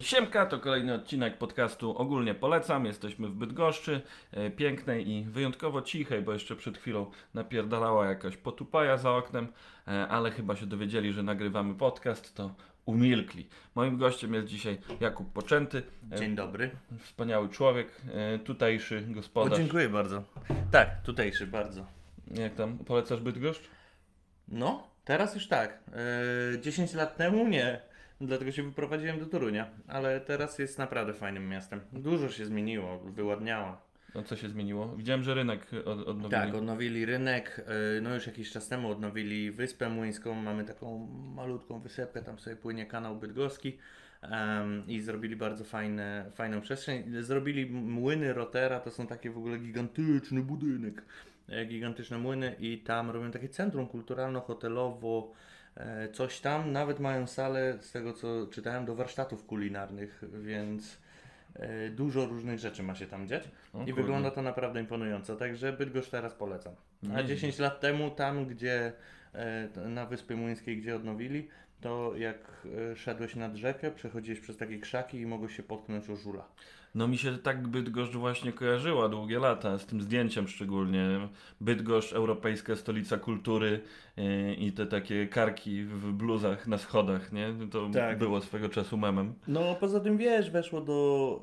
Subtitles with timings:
[0.00, 2.84] Siemka, to kolejny odcinek podcastu Ogólnie Polecam.
[2.84, 4.00] Jesteśmy w Bydgoszczy,
[4.32, 9.48] e, pięknej i wyjątkowo cichej, bo jeszcze przed chwilą napierdalała jakaś potupaja za oknem,
[9.88, 13.48] e, ale chyba się dowiedzieli, że nagrywamy podcast, to umilkli.
[13.74, 16.70] Moim gościem jest dzisiaj Jakub Poczęty, e, Dzień dobry.
[16.98, 18.02] wspaniały człowiek,
[18.44, 19.58] tutejszy O, gospodarz.
[19.58, 20.22] dziękuję bardzo.
[20.70, 21.86] Tak, tutejszy bardzo.
[22.30, 23.68] Jak tam, polecasz Bydgoszcz?
[24.48, 25.80] No, teraz już tak.
[26.52, 27.80] Yy, 10 lat temu nie,
[28.20, 31.80] dlatego się wyprowadziłem do Torunia, ale teraz jest naprawdę fajnym miastem.
[31.92, 33.88] Dużo się zmieniło, wyładniała.
[34.14, 34.96] No co się zmieniło?
[34.96, 36.30] Widziałem, że rynek od, odnowili.
[36.30, 41.80] Tak, odnowili rynek, yy, no już jakiś czas temu odnowili Wyspę Młyńską, mamy taką malutką
[41.80, 43.78] wysepkę, tam sobie płynie kanał bydgoski.
[44.22, 47.04] em, I zrobili bardzo fajne, fajną przestrzeń.
[47.22, 51.02] Zrobili młyny Rotera, to są takie w ogóle gigantyczny budynek.
[51.48, 55.34] e, Gigantyczne młyny i tam robią takie centrum kulturalno-hotelowo, e,
[56.12, 56.72] coś tam.
[56.72, 60.98] Nawet mają salę, z tego co czytałem, do warsztatów kulinarnych, więc
[61.54, 63.42] e, dużo różnych rzeczy ma się tam dziać.
[63.74, 63.94] O I kurde.
[63.94, 66.74] wygląda to naprawdę imponująco, także Bydgoszcz teraz polecam.
[67.02, 67.24] A Nieźle.
[67.24, 68.92] 10 lat temu, tam gdzie
[69.34, 71.48] e, na Wyspie Młyńskiej, gdzie odnowili,
[71.80, 76.16] to jak e, szedłeś nad rzekę, przechodziłeś przez takie krzaki i mogłeś się potknąć o
[76.16, 76.48] żula.
[76.94, 81.28] No mi się tak Bydgoszcz właśnie kojarzyła długie lata, z tym zdjęciem szczególnie.
[81.60, 83.80] Bydgoszcz, europejska stolica kultury
[84.16, 87.54] yy, i te takie karki w bluzach na schodach, nie?
[87.70, 88.18] To Tak.
[88.18, 89.34] było swego czasu memem.
[89.48, 91.40] No poza tym wiesz, weszło do,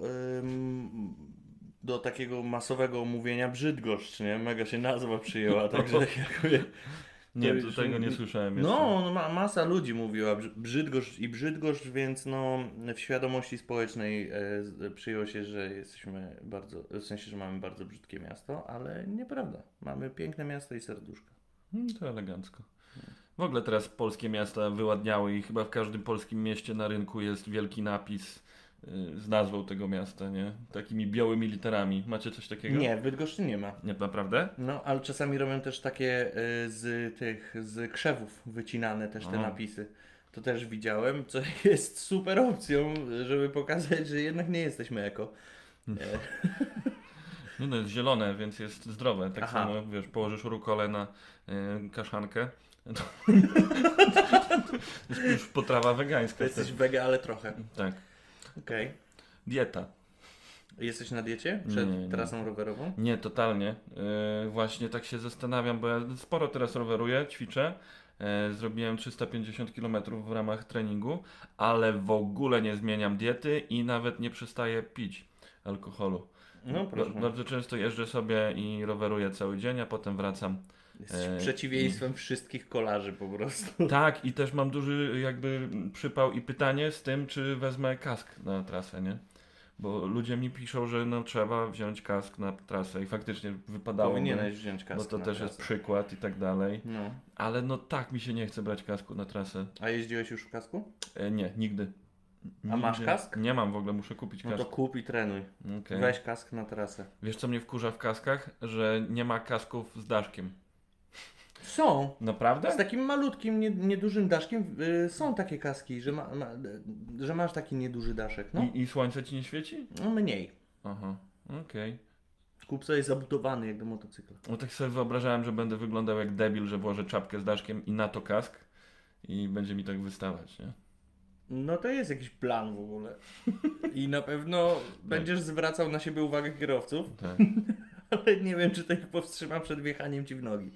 [1.83, 4.37] do takiego masowego omówienia Brzydgoszcz, nie?
[4.37, 6.63] Mega się nazwa przyjęła, także jakby...
[7.35, 8.71] Nie, To już- tego nie słyszałem jeszcze.
[8.71, 12.59] No, no ma, masa ludzi mówiła Brzy- Brzydgoszcz i Brzydgoszcz, więc no
[12.95, 18.19] w świadomości społecznej e, przyjęło się, że jesteśmy bardzo, w sensie, że mamy bardzo brzydkie
[18.19, 19.63] miasto, ale nieprawda.
[19.81, 21.31] Mamy piękne miasto i serduszko.
[21.73, 22.63] Mm, To elegancko.
[23.37, 27.49] W ogóle teraz polskie miasta wyładniały i chyba w każdym polskim mieście na rynku jest
[27.49, 28.43] wielki napis
[29.15, 30.51] z nazwą tego miasta, nie?
[30.71, 32.03] Takimi białymi literami.
[32.07, 32.77] Macie coś takiego?
[32.77, 33.71] Nie, w Bydgoszczy nie ma.
[33.83, 34.49] Nie, naprawdę?
[34.57, 36.33] No, ale czasami robią też takie e,
[36.69, 39.41] z tych, z krzewów wycinane też te A.
[39.41, 39.87] napisy.
[40.31, 41.39] To też widziałem, co
[41.69, 42.93] jest super opcją,
[43.25, 45.33] żeby pokazać, że jednak nie jesteśmy eko.
[45.87, 45.93] E,
[47.59, 49.31] Nie no, jest zielone, więc jest zdrowe.
[49.31, 49.53] Tak Aha.
[49.53, 51.07] samo, wiesz, położysz rukole na
[51.85, 52.47] y, kaszankę.
[55.07, 56.37] To jest już potrawa wegańska.
[56.37, 56.77] To jesteś wtedy.
[56.77, 57.53] wege, ale trochę.
[57.75, 57.93] Tak.
[58.59, 58.91] Okej.
[59.47, 59.85] Dieta.
[60.77, 62.09] Jesteś na diecie przed Nie, nie.
[62.09, 62.91] trasą rowerową?
[62.97, 63.75] Nie, totalnie.
[64.45, 67.73] Y, właśnie tak się zastanawiam, bo ja sporo teraz roweruję, ćwiczę.
[68.49, 71.23] Y, zrobiłem 350 km w ramach treningu,
[71.57, 75.25] ale w ogóle nie zmieniam diety i nawet nie przestaję pić
[75.63, 76.27] alkoholu.
[76.65, 77.11] No proszę.
[77.11, 80.57] Ba- bardzo często jeżdżę sobie i roweruję cały dzień, a potem wracam
[80.99, 83.87] Jesteś e, przeciwieństwem wszystkich kolarzy po prostu.
[83.87, 88.63] Tak, i też mam duży jakby przypał i pytanie z tym, czy wezmę kask na
[88.63, 89.17] trasę, nie?
[89.79, 94.09] Bo ludzie mi piszą, że no trzeba wziąć kask na trasę i faktycznie wypadało.
[94.11, 95.43] Powinieneś wziąć kask Bo to też trasę.
[95.43, 96.81] jest przykład i tak dalej.
[96.85, 97.11] No.
[97.35, 99.65] Ale no tak mi się nie chce brać kasku na trasę.
[99.81, 100.91] A jeździłeś już w kasku?
[101.15, 101.91] E, nie, nigdy.
[102.71, 103.05] A masz Nigdy.
[103.11, 103.37] kask?
[103.37, 104.63] Nie mam w ogóle, muszę kupić No kask.
[104.63, 105.41] to kup i trenuj.
[105.79, 106.01] Okej.
[106.01, 107.05] Weź kask na trasę.
[107.23, 108.49] Wiesz co mnie wkurza w kaskach?
[108.61, 110.51] Że nie ma kasków z daszkiem.
[111.65, 112.15] Są.
[112.21, 112.71] Naprawdę?
[112.71, 116.47] Z takim malutkim, nie, niedużym daszkiem y, są takie kaski, że, ma, ma,
[117.19, 118.47] że masz taki nieduży daszek.
[118.53, 119.87] No, I, I słońce ci nie świeci?
[120.03, 120.51] no mniej.
[120.83, 121.15] Aha,
[121.61, 121.99] okej.
[122.67, 124.37] Kup sobie zabudowany jak do motocykla.
[124.49, 127.91] No tak sobie wyobrażałem, że będę wyglądał jak debil, że włożę czapkę z daszkiem i
[127.91, 128.59] na to kask
[129.27, 130.71] i będzie mi tak wystawać, nie?
[131.49, 133.15] No to jest jakiś plan w ogóle.
[133.93, 137.37] I na pewno będziesz zwracał na siebie uwagę kierowców, Tak.
[138.11, 140.71] ale nie wiem, czy to ich powstrzyma przed wjechaniem ci w nogi.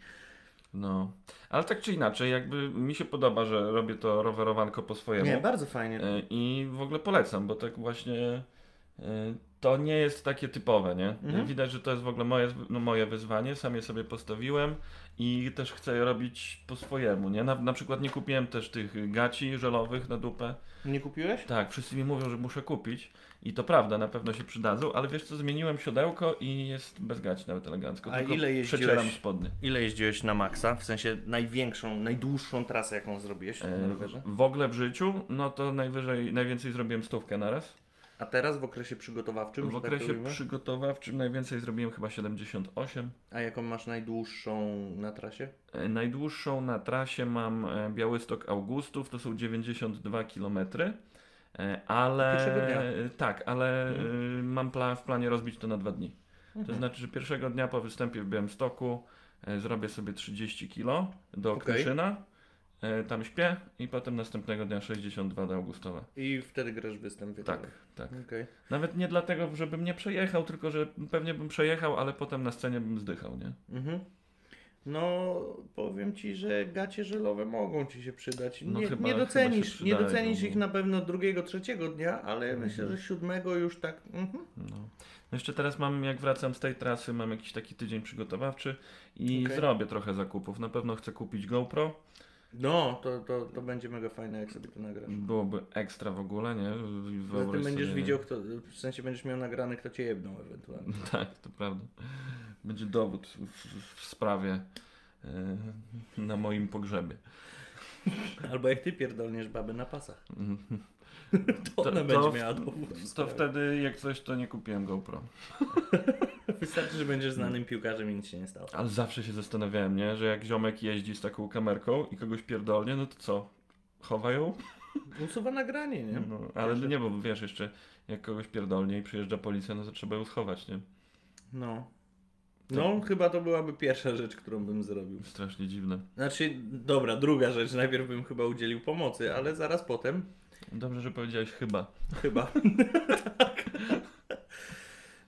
[0.74, 1.12] No.
[1.50, 5.26] Ale tak czy inaczej, jakby mi się podoba, że robię to rowerowanko po swojemu.
[5.26, 6.04] Nie, bardzo fajnie.
[6.04, 8.44] E, I w ogóle polecam, bo tak właśnie
[9.00, 11.10] e, to nie jest takie typowe, nie?
[11.10, 11.46] Mhm.
[11.46, 14.76] Widać, że to jest w ogóle moje, no, moje wyzwanie, sam je sobie postawiłem
[15.20, 17.44] i też chcę je robić po swojemu, nie?
[17.44, 20.56] Na, na przykład nie kupiłem też tych gaci żelowych na dupę.
[20.86, 21.44] Nie kupiłeś?
[21.46, 23.12] Tak, wszyscy mi mówią, że muszę kupić
[23.44, 27.22] i to prawda, na pewno się przydadzą, ale wiesz co, zmieniłem siodełko i jest bez
[27.22, 28.14] gaci nawet elegancko.
[28.14, 28.68] A ile jeździłeś?
[28.68, 29.50] Przecieram spodnie.
[29.62, 30.76] Ile jeździłeś na maksa?
[30.76, 33.66] W sensie największą, najdłuższą trasę, jaką zrobiłeś E,
[34.26, 37.74] w ogóle w życiu, no to najwyżej, najwięcej zrobiłem stówkę naraz.
[38.20, 39.66] A teraz w okresie przygotowawczym?
[39.66, 40.30] W tak okresie ujmę?
[40.30, 43.10] przygotowawczym najwięcej zrobiłem chyba 78.
[43.32, 45.48] A jaką masz najdłuższą na trasie?
[45.74, 50.60] E, Najdłuższą na trasie mam e, Białystok Augustów, to są 92 km.
[51.88, 52.56] Ale
[53.06, 54.04] e, tak, ale e,
[54.44, 56.16] mam pla w planie rozbić to na dwa dni.
[56.54, 56.78] To Mhm.
[56.78, 59.04] znaczy, że pierwszego dnia po występie w Białymstoku
[59.58, 61.58] zrobię sobie 30 kg do
[62.82, 66.04] e, tam śpię i potem następnego dnia 62 do Augustowa.
[66.16, 67.62] I wtedy grasz występ Tak, wieczorem.
[67.62, 67.72] tak.
[68.26, 68.46] Okej.
[68.70, 72.80] Nawet nie dlatego, żebym nie przejechał, tylko że pewnie bym przejechał, ale potem na scenie
[72.82, 73.78] bym zdychał, nie?
[73.78, 74.00] Mhm.
[74.86, 75.36] No,
[75.76, 78.62] powiem ci, że gacie żelowe mogą ci się przydać.
[78.62, 80.48] No Nie, chyba- nie docenisz, nie docenisz no.
[80.48, 82.60] ich na pewno drugiego, trzeciego dnia, ale Mhm.
[82.70, 84.02] myślę, że siódmego już tak.
[84.14, 84.46] Mhm.
[84.58, 84.64] No.
[85.32, 88.76] No jeszcze teraz mam, jak wracam z tej trasy, mam jakiś taki tydzień przygotowawczy
[89.18, 89.56] i Okej.
[89.58, 90.60] zrobię trochę zakupów.
[90.60, 91.96] Na pewno chcę kupić GoPro.
[92.54, 95.10] No, to, to, to będzie mega fajne, jak sobie to nagrasz.
[95.10, 96.72] Byłoby ekstra w ogóle, nie?
[97.22, 98.36] Wyobraź tym będziesz sobie, widział, kto,
[98.72, 100.94] w sensie będziesz miał nagrane, kto cię jebnął ewentualnie.
[101.12, 101.86] Tak, to prawda.
[102.64, 104.60] Będzie dowód w, w sprawie
[105.26, 105.58] e,
[106.18, 107.16] na moim pogrzebie.
[108.52, 110.26] Albo jak ty pierdolniesz babę na pasach.
[111.76, 112.90] To To- ona to będzie w- miała dowód.
[113.02, 113.32] To sprawie.
[113.32, 115.22] wtedy, jak coś, to nie kupiłem GoPro.
[116.60, 118.68] Wystarczy, że będziesz znanym piłkarzem i nic się nie stało.
[118.74, 120.16] Ale zawsze się zastanawiałem, nie?
[120.16, 123.50] Że jak ziomek jeździ z taką kamerką i kogoś pierdolnie, no to co?
[124.02, 124.54] Chowa ją?
[125.26, 126.20] Usuwa nagranie, nie?
[126.30, 127.70] No, ale nie, bo wiesz jeszcze,
[128.08, 130.80] jak kogoś pierdolnie i przyjeżdża policja, no to trzeba ją schować, nie?
[131.54, 131.88] No.
[132.72, 135.24] No, chyba to byłaby pierwsza rzecz, którą bym zrobił.
[135.24, 136.00] Strasznie dziwne.
[136.16, 137.74] Znaczy, dobra, druga rzecz.
[137.74, 140.24] Najpierw bym chyba udzielił pomocy, ale zaraz potem
[140.72, 141.92] Dobrze, że powiedziałeś chyba.
[142.22, 142.52] chyba.
[143.38, 143.64] tak.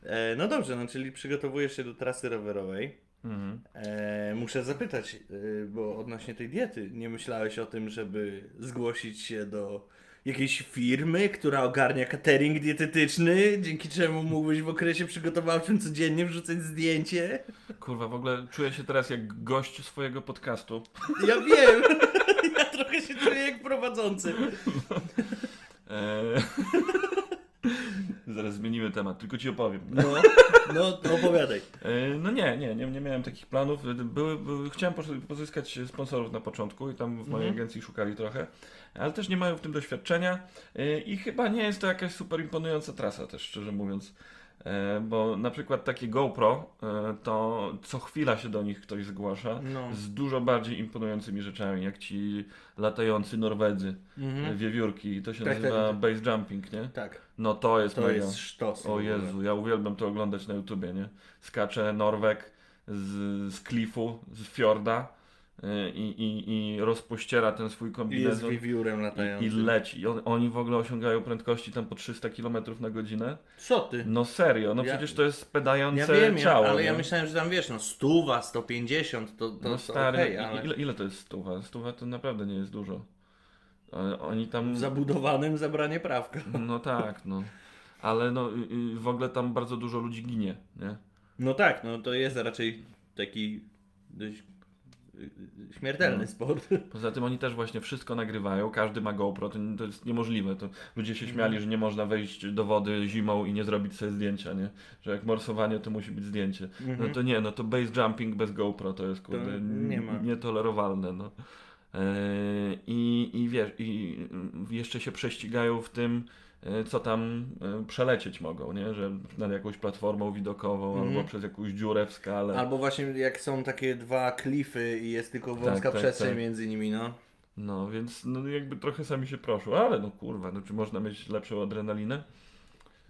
[0.03, 2.97] E, no dobrze, no czyli przygotowujesz się do trasy rowerowej.
[3.25, 3.61] Mhm.
[3.73, 9.45] E, muszę zapytać, e, bo odnośnie tej diety, nie myślałeś o tym, żeby zgłosić się
[9.45, 9.87] do
[10.25, 17.43] jakiejś firmy, która ogarnia catering dietetyczny, dzięki czemu mógłbyś w okresie przygotowawczym codziennie wrzucać zdjęcie?
[17.79, 20.83] Kurwa, w ogóle czuję się teraz jak gość swojego podcastu.
[21.27, 21.81] Ja wiem!
[23.13, 24.33] Się czuję jak prowadzący.
[25.89, 26.41] Eee...
[28.27, 29.81] Zaraz zmienimy temat, tylko ci opowiem.
[29.89, 30.03] No,
[30.73, 31.61] no to opowiadaj.
[31.81, 33.83] E, No nie, nie, nie, nie miałem takich planów.
[34.13, 37.53] Były, były, chciałem posz- pozyskać sponsorów na początku i tam w mojej Mhm.
[37.55, 38.47] agencji szukali trochę,
[38.93, 40.39] ale też nie mają w tym doświadczenia
[40.75, 44.13] e, i chyba nie jest to jakaś super imponująca trasa też, szczerze mówiąc.
[44.65, 49.59] E, Bo na przykład takie GoPro, e, to co chwila się do nich ktoś zgłasza
[49.73, 49.89] No.
[49.95, 52.45] z dużo bardziej imponującymi rzeczami, jak ci
[52.77, 54.57] latający Norwedzy, Mhm.
[54.57, 56.89] wiewiórki, to się Tak, nazywa tak, base jumping, nie?
[56.93, 58.13] Tak, No to jest to mega.
[58.13, 58.85] jest sztos.
[58.85, 58.99] O.
[58.99, 61.09] Jezu, ja uwielbiam to oglądać na YouTubie, nie?
[61.41, 62.51] Skacze Norwek
[62.87, 63.07] z,
[63.53, 65.07] z klifu, z fiorda
[65.95, 69.47] i, i, i rozpościera ten swój I jest kombinezon wiewiórem i, latającym.
[69.47, 70.01] i leci.
[70.01, 73.37] I on, oni w ogóle osiągają prędkości tam po 300 km na godzinę.
[73.57, 74.03] Co ty?
[74.07, 76.67] No serio, no Ja- przecież to jest pedające Ja wiem, ja, ciało.
[76.67, 76.87] ale nie?
[76.87, 80.37] ja myślałem, że tam wiesz, no stuwa, 150, to, to, No to stary, okej, i-
[80.37, 81.61] ale ile, ile to jest stuwa?
[81.61, 83.05] Stuwa to naprawdę nie jest dużo.
[84.19, 84.73] Oni tam...
[84.73, 86.39] w zabudowanym zabranie prawka.
[86.59, 87.43] No tak, no.
[88.01, 88.53] Ale no y,
[88.93, 90.95] y, w ogóle tam bardzo dużo ludzi ginie, nie?
[91.39, 92.83] No tak, no to jest raczej
[93.15, 93.61] taki
[94.09, 94.43] dość y, y,
[95.79, 96.27] śmiertelny No.
[96.27, 96.67] sport.
[96.91, 100.55] Poza tym oni też właśnie wszystko nagrywają, każdy ma GoPro, to, to jest niemożliwe.
[100.55, 101.35] To ludzie się Mhm.
[101.35, 104.69] śmiali, że nie można wejść do wody zimą i nie zrobić sobie zdjęcia, nie?
[105.01, 106.69] Że jak morsowanie to musi być zdjęcie.
[106.85, 107.13] No Mhm.
[107.13, 110.17] to nie, no to base jumping bez GoPro to jest kurde nie ma.
[110.19, 111.31] nietolerowalne, no.
[111.93, 114.17] Eee, I, I wiesz, i
[114.69, 116.23] jeszcze się prześcigają w tym,
[116.87, 117.45] co tam
[117.81, 118.93] y, przelecieć mogą, nie?
[118.93, 121.07] Że nad jakąś platformą widokową Mhm.
[121.17, 122.57] albo przez jakąś dziurę w skale.
[122.59, 126.37] Albo właśnie jak są takie dwa klify i jest tylko wąska Tak, tak, przestrzeń tak.
[126.37, 127.13] między nimi, no.
[127.57, 131.29] No, więc no, jakby trochę sami się proszą, ale no kurwa, no czy można mieć
[131.29, 132.23] lepszą adrenalinę?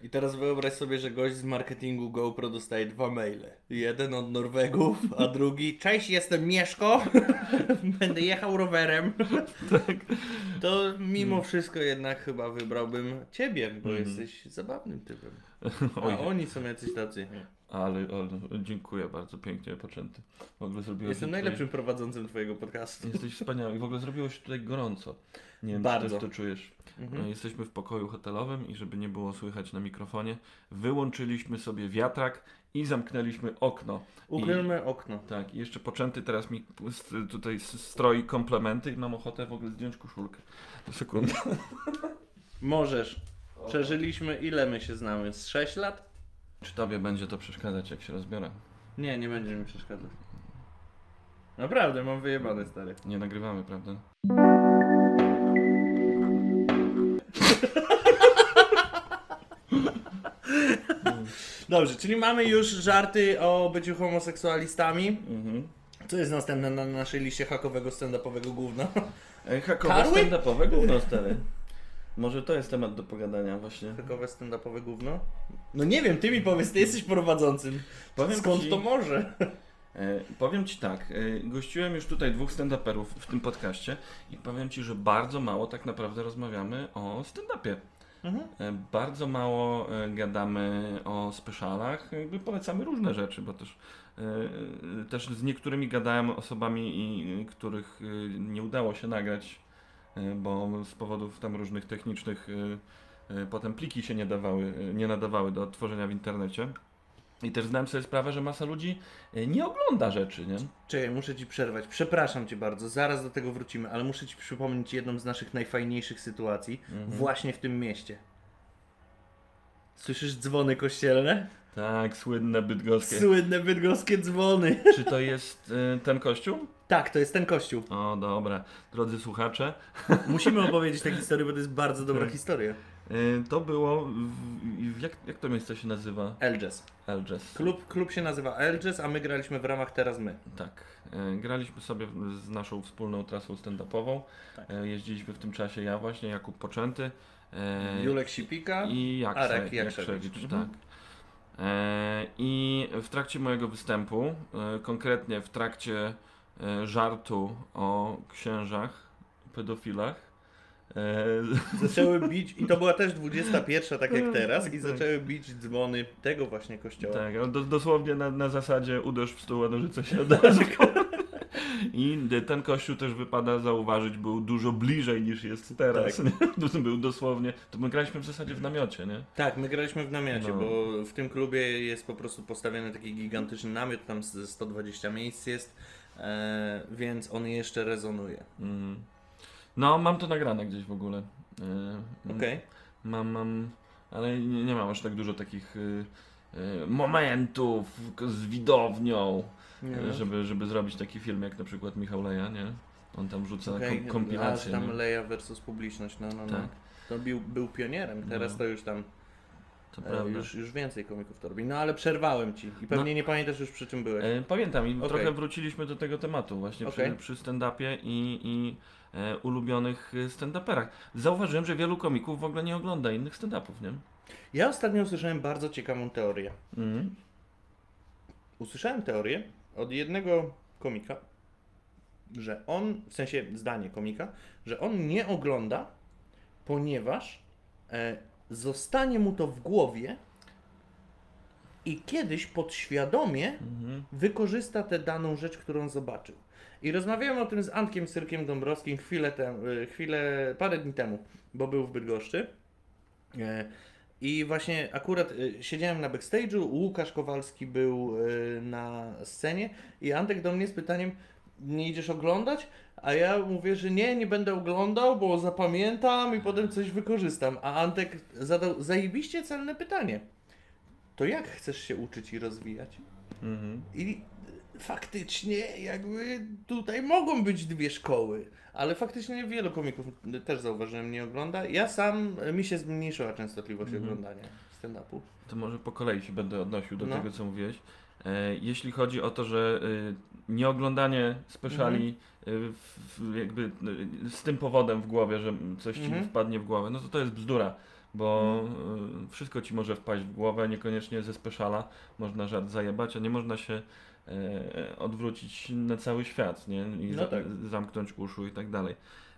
[0.03, 3.45] I teraz wyobraź sobie, że gość z marketingu GoPro dostaje dwa maile.
[3.69, 7.03] Jeden od Norwegów, a drugi Cześć, jestem Mieszko,
[7.99, 9.13] będę jechał rowerem.
[10.61, 14.07] To mimo wszystko jednak chyba wybrałbym Ciebie, bo Mhm.
[14.07, 15.31] jesteś zabawnym typem.
[16.03, 17.27] Oj, A oni są jacyś tacy.
[17.71, 20.21] Ale, ale dziękuję bardzo, pięknie poczęty.
[20.59, 23.07] W ogóle zrobiłeś Jestem tutaj, najlepszym prowadzącym Twojego podcastu.
[23.07, 23.79] Jesteś wspaniały.
[23.79, 25.15] W ogóle zrobiłeś tutaj gorąco.
[25.63, 26.07] Nie wiem, Bardzo.
[26.07, 26.71] czy też to czujesz.
[26.99, 27.27] Mhm.
[27.27, 30.37] Jesteśmy w pokoju hotelowym i żeby nie było słychać na mikrofonie,
[30.71, 34.03] wyłączyliśmy sobie wiatrak i zamknęliśmy okno.
[34.27, 35.19] Uchylmy okno.
[35.19, 36.65] Tak, i jeszcze poczęty teraz mi
[37.29, 40.41] tutaj stroi komplementy i mam ochotę w ogóle zdjąć koszulkę.
[40.91, 41.33] Sekundę.
[42.61, 43.21] Możesz.
[43.67, 45.33] Przeżyliśmy, ile my się znamy?
[45.33, 46.10] Z 6 lat?
[46.63, 48.49] Czy tobie będzie to przeszkadzać, jak się rozbiorę?
[48.97, 50.11] Nie, nie będzie mi przeszkadzać.
[51.57, 52.95] Naprawdę, mam wyjebane, stary.
[53.05, 53.95] Nie nagrywamy, prawda?
[61.69, 65.07] Dobrze, czyli mamy już żarty o byciu homoseksualistami.
[65.29, 65.67] Mhm.
[66.07, 68.87] Co jest następne na naszej liście hakowego stand-upowego gówna?
[69.49, 70.13] Ej, hakowe Karły?
[70.13, 71.35] stand-upowe gówno stary.
[72.17, 73.93] Może to jest temat do pogadania właśnie.
[73.97, 75.19] Hakowe stand-upowe gówno?
[75.73, 77.79] No nie wiem, ty mi powiedz, ty jesteś prowadzącym.
[78.15, 79.33] Powiem Skąd ci- to może?
[79.95, 83.97] E, powiem Ci tak, e, gościłem już tutaj dwóch stand-uperów w tym podcaście
[84.31, 87.75] i powiem Ci, że bardzo mało tak naprawdę rozmawiamy o stand-upie.
[88.23, 88.43] Mhm.
[88.59, 93.77] E, Bardzo mało e, gadamy o specialach, jakby polecamy różne rzeczy, bo też,
[94.17, 94.21] e,
[95.01, 99.59] e, też z niektórymi gadałem osobami, i, e, których e, nie udało się nagrać,
[100.35, 102.47] bo z powodów tam różnych technicznych
[103.29, 106.67] e, e, potem pliki się nie dawały, nie nadawały do tworzenia w internecie.
[107.43, 108.99] I też zdałem sobie sprawę, że masa ludzi
[109.47, 110.55] nie ogląda rzeczy, nie?
[110.87, 111.87] Czekaj, muszę Ci przerwać.
[111.87, 116.19] Przepraszam Cię bardzo, zaraz do tego wrócimy, ale muszę Ci przypomnieć jedną z naszych najfajniejszych
[116.19, 117.11] sytuacji Mhm.
[117.11, 118.17] właśnie w tym mieście.
[119.95, 121.47] Słyszysz dzwony kościelne?
[121.75, 123.19] Tak, słynne bydgoskie.
[123.19, 124.75] Słynne bydgoskie dzwony.
[124.95, 126.67] Czy to jest e, ten kościół?
[126.87, 127.83] Tak, to jest ten kościół.
[127.89, 128.63] O, dobra.
[128.93, 129.73] Drodzy słuchacze,
[130.27, 132.31] Musimy opowiedzieć tę historię, bo to jest bardzo dobra Tak.
[132.31, 132.73] historia.
[133.11, 134.05] Y, To było.
[134.05, 134.11] W,
[134.97, 136.35] w, jak, jak to miejsce się nazywa?
[136.39, 136.83] Elges.
[137.07, 137.53] Elges.
[137.53, 140.35] Klub, klub się nazywa Elges, a my graliśmy w ramach Teraz My.
[140.57, 140.83] Tak.
[141.33, 144.21] Y, Graliśmy sobie w- z naszą wspólną trasą stand-upową.
[144.55, 144.69] Tak.
[144.71, 147.03] Y, Jeździliśmy w tym czasie ja właśnie, Jakub Poczęty.
[147.99, 148.85] y, Julek Sipika.
[148.85, 149.97] i Jaksze, Arek Jakrzewicz.
[149.97, 150.43] Jakrzewicz.
[150.43, 150.61] Mhm.
[150.69, 150.77] Tak.
[152.37, 156.13] I w trakcie mojego występu, e, konkretnie w trakcie
[156.61, 159.07] e, żartu o księżach,
[159.53, 160.15] pedofilach,
[160.95, 161.25] e,
[161.87, 166.05] Zaczęły bić, i to była też 21, tak jak teraz, i Tak, zaczęły bić dzwony
[166.21, 167.13] tego właśnie kościoła.
[167.13, 170.61] Tak, do, dosłownie na, na zasadzie uderz w stół, a nożyce się od razu.
[171.93, 176.17] I ten kościół też wypada zauważyć, był dużo bliżej niż jest teraz.
[176.17, 176.81] Tak.
[176.83, 179.23] Był dosłownie, to my graliśmy w zasadzie w namiocie, nie?
[179.35, 180.53] Tak, my graliśmy w namiocie, No.
[180.53, 185.47] bo w tym klubie jest po prostu postawiony taki gigantyczny namiot, tam ze 120 miejsc
[185.47, 185.75] jest,
[186.17, 188.43] e, więc on jeszcze rezonuje.
[188.59, 188.95] Mm.
[189.77, 191.21] No, mam to nagrane gdzieś w ogóle.
[192.27, 192.59] E, Okej.
[193.03, 193.69] Mam, mam,
[194.11, 196.05] ale nie, nie mam aż tak dużo takich y,
[196.53, 197.85] y, momentów
[198.27, 199.43] z widownią,
[199.83, 200.13] Nie no.
[200.13, 202.65] żeby, żeby zrobić taki film jak na przykład Michał Leja, nie?
[203.17, 204.75] On tam wrzuca Okej, kom, kompilację.
[204.75, 204.93] A, tam nie?
[204.93, 206.51] Leja versus publiczność, no, no, no.
[206.57, 206.67] Tak.
[207.09, 208.57] To był, był pionierem, teraz No.
[208.57, 209.03] to już tam,
[209.91, 210.37] To e, prawda.
[210.37, 211.63] już, już więcej komików to robi.
[211.63, 214.25] No ale przerwałem Ci i pewnie nie pamiętasz już przy czym byłeś.
[214.25, 215.09] E, pamiętam i Okej.
[215.09, 217.15] trochę wróciliśmy do tego tematu właśnie Okej.
[217.15, 218.75] przy, przy stand-upie i, i
[219.13, 220.87] e, ulubionych stand-uperach.
[221.15, 223.91] Zauważyłem, że wielu komików w ogóle nie ogląda innych stand-upów, nie?
[224.53, 226.51] Ja ostatnio usłyszałem bardzo ciekawą teorię.
[226.77, 227.15] Mhm.
[228.59, 229.43] Usłyszałem teorię
[229.75, 231.15] od jednego komika,
[232.37, 234.27] że on, w sensie zdanie komika,
[234.65, 235.87] że on nie ogląda,
[236.65, 237.43] ponieważ
[237.91, 238.17] e,
[238.49, 240.15] zostanie mu to w głowie
[241.85, 244.03] i kiedyś podświadomie Mhm.
[244.11, 246.35] wykorzysta tę daną rzecz, którą zobaczył.
[246.81, 251.19] I rozmawiałem o tym z Antkiem Syrkiem Dąbrowskim chwilę, tem, y, chwilę, parę dni temu,
[251.53, 252.47] bo był w Bydgoszczy.
[253.39, 253.65] E,
[254.21, 259.69] I właśnie akurat y, siedziałem na backstage'u, Łukasz Kowalski był y, na scenie
[260.01, 261.11] i Antek do mnie z pytaniem,
[261.59, 262.67] nie idziesz oglądać?
[262.95, 267.57] A ja mówię, że nie, nie będę oglądał, bo zapamiętam i potem coś wykorzystam.
[267.61, 270.19] A Antek zadał zajebiście celne pytanie.
[271.15, 272.97] To jak chcesz się uczyć i rozwijać?
[273.43, 273.81] Mhm.
[273.95, 274.21] I
[274.81, 280.05] faktycznie jakby tutaj mogą być dwie szkoły, ale faktycznie wielu komików
[280.45, 281.65] też zauważyłem nie ogląda.
[281.65, 284.03] Ja sam, mi się zmniejszyła częstotliwość Mhm.
[284.13, 284.43] oglądania
[284.83, 285.19] stand-upu.
[285.47, 287.15] To może po kolei się będę odnosił do No.
[287.17, 287.79] tego, co mówiłeś.
[288.25, 290.15] E, jeśli chodzi o to, że y,
[290.53, 292.15] nieoglądanie speciali
[292.47, 292.73] Mhm.
[293.17, 293.71] w, jakby
[294.29, 296.23] z tym powodem w głowie, że coś ci Mhm.
[296.25, 297.75] wpadnie w głowę, no to to jest bzdura.
[298.13, 298.59] Bo
[299.25, 301.87] y, wszystko ci może wpaść w głowę, niekoniecznie ze speciala
[302.19, 303.81] można żart zajebać, a nie można się e,
[304.97, 306.81] odwrócić na cały świat, nie?
[306.81, 307.43] I No tak.
[307.69, 308.95] zamknąć uszu i tak dalej.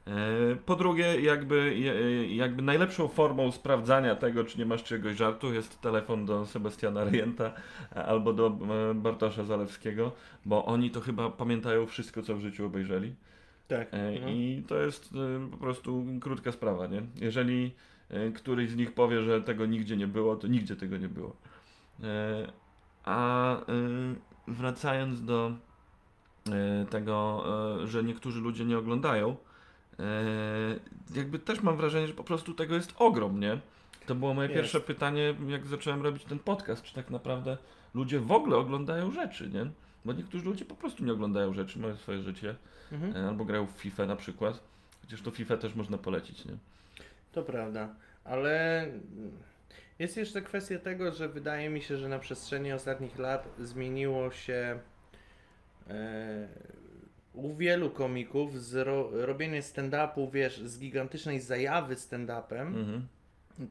[0.08, 0.12] E,
[0.66, 1.78] Po drugie, jakby,
[2.30, 7.54] jakby najlepszą formą sprawdzania tego, czy nie masz czegoś żartu, jest telefon do Sebastiana Rejenta
[7.96, 8.58] albo do
[8.92, 10.12] e, Bartosza Zalewskiego,
[10.46, 13.16] bo oni to chyba pamiętają wszystko, co w życiu obejrzeli.
[13.68, 13.88] Tak.
[13.94, 14.30] E, no.
[14.30, 17.02] I to jest e, po prostu krótka sprawa, nie?
[17.16, 17.72] Jeżeli
[18.10, 21.36] e, któryś z nich powie, że tego nigdzie nie było, to nigdzie tego nie było.
[22.04, 22.48] E,
[23.06, 23.64] A e,
[24.48, 25.52] wracając do
[26.52, 27.44] e, tego,
[27.84, 29.36] e, że niektórzy ludzie nie oglądają,
[30.00, 30.06] e,
[31.16, 33.60] jakby też mam wrażenie, że po prostu tego jest ogrom, nie?
[34.06, 34.62] To było moje Jest.
[34.62, 37.58] pierwsze pytanie, jak zacząłem robić ten podcast, czy tak naprawdę
[37.94, 39.66] ludzie w ogóle oglądają rzeczy, nie?
[40.06, 42.56] Bo niektórzy ludzie po prostu nie oglądają rzeczy, mają swoje życie.
[42.92, 43.26] Mhm.
[43.26, 44.60] Albo grają w FIFA na przykład.
[45.02, 46.58] Chociaż to FIFA też można polecić, nie?
[47.32, 47.90] To prawda,
[48.24, 48.88] ale
[50.00, 54.80] jest jeszcze kwestia tego, że wydaje mi się, że na przestrzeni ostatnich lat zmieniło się
[55.90, 56.48] e,
[57.34, 63.08] u wielu komików zro, robienie stand-upu, wiesz, z gigantycznej zajawy stand-upem, Mhm.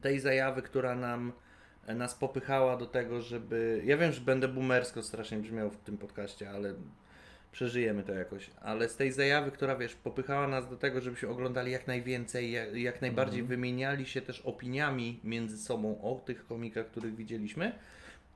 [0.01, 1.31] tej zajawy, która nam
[1.87, 3.81] e, nas popychała do tego, żeby.
[3.85, 6.73] Ja wiem, że będę boomersko strasznie brzmiał w tym podcaście, ale
[7.53, 8.49] przeżyjemy to jakoś.
[8.61, 12.75] Ale z tej zajawy, która wiesz, popychała nas do tego, żebyśmy oglądali jak najwięcej, jak,
[12.75, 13.47] jak najbardziej Mhm.
[13.59, 17.71] wymieniali się też opiniami między sobą o tych komikach, których widzieliśmy.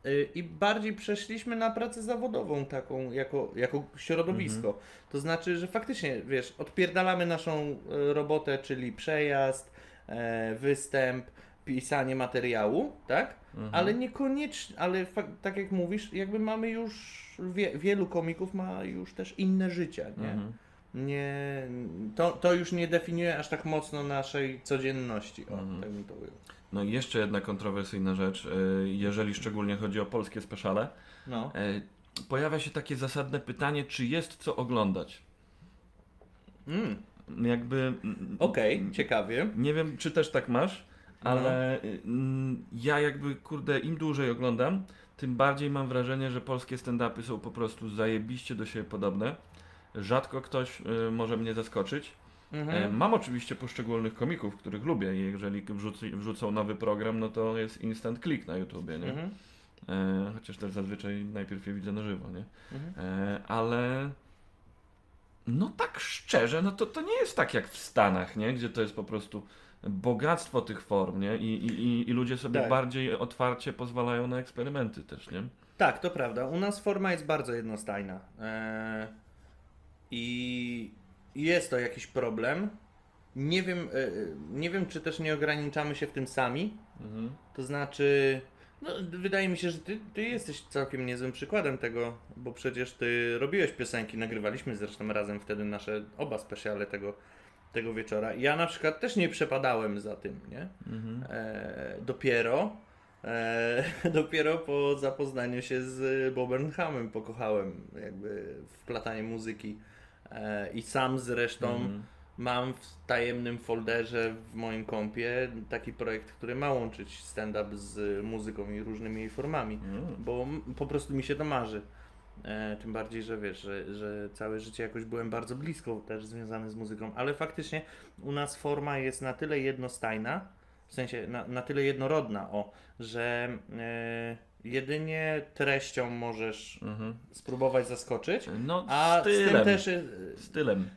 [0.05, 4.79] Y, I bardziej przeszliśmy na pracę zawodową, taką jako, jako środowisko.
[5.11, 9.71] To znaczy, że faktycznie, wiesz, odpierdalamy naszą e, robotę, czyli przejazd,
[10.07, 11.25] e, występ,
[11.67, 13.35] pisanie materiału, tak?
[13.55, 13.75] Mhm.
[13.75, 15.05] Ale niekoniecznie, ale
[15.41, 16.93] tak jak mówisz, jakby mamy już,
[17.39, 20.31] wie, wielu komików ma już też inne życie, nie?
[20.31, 20.53] Mhm.
[20.93, 21.67] nie
[22.15, 25.81] to, to już nie definiuje aż tak mocno naszej codzienności, o, Mhm.
[25.81, 26.33] tak bym to ujął.
[26.73, 28.49] No i jeszcze jedna kontrowersyjna rzecz, y,
[28.89, 30.87] jeżeli szczególnie chodzi o polskie speciale.
[31.27, 31.51] No.
[31.55, 31.81] E,
[32.29, 35.21] Pojawia się takie zasadne pytanie, czy jest co oglądać.
[36.67, 36.95] Mm,
[37.47, 37.77] Jakby.
[38.03, 39.49] mm, Okej, ciekawie.
[39.55, 40.85] Nie wiem, czy też tak masz.
[41.23, 44.83] Ale y, mm, ja jakby, kurde, im dłużej oglądam,
[45.17, 49.35] tym bardziej mam wrażenie, że polskie stand-upy są po prostu zajebiście do siebie podobne.
[49.95, 52.07] Rzadko ktoś y, może mnie zaskoczyć.
[52.07, 52.97] E, Mhm.
[52.97, 57.81] Mam oczywiście poszczególnych komików, których lubię i jeżeli wrzuci, wrzucą nowy program, no to jest
[57.81, 59.09] instant click na YouTubie, nie?
[59.09, 59.29] Mhm.
[59.89, 62.43] E, chociaż też zazwyczaj najpierw je widzę na żywo, nie?
[62.71, 63.05] Mhm.
[63.07, 64.09] E, ale
[65.47, 68.53] no tak szczerze, no to to nie jest tak jak w Stanach, nie?
[68.53, 69.43] Gdzie to jest po prostu
[69.89, 71.37] bogactwo tych form, nie?
[71.37, 72.69] I, i, i- ludzie sobie Tak.
[72.69, 75.43] bardziej otwarcie pozwalają na eksperymenty też, nie?
[75.77, 76.45] Tak, to prawda.
[76.47, 78.19] U nas forma jest bardzo jednostajna.
[78.41, 79.07] Eee,
[80.11, 80.91] I
[81.35, 82.69] jest to jakiś problem.
[83.35, 84.07] Nie wiem, e,
[84.59, 86.77] nie wiem, czy też nie ograniczamy się w tym sami.
[87.01, 87.29] Mhm.
[87.55, 88.41] To znaczy,
[88.81, 93.37] no, wydaje mi się, że ty, ty jesteś całkiem niezłym przykładem tego, bo przecież ty
[93.39, 97.13] robiłeś piosenki, nagrywaliśmy zresztą razem wtedy nasze oba specjale tego,
[97.77, 98.33] tego wieczora.
[98.33, 100.67] Ja na przykład też nie przepadałem za tym, nie?
[100.93, 101.23] Mhm.
[101.29, 102.71] E, dopiero,
[103.23, 103.83] e,
[104.19, 109.77] dopiero po zapoznaniu się z Bobem Hamem pokochałem jakby wplatanie muzyki.
[110.31, 112.03] E, I sam zresztą Mhm.
[112.37, 118.71] mam w tajemnym folderze w moim kompie taki projekt, który ma łączyć stand-up z muzyką
[118.71, 120.15] i różnymi jej formami, Mhm.
[120.19, 121.81] bo po prostu mi się to marzy.
[122.43, 126.71] E, tym bardziej, że wiesz, że, że całe życie jakoś byłem bardzo blisko też związany
[126.71, 127.81] z muzyką, ale faktycznie
[128.21, 130.47] u nas forma jest na tyle jednostajna,
[130.87, 137.17] w sensie na, na tyle jednorodna, o, że e, jedynie treścią możesz Mhm.
[137.31, 139.55] spróbować zaskoczyć, No, a z stylem.
[139.55, 139.87] tym też.
[139.87, 140.03] e,
[140.37, 140.89] Stylem.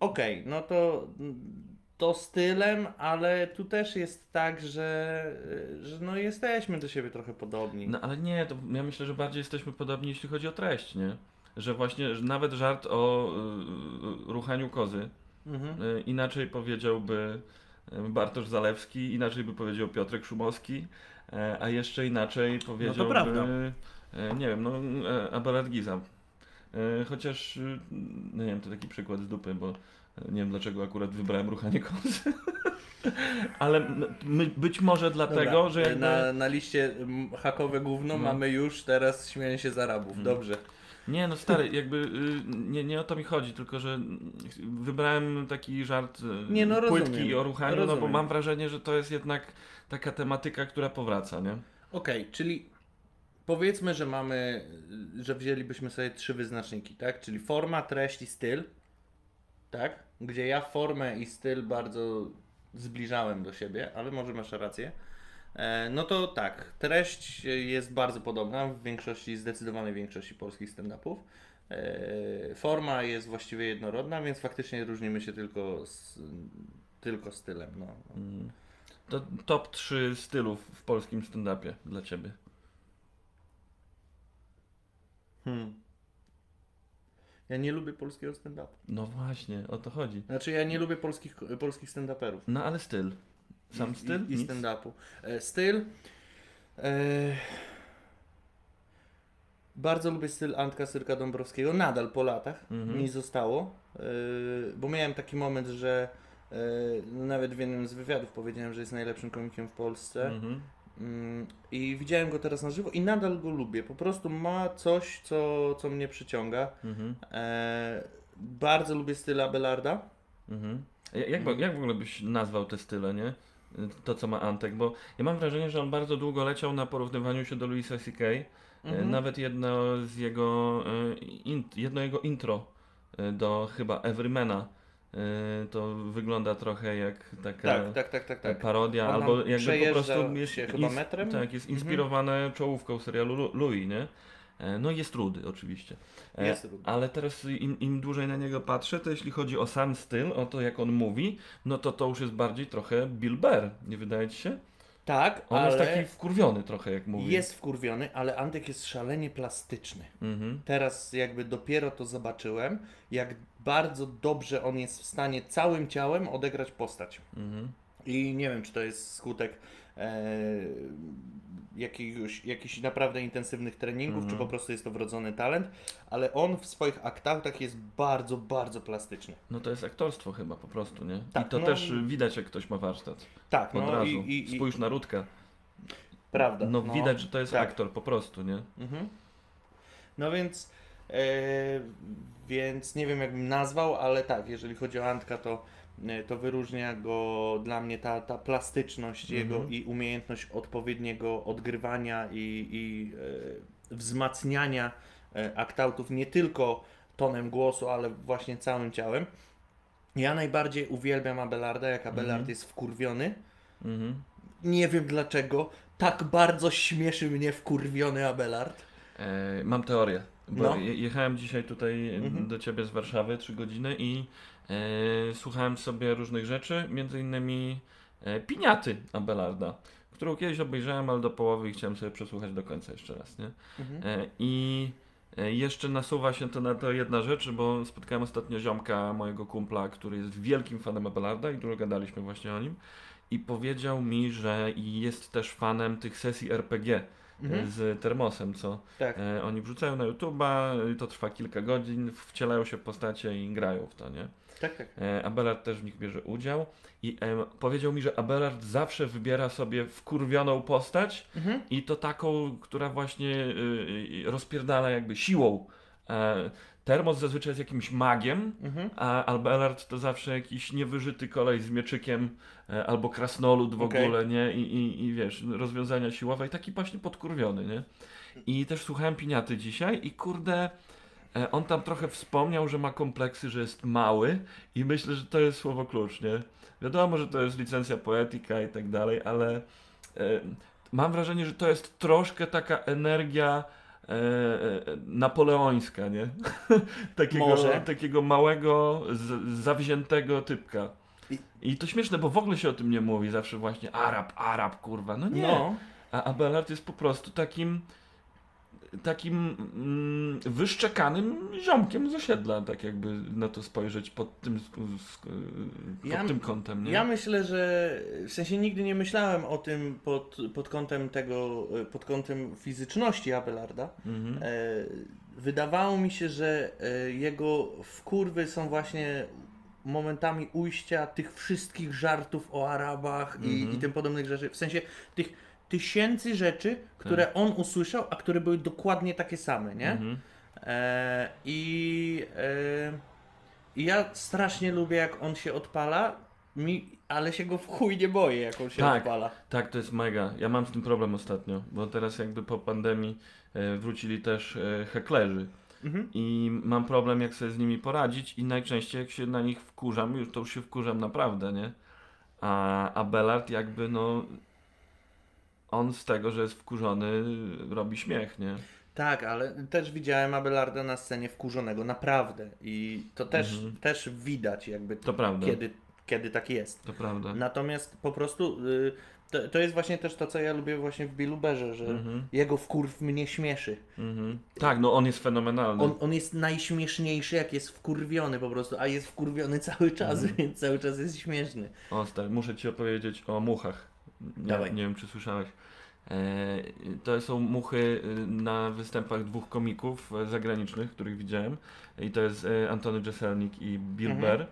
[0.00, 1.08] Okej, no to,
[2.02, 5.24] to stylem, ale tu też jest tak, że,
[5.82, 7.88] że no jesteśmy do siebie trochę podobni.
[7.88, 11.16] No ale nie, to ja myślę, że bardziej jesteśmy podobni, jeśli chodzi o treść, nie?
[11.56, 13.32] Że właśnie, że nawet żart o
[14.28, 15.08] y, ruchaniu kozy
[15.46, 15.82] Mhm.
[15.82, 17.40] y, inaczej powiedziałby
[17.92, 20.86] y, Bartosz Zalewski, inaczej by powiedział Piotrek Szumowski,
[21.60, 23.46] a jeszcze inaczej powiedziałby, prawda.
[24.14, 24.72] e, nie wiem, no
[25.10, 26.00] e, Abelard Giza.
[27.00, 27.78] E, Chociaż, y,
[28.32, 29.72] no nie wiem, to taki przykład z dupy, bo
[30.28, 32.20] nie wiem dlaczego akurat wybrałem ruchanie kozy.
[33.58, 33.80] Ale
[34.24, 35.96] my, być może dlatego, Dobra, że jakby...
[36.00, 36.94] na, na liście
[37.38, 38.24] hakowe gówno No.
[38.24, 40.16] mamy już teraz śmieję się z Arabów.
[40.18, 40.24] Mhm.
[40.24, 40.56] Dobrze.
[41.08, 44.00] Nie, no stary, jakby y, nie, nie o to mi chodzi, tylko że
[44.80, 48.10] wybrałem taki żart y, Nie, no rozumiem, płytki o ruchaniu, no bo rozumiem.
[48.12, 49.52] mam wrażenie, że to jest jednak
[49.88, 51.56] taka tematyka, która powraca, nie?
[51.92, 52.66] Okej, czyli
[53.46, 54.64] powiedzmy, że mamy,
[55.20, 57.20] że wzięlibyśmy sobie trzy wyznaczniki, tak?
[57.20, 58.62] Czyli forma, treść i styl,
[59.72, 60.02] tak?
[60.20, 62.26] Gdzie ja formę i styl bardzo
[62.74, 64.92] zbliżałem do siebie, ale może masz rację.
[65.54, 71.16] E, no to tak, treść jest bardzo podobna w większości, zdecydowanej większości polskich stand-upów.
[71.70, 76.18] E, forma jest właściwie jednorodna, więc faktycznie różnimy się tylko, z,
[77.00, 77.70] tylko stylem.
[77.76, 77.86] No.
[78.16, 78.50] Mm.
[79.08, 82.30] To top 3 stylów w polskim stand-upie dla ciebie.
[85.44, 85.74] Hmm.
[87.52, 88.66] Ja nie lubię polskiego stand-upu.
[88.88, 90.20] No właśnie, o to chodzi.
[90.26, 92.40] Znaczy ja nie lubię polskich, polskich stand-uperów.
[92.48, 93.12] No ale styl.
[93.70, 94.26] Sam I- styl?
[94.28, 94.92] I, i stand-upu.
[95.22, 95.84] E, styl.
[96.78, 96.92] E,
[99.76, 102.98] bardzo lubię styl Antka Syrka Dąbrowskiego, nadal po latach Mhm.
[102.98, 104.02] mi zostało, e,
[104.76, 106.08] bo miałem taki moment, że
[106.52, 106.56] e,
[107.12, 110.60] nawet w jednym z wywiadów powiedziałem, że jest najlepszym komikiem w Polsce Mhm.
[111.00, 113.82] Mm, i widziałem go teraz na żywo i nadal go lubię.
[113.82, 116.70] Po prostu ma coś, co, co mnie przyciąga.
[116.84, 117.14] Mhm.
[117.32, 118.04] E,
[118.36, 120.02] bardzo lubię styl Abelarda.
[120.48, 120.82] Mhm.
[121.12, 123.34] Jak, jak, jak w ogóle byś nazwał te style, nie?
[124.04, 127.44] To, co ma Antek, bo ja mam wrażenie, że on bardzo długo leciał na porównywaniu
[127.44, 128.24] się do Louisa C.K.
[128.24, 128.44] E,
[128.84, 129.10] Mhm.
[129.10, 130.82] Nawet jedno z jego,
[131.46, 132.66] e, jedno jego intro
[133.18, 134.68] e, do chyba Everymana
[135.70, 138.58] to wygląda trochę jak taka Tak, tak, tak, tak, tak.
[138.58, 141.30] parodia, On albo jakby po prostu jest, się chyba metrem?
[141.30, 141.78] Tak, jest Mhm.
[141.78, 144.06] inspirowane czołówką serialu Lu- Louis, nie?
[144.58, 145.96] E, No jest rudy oczywiście.
[146.38, 146.78] E, Jest rudy.
[146.86, 150.46] Ale teraz im, im dłużej na niego patrzę, to jeśli chodzi o sam styl, o
[150.46, 154.28] to jak on mówi, no to to już jest bardziej trochę Bill Burr, nie wydaje
[154.28, 154.58] ci się?
[155.04, 157.32] Tak, On ale jest taki wkurwiony trochę jak mówi.
[157.32, 160.04] jest wkurwiony, ale Antek jest szalenie plastyczny.
[160.22, 160.60] Mhm.
[160.64, 162.78] Teraz jakby dopiero to zobaczyłem,
[163.10, 167.20] jak bardzo dobrze on jest w stanie całym ciałem odegrać postać.
[167.36, 167.68] Mhm.
[168.06, 169.58] I nie wiem, czy to jest skutek
[169.96, 170.22] e,
[171.76, 174.30] jakiegoś, jakichś naprawdę intensywnych treningów, Mhm.
[174.32, 175.68] czy po prostu jest to wrodzony talent,
[176.10, 179.34] ale on w swoich aktach jest bardzo, bardzo plastyczny.
[179.50, 181.20] No to jest aktorstwo chyba po prostu, nie?
[181.32, 183.26] Tak, I to no też widać jak ktoś ma warsztat.
[183.50, 184.06] Tak, Od no razu.
[184.06, 185.24] i, i, Spójrz na Rudka.
[186.30, 186.66] prawda.
[186.66, 187.68] No, widać, że to jest tak.
[187.68, 188.62] aktor po prostu, nie?
[188.78, 189.08] Mhm.
[190.18, 190.70] No więc,
[192.48, 195.64] więc nie wiem jakbym nazwał, ale tak, jeżeli chodzi o Antka, to,
[196.08, 199.40] e, to wyróżnia go dla mnie ta, ta plastyczność Mhm.
[199.40, 203.12] jego i umiejętność odpowiedniego odgrywania i, i
[203.90, 204.92] e, wzmacniania
[205.36, 206.84] e, aktautów nie tylko
[207.16, 209.26] tonem głosu, ale właśnie całym ciałem.
[210.16, 212.48] Ja najbardziej uwielbiam Abelarda, jak Abelard Mhm.
[212.48, 213.34] jest wkurwiony.
[213.84, 214.22] Mhm.
[214.64, 218.82] Nie wiem dlaczego, tak bardzo śmieszy mnie wkurwiony Abelard.
[219.18, 220.22] E, mam teorię.
[220.52, 220.76] Bo No.
[220.76, 222.48] je- jechałem dzisiaj tutaj Mhm.
[222.48, 224.24] do ciebie z Warszawy 3 godziny i
[224.70, 227.80] e, słuchałem sobie różnych rzeczy, między innymi
[228.20, 229.74] e, Piniaty Abelarda,
[230.12, 233.50] którą kiedyś obejrzałem, ale do połowy i chciałem sobie przesłuchać do końca jeszcze raz, nie?
[233.80, 234.02] Mhm.
[234.20, 234.90] E, I
[235.36, 239.88] e, jeszcze nasuwa się to na to jedna rzecz, bo spotkałem ostatnio ziomka, mojego kumpla,
[239.88, 242.74] który jest wielkim fanem Abelarda i dużo gadaliśmy właśnie o nim.
[243.30, 247.02] I powiedział mi, że jest też fanem tych sesji RPG
[247.42, 247.70] Mhm.
[247.70, 249.18] z termosem, co Tak.
[249.18, 253.52] e, oni wrzucają na YouTube'a, e, to trwa kilka godzin, wcielają się w postacie i
[253.54, 254.28] grają w to, nie?
[254.60, 254.86] Tak, tak.
[255.00, 256.66] E, Abelard też w nich bierze udział
[257.02, 261.60] i e, powiedział mi, że Abelard zawsze wybiera sobie wkurwioną postać Mhm.
[261.70, 265.66] i to taką, która właśnie y, y, rozpierdala jakby siłą.
[266.84, 268.90] Termos zazwyczaj jest jakimś magiem, Mhm.
[268.96, 272.36] a Albelard to zawsze jakiś niewyżyty kolej z mieczykiem
[272.70, 274.04] e, albo krasnolud w Okej.
[274.04, 274.52] ogóle, nie?
[274.52, 277.82] I, i, I wiesz, rozwiązania siłowe i taki właśnie podkurwiony, nie?
[278.46, 280.70] I też słuchałem Piniaty dzisiaj i kurde,
[281.36, 284.38] e, on tam trochę wspomniał, że ma kompleksy, że jest mały
[284.74, 286.42] i myślę, że to jest słowo klucz, nie?
[286.82, 289.60] Wiadomo, że to jest licencja poetyka i tak dalej, ale e,
[290.92, 293.64] mam wrażenie, że to jest troszkę taka energia
[295.06, 296.28] napoleońska, nie?
[297.16, 297.80] takiego, Może.
[297.80, 300.88] takiego małego, z, zawziętego typka.
[301.30, 304.32] I- I to śmieszne, bo w ogóle się o tym nie mówi, zawsze właśnie Arab,
[304.36, 305.42] Arab, kurwa, no nie.
[305.42, 305.74] No,
[306.12, 307.80] A Abelard jest po prostu takim
[309.02, 316.24] takim mm, wyszczekanym ziomkiem z osiedla, tak jakby na to spojrzeć pod tym, pod Ja-
[316.24, 316.90] tym kątem, nie?
[316.92, 317.90] ja myślę, że
[318.28, 323.88] w sensie nigdy nie myślałem o tym pod, pod kątem tego, pod kątem fizyczności Abelarda.
[324.06, 324.38] Mhm.
[324.42, 324.48] E,
[325.36, 329.26] wydawało mi się, że e, jego wkurwy są właśnie
[329.84, 333.72] momentami ujścia tych wszystkich żartów o Arabach i, Mhm.
[333.72, 334.50] i tym podobnych rzeczy.
[334.50, 334.80] W sensie
[335.14, 335.32] tych
[335.72, 339.92] tysięcy rzeczy, które on usłyszał, a które były dokładnie takie same, nie?
[339.92, 340.18] Mhm.
[340.62, 342.92] E, I e,
[343.76, 346.16] ja strasznie lubię, jak on się odpala,
[346.56, 349.02] mi, ale się go w chuj nie boję, jak on się Tak.
[349.02, 349.30] odpala.
[349.48, 350.34] Tak, to jest mega.
[350.38, 353.18] Ja mam z tym problem ostatnio, bo teraz jakby po pandemii
[353.54, 355.46] e, wrócili też e, heklerzy
[355.84, 356.08] Mhm.
[356.14, 360.16] i mam problem jak sobie z nimi poradzić i najczęściej jak się na nich wkurzam,
[360.16, 361.72] już to już się wkurzam naprawdę, nie?
[362.40, 364.24] A Abelard jakby no
[365.72, 367.22] on z tego, że jest wkurzony
[367.70, 368.56] robi śmiech, nie?
[368.94, 372.50] Tak, ale też widziałem Abelarda na scenie wkurzonego, naprawdę.
[372.60, 373.76] I to też, Mhm.
[373.76, 375.46] też widać, jakby To prawda.
[375.46, 375.70] kiedy,
[376.06, 376.82] kiedy tak jest.
[376.84, 377.34] To prawda.
[377.34, 378.92] Natomiast po prostu y,
[379.30, 382.26] to, to jest właśnie też to, co ja lubię właśnie w Billu Berze, że Mhm.
[382.32, 383.76] jego wkurw mnie śmieszy.
[383.98, 384.38] Mhm.
[384.60, 385.82] Tak, no on jest fenomenalny.
[385.82, 390.34] On, on jest najśmieszniejszy, jak jest wkurwiony po prostu, a jest wkurwiony cały czas, Mhm.
[390.36, 391.68] więc cały czas jest śmieszny.
[391.90, 393.91] O, stary, muszę ci opowiedzieć o muchach.
[394.36, 394.74] Nie, Dawaj.
[394.74, 395.48] nie wiem, czy słyszałeś.
[396.10, 396.16] E,
[397.04, 401.56] to są muchy y, na występach dwóch komików e, zagranicznych, których widziałem.
[401.98, 404.38] I to jest e, Antony Jeselnik i Bill Mhm.
[404.38, 404.46] Burr.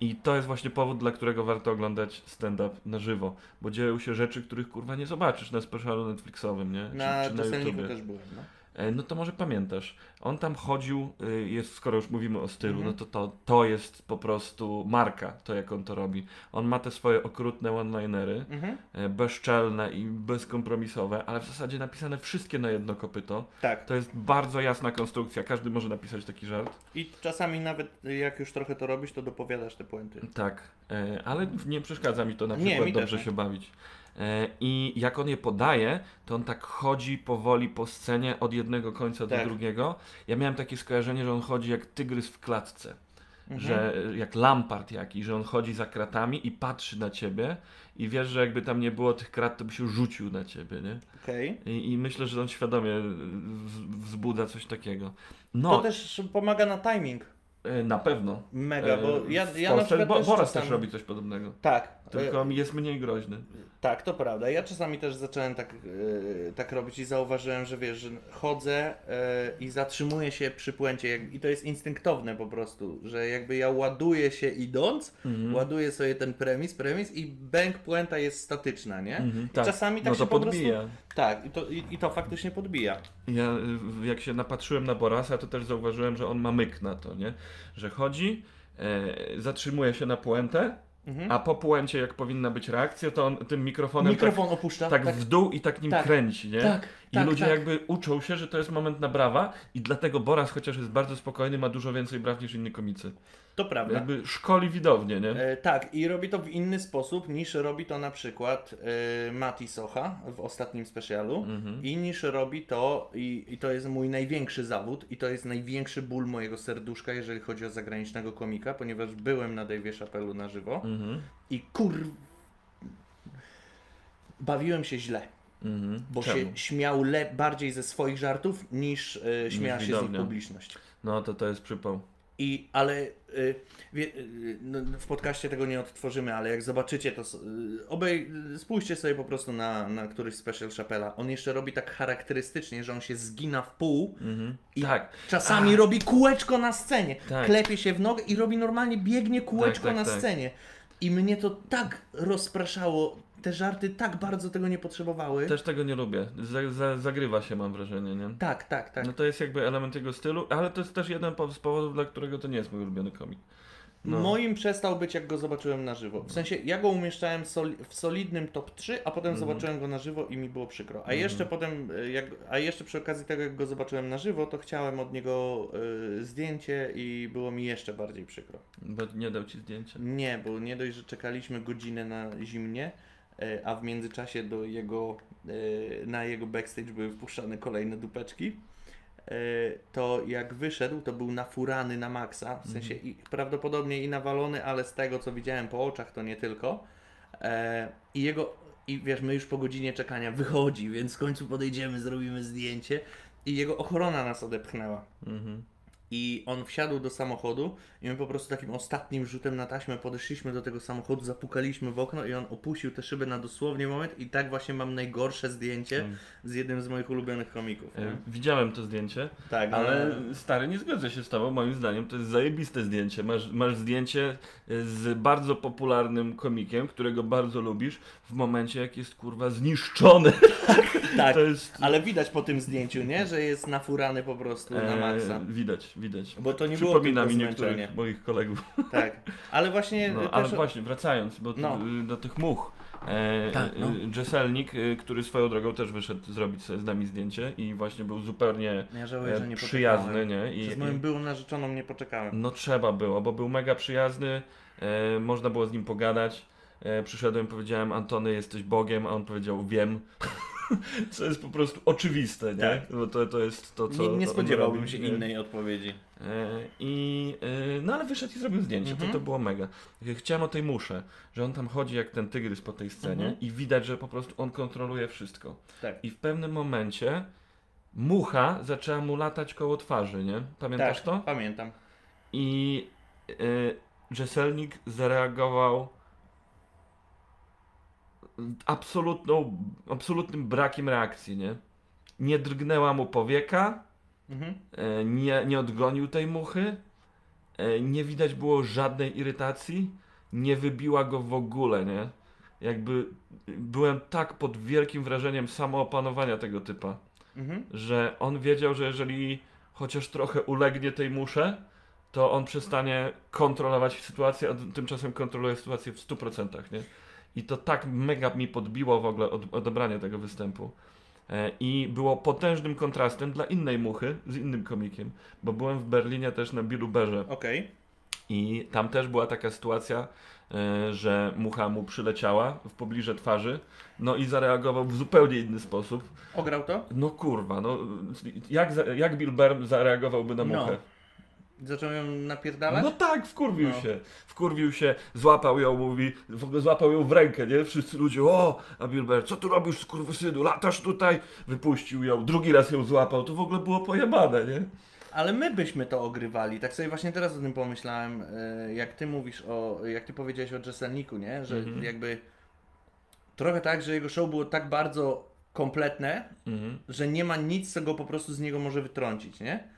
[0.00, 3.36] I to jest właśnie powód, dla którego warto oglądać stand-up na żywo.
[3.62, 6.88] Bo dzieją się rzeczy, których kurwa nie zobaczysz na specialu Netflixowym, nie?
[6.94, 8.20] Na czy, czy na też byłem.
[8.36, 8.42] No.
[8.76, 12.74] E, No to może pamiętasz, on tam chodził, y, jest, skoro już mówimy o stylu,
[12.78, 12.86] Mhm.
[12.86, 16.26] no to, to to jest po prostu marka, to jak on to robi.
[16.52, 18.76] On ma te swoje okrutne one-linery, Mhm.
[18.92, 23.44] e, bezczelne i bezkompromisowe, ale w zasadzie napisane wszystkie na jedno kopyto.
[23.60, 23.84] Tak.
[23.84, 26.70] To jest bardzo jasna konstrukcja, każdy może napisać taki żart.
[26.94, 30.20] I czasami nawet jak już trochę to robisz, to dopowiadasz te puenty.
[30.34, 33.22] Tak, e, ale nie przeszkadza mi to na Nie, przykład też dobrze nie.
[33.24, 33.70] się bawić.
[34.18, 38.92] E, I jak on je podaje, to on tak chodzi powoli po scenie od jednego
[38.92, 39.44] końca do Tak.
[39.46, 39.94] drugiego.
[40.28, 42.94] Ja miałem takie skojarzenie, że on chodzi jak tygrys w klatce.
[43.50, 43.60] Mhm.
[43.60, 47.56] Że e, jak lampart jakiś, że on chodzi za kratami i patrzy na ciebie
[47.96, 50.80] i wiesz, że jakby tam nie było tych krat, to by się rzucił na ciebie,
[50.80, 51.00] nie?
[51.22, 51.60] Okej.
[51.66, 52.92] I, i myślę, że on świadomie
[53.88, 55.06] wzbudza coś takiego.
[55.08, 55.14] To
[55.54, 57.24] No, też pomaga na timing.
[57.66, 58.42] E, na pewno.
[58.52, 60.62] Mega, bo E, ja, ja na przykład Bo- też Boras czasami...
[60.62, 61.52] też robi coś podobnego.
[61.62, 61.96] Tak.
[62.10, 63.36] Tylko e, jest mniej groźny.
[63.80, 64.50] Tak, to prawda.
[64.50, 65.74] Ja czasami też zacząłem tak,
[66.54, 68.94] tak robić i zauważyłem, że wiesz, że chodzę
[69.60, 73.70] i zatrzymuję się przy puencie jak, i to jest instynktowne po prostu, że jakby ja
[73.70, 75.54] ładuję się idąc, Mhm.
[75.54, 79.16] ładuję sobie ten premis, premis i bęk puenta jest statyczna, nie?
[79.16, 79.66] Mhm, tak.
[79.66, 80.80] czasami tak no się to po podbija.
[80.80, 80.96] prostu...
[81.16, 82.96] Tak, i to, i, i to faktycznie podbija.
[83.28, 83.44] Ja
[84.02, 87.14] y, jak się napatrzyłem na Borasa, to też zauważyłem, że on ma myk na to,
[87.14, 87.34] nie?
[87.76, 88.42] Że chodzi,
[88.78, 90.76] e, zatrzymuje się na puentę,
[91.06, 91.32] Mhm.
[91.32, 94.90] a po puencie, jak powinna być reakcja, to on tym mikrofonem Mikrofon opuszcza.
[94.90, 96.04] tak, tak w dół i tak nim Tak.
[96.04, 96.60] kręci, nie?
[96.60, 97.54] tak, I tak, ludzie tak.
[97.54, 101.16] jakby uczą się, że to jest moment na brawa i dlatego Boras, chociaż jest bardzo
[101.16, 103.12] spokojny, ma dużo więcej braw niż inni komicy.
[103.54, 103.94] To prawda.
[103.94, 105.30] Jakby szkoli widownię, nie?
[105.30, 108.74] E, tak, i robi to w inny sposób niż robi to na przykład
[109.28, 111.44] e, Mati Socha w ostatnim specjalu.
[111.44, 111.84] Mhm.
[111.84, 116.02] I niż robi to, i, i to jest mój największy zawód, i to jest największy
[116.02, 120.74] ból mojego serduszka, jeżeli chodzi o zagranicznego komika, ponieważ byłem na Dave'ie Chappelle'u na żywo
[120.84, 121.22] Mhm.
[121.50, 121.94] i kur...
[124.40, 125.28] Bawiłem się źle,
[125.64, 126.02] Mhm.
[126.10, 126.36] bo Czemu?
[126.36, 129.16] się śmiał le- bardziej ze swoich żartów niż
[129.46, 130.20] e, śmiała się z widownia.
[130.20, 130.74] publiczność.
[131.04, 132.00] No to to jest przypał.
[132.38, 133.54] I, ale y,
[133.92, 137.34] wie, y, no, w podcaście tego nie odtworzymy, ale jak zobaczycie to, s-
[137.82, 141.16] y, obej, y, spójrzcie sobie po prostu na, na któryś special Chappella.
[141.16, 144.56] On jeszcze robi tak charakterystycznie, że on się zgina w pół Mhm.
[144.76, 145.12] i Tak.
[145.28, 147.16] czasami robi kółeczko na scenie.
[147.28, 147.46] Tak.
[147.46, 150.20] Klepie się w nogę i robi normalnie, biegnie kółeczko Tak, tak, na tak.
[150.20, 150.50] scenie.
[151.00, 155.46] I mnie to tak rozpraszało, te żarty tak bardzo tego nie potrzebowały.
[155.46, 156.26] Też tego nie lubię.
[156.42, 158.30] Za, za, zagrywa się, mam wrażenie, nie?
[158.38, 159.06] Tak, tak, tak.
[159.06, 162.04] No to jest jakby element jego stylu, ale to jest też jeden z powodów, dla
[162.04, 163.38] którego to nie jest mój ulubiony komik.
[164.04, 164.20] No.
[164.20, 166.22] Moim przestał być, jak go zobaczyłem na żywo.
[166.22, 169.48] W sensie, ja go umieszczałem soli- w solidnym top 3, a potem Mhm.
[169.48, 170.98] zobaczyłem go na żywo i mi było przykro.
[171.00, 171.18] A Mhm.
[171.20, 174.58] jeszcze potem, y, jak, a jeszcze przy okazji tego, jak go zobaczyłem na żywo, to
[174.58, 175.68] chciałem od niego
[176.20, 178.58] y, zdjęcie i było mi jeszcze bardziej przykro.
[178.82, 179.98] Bo nie dał ci zdjęcia.
[180.02, 182.92] Nie, bo nie dość, że czekaliśmy godzinę na zimnie,
[183.64, 185.16] a w międzyczasie do jego,
[185.48, 188.56] y, na jego backstage były wpuszczane kolejne dupeczki.
[189.32, 194.64] y, To jak wyszedł, to był nafurany na maksa, w sensie i prawdopodobnie i nawalony,
[194.64, 196.84] ale z tego co widziałem po oczach, to nie tylko.
[197.40, 202.00] E, I jego, i wiesz, my już po godzinie czekania wychodzi, więc w końcu podejdziemy,
[202.00, 203.00] zrobimy zdjęcie.
[203.46, 205.04] I jego ochrona nas odepchnęła.
[205.26, 205.62] Mhm.
[206.10, 210.52] I on wsiadł do samochodu i my po prostu takim ostatnim rzutem na taśmę podeszliśmy
[210.52, 214.26] do tego samochodu, zapukaliśmy w okno i on opuścił tę szybę na dosłownie moment i
[214.30, 216.16] tak właśnie mam najgorsze zdjęcie Mm.
[216.44, 217.98] z jednym z moich ulubionych komików.
[217.98, 218.16] E?
[218.26, 222.16] Widziałem to zdjęcie, Tak, ale no, stary, nie zgodzę się z tobą, moim zdaniem to
[222.16, 223.22] jest zajebiste zdjęcie.
[223.22, 224.36] Masz, masz zdjęcie
[224.68, 227.98] e, z bardzo popularnym komikiem, którego bardzo lubisz,
[228.30, 230.32] w momencie jak jest kurwa zniszczony.
[231.16, 231.34] tak.
[231.34, 231.78] To jest...
[231.80, 233.26] Ale widać po tym zdjęciu, nie?
[233.26, 235.40] Że jest nafurany po prostu na e, maksa.
[235.48, 236.36] widać, widać.
[236.38, 238.64] Bo to nie było Przypomina tylko mi niektórych moich kolegów.
[238.92, 239.20] Tak.
[239.50, 240.28] Ale właśnie No, też...
[240.32, 241.78] ale właśnie, wracając bo No.
[242.06, 242.58] do tych much.
[243.08, 243.86] E, Tak, no.
[243.86, 248.04] y, Jesselnik, y, który swoją drogą też wyszedł zrobić sobie z nami zdjęcie i właśnie
[248.04, 250.54] był zupełnie Ja żałuję, że e, nie przyjazny, nie?
[250.54, 252.40] I, Z moją byłą narzeczoną nie poczekałem.
[252.40, 254.42] no trzeba było, bo był mega przyjazny,
[254.82, 256.46] e, można było z nim pogadać.
[256.82, 260.00] E, przyszedłem, powiedziałem Antony jesteś Bogiem, a on powiedział wiem.
[261.10, 262.60] Co jest po prostu oczywiste, nie?
[262.60, 262.80] Tak.
[262.90, 265.08] Bo to, to jest to, co Nie, nie spodziewałbym robi, się nie?
[265.08, 265.88] innej odpowiedzi.
[266.20, 266.48] E,
[266.80, 269.10] I, e, no ale wyszedł i zrobił zdjęcie, Mhm.
[269.12, 269.68] to, to było mega.
[270.14, 271.02] Chciałem o tej musze,
[271.32, 273.40] że on tam chodzi jak ten tygrys po tej scenie Mhm.
[273.40, 275.56] i widać, że po prostu on kontroluje wszystko.
[275.82, 275.94] Tak.
[276.04, 277.24] I w pewnym momencie
[277.94, 280.42] mucha zaczęła mu latać koło twarzy, nie?
[280.58, 281.18] Pamiętasz tak, to?
[281.24, 281.70] pamiętam.
[282.32, 282.86] I
[283.30, 283.34] e,
[284.18, 285.88] Jesselnik zareagował
[288.66, 289.56] absolutną,
[289.90, 291.54] absolutnym brakiem reakcji, nie?
[292.20, 293.82] Nie drgnęła mu powieka,
[294.30, 294.54] Mhm.
[294.76, 296.76] E, nie, nie odgonił tej muchy,
[297.58, 299.90] e, nie widać było żadnej irytacji,
[300.32, 302.08] nie wybiła go w ogóle, nie?
[302.60, 303.06] Jakby
[303.48, 306.96] byłem tak pod wielkim wrażeniem samoopanowania tego typa,
[307.36, 307.64] Mhm.
[307.70, 309.38] że on wiedział, że jeżeli
[309.72, 311.56] chociaż trochę ulegnie tej musze,
[312.12, 316.82] to on przestanie kontrolować sytuację, a tymczasem kontroluje sytuację w 100%, nie?
[317.36, 320.70] I to tak mega mi podbiło w ogóle od, odebranie tego występu.
[321.30, 325.10] E, I było potężnym kontrastem dla innej muchy z innym komikiem,
[325.42, 327.68] bo byłem w Berlinie też na Billu Berze Okej.
[328.28, 330.08] i tam też była taka sytuacja,
[330.54, 333.60] e, że mucha mu przyleciała w pobliże twarzy,
[333.98, 336.08] no i zareagował w zupełnie inny sposób.
[336.34, 336.84] Ograł to?
[336.90, 337.78] No kurwa, no
[338.50, 340.66] jak, jak Bill Burr zareagowałby na No.
[341.62, 342.84] Zaczął ją napierdalać?
[342.84, 343.80] No tak, wkurwił No.
[343.80, 343.98] się.
[344.26, 347.64] Wkurwił się, złapał ją, mówi, w ogóle złapał ją w rękę, nie?
[347.64, 351.20] Wszyscy ludzie, o, a Bill Burr, co tu robisz, skurwysynu, latasz tutaj?
[351.48, 354.62] Wypuścił ją, drugi raz ją złapał, to w ogóle było pojebane, nie?
[355.12, 356.60] Ale my byśmy to ogrywali.
[356.60, 360.52] Tak sobie właśnie teraz o tym pomyślałem, e, jak ty mówisz o, jak ty powiedziałeś
[360.52, 361.44] o Jesselniku, nie?
[361.44, 361.84] Że Mhm.
[361.84, 362.18] jakby
[363.36, 366.78] trochę tak, że jego show było tak bardzo kompletne, Mhm.
[366.88, 369.75] że nie ma nic, co go po prostu z niego może wytrącić, nie?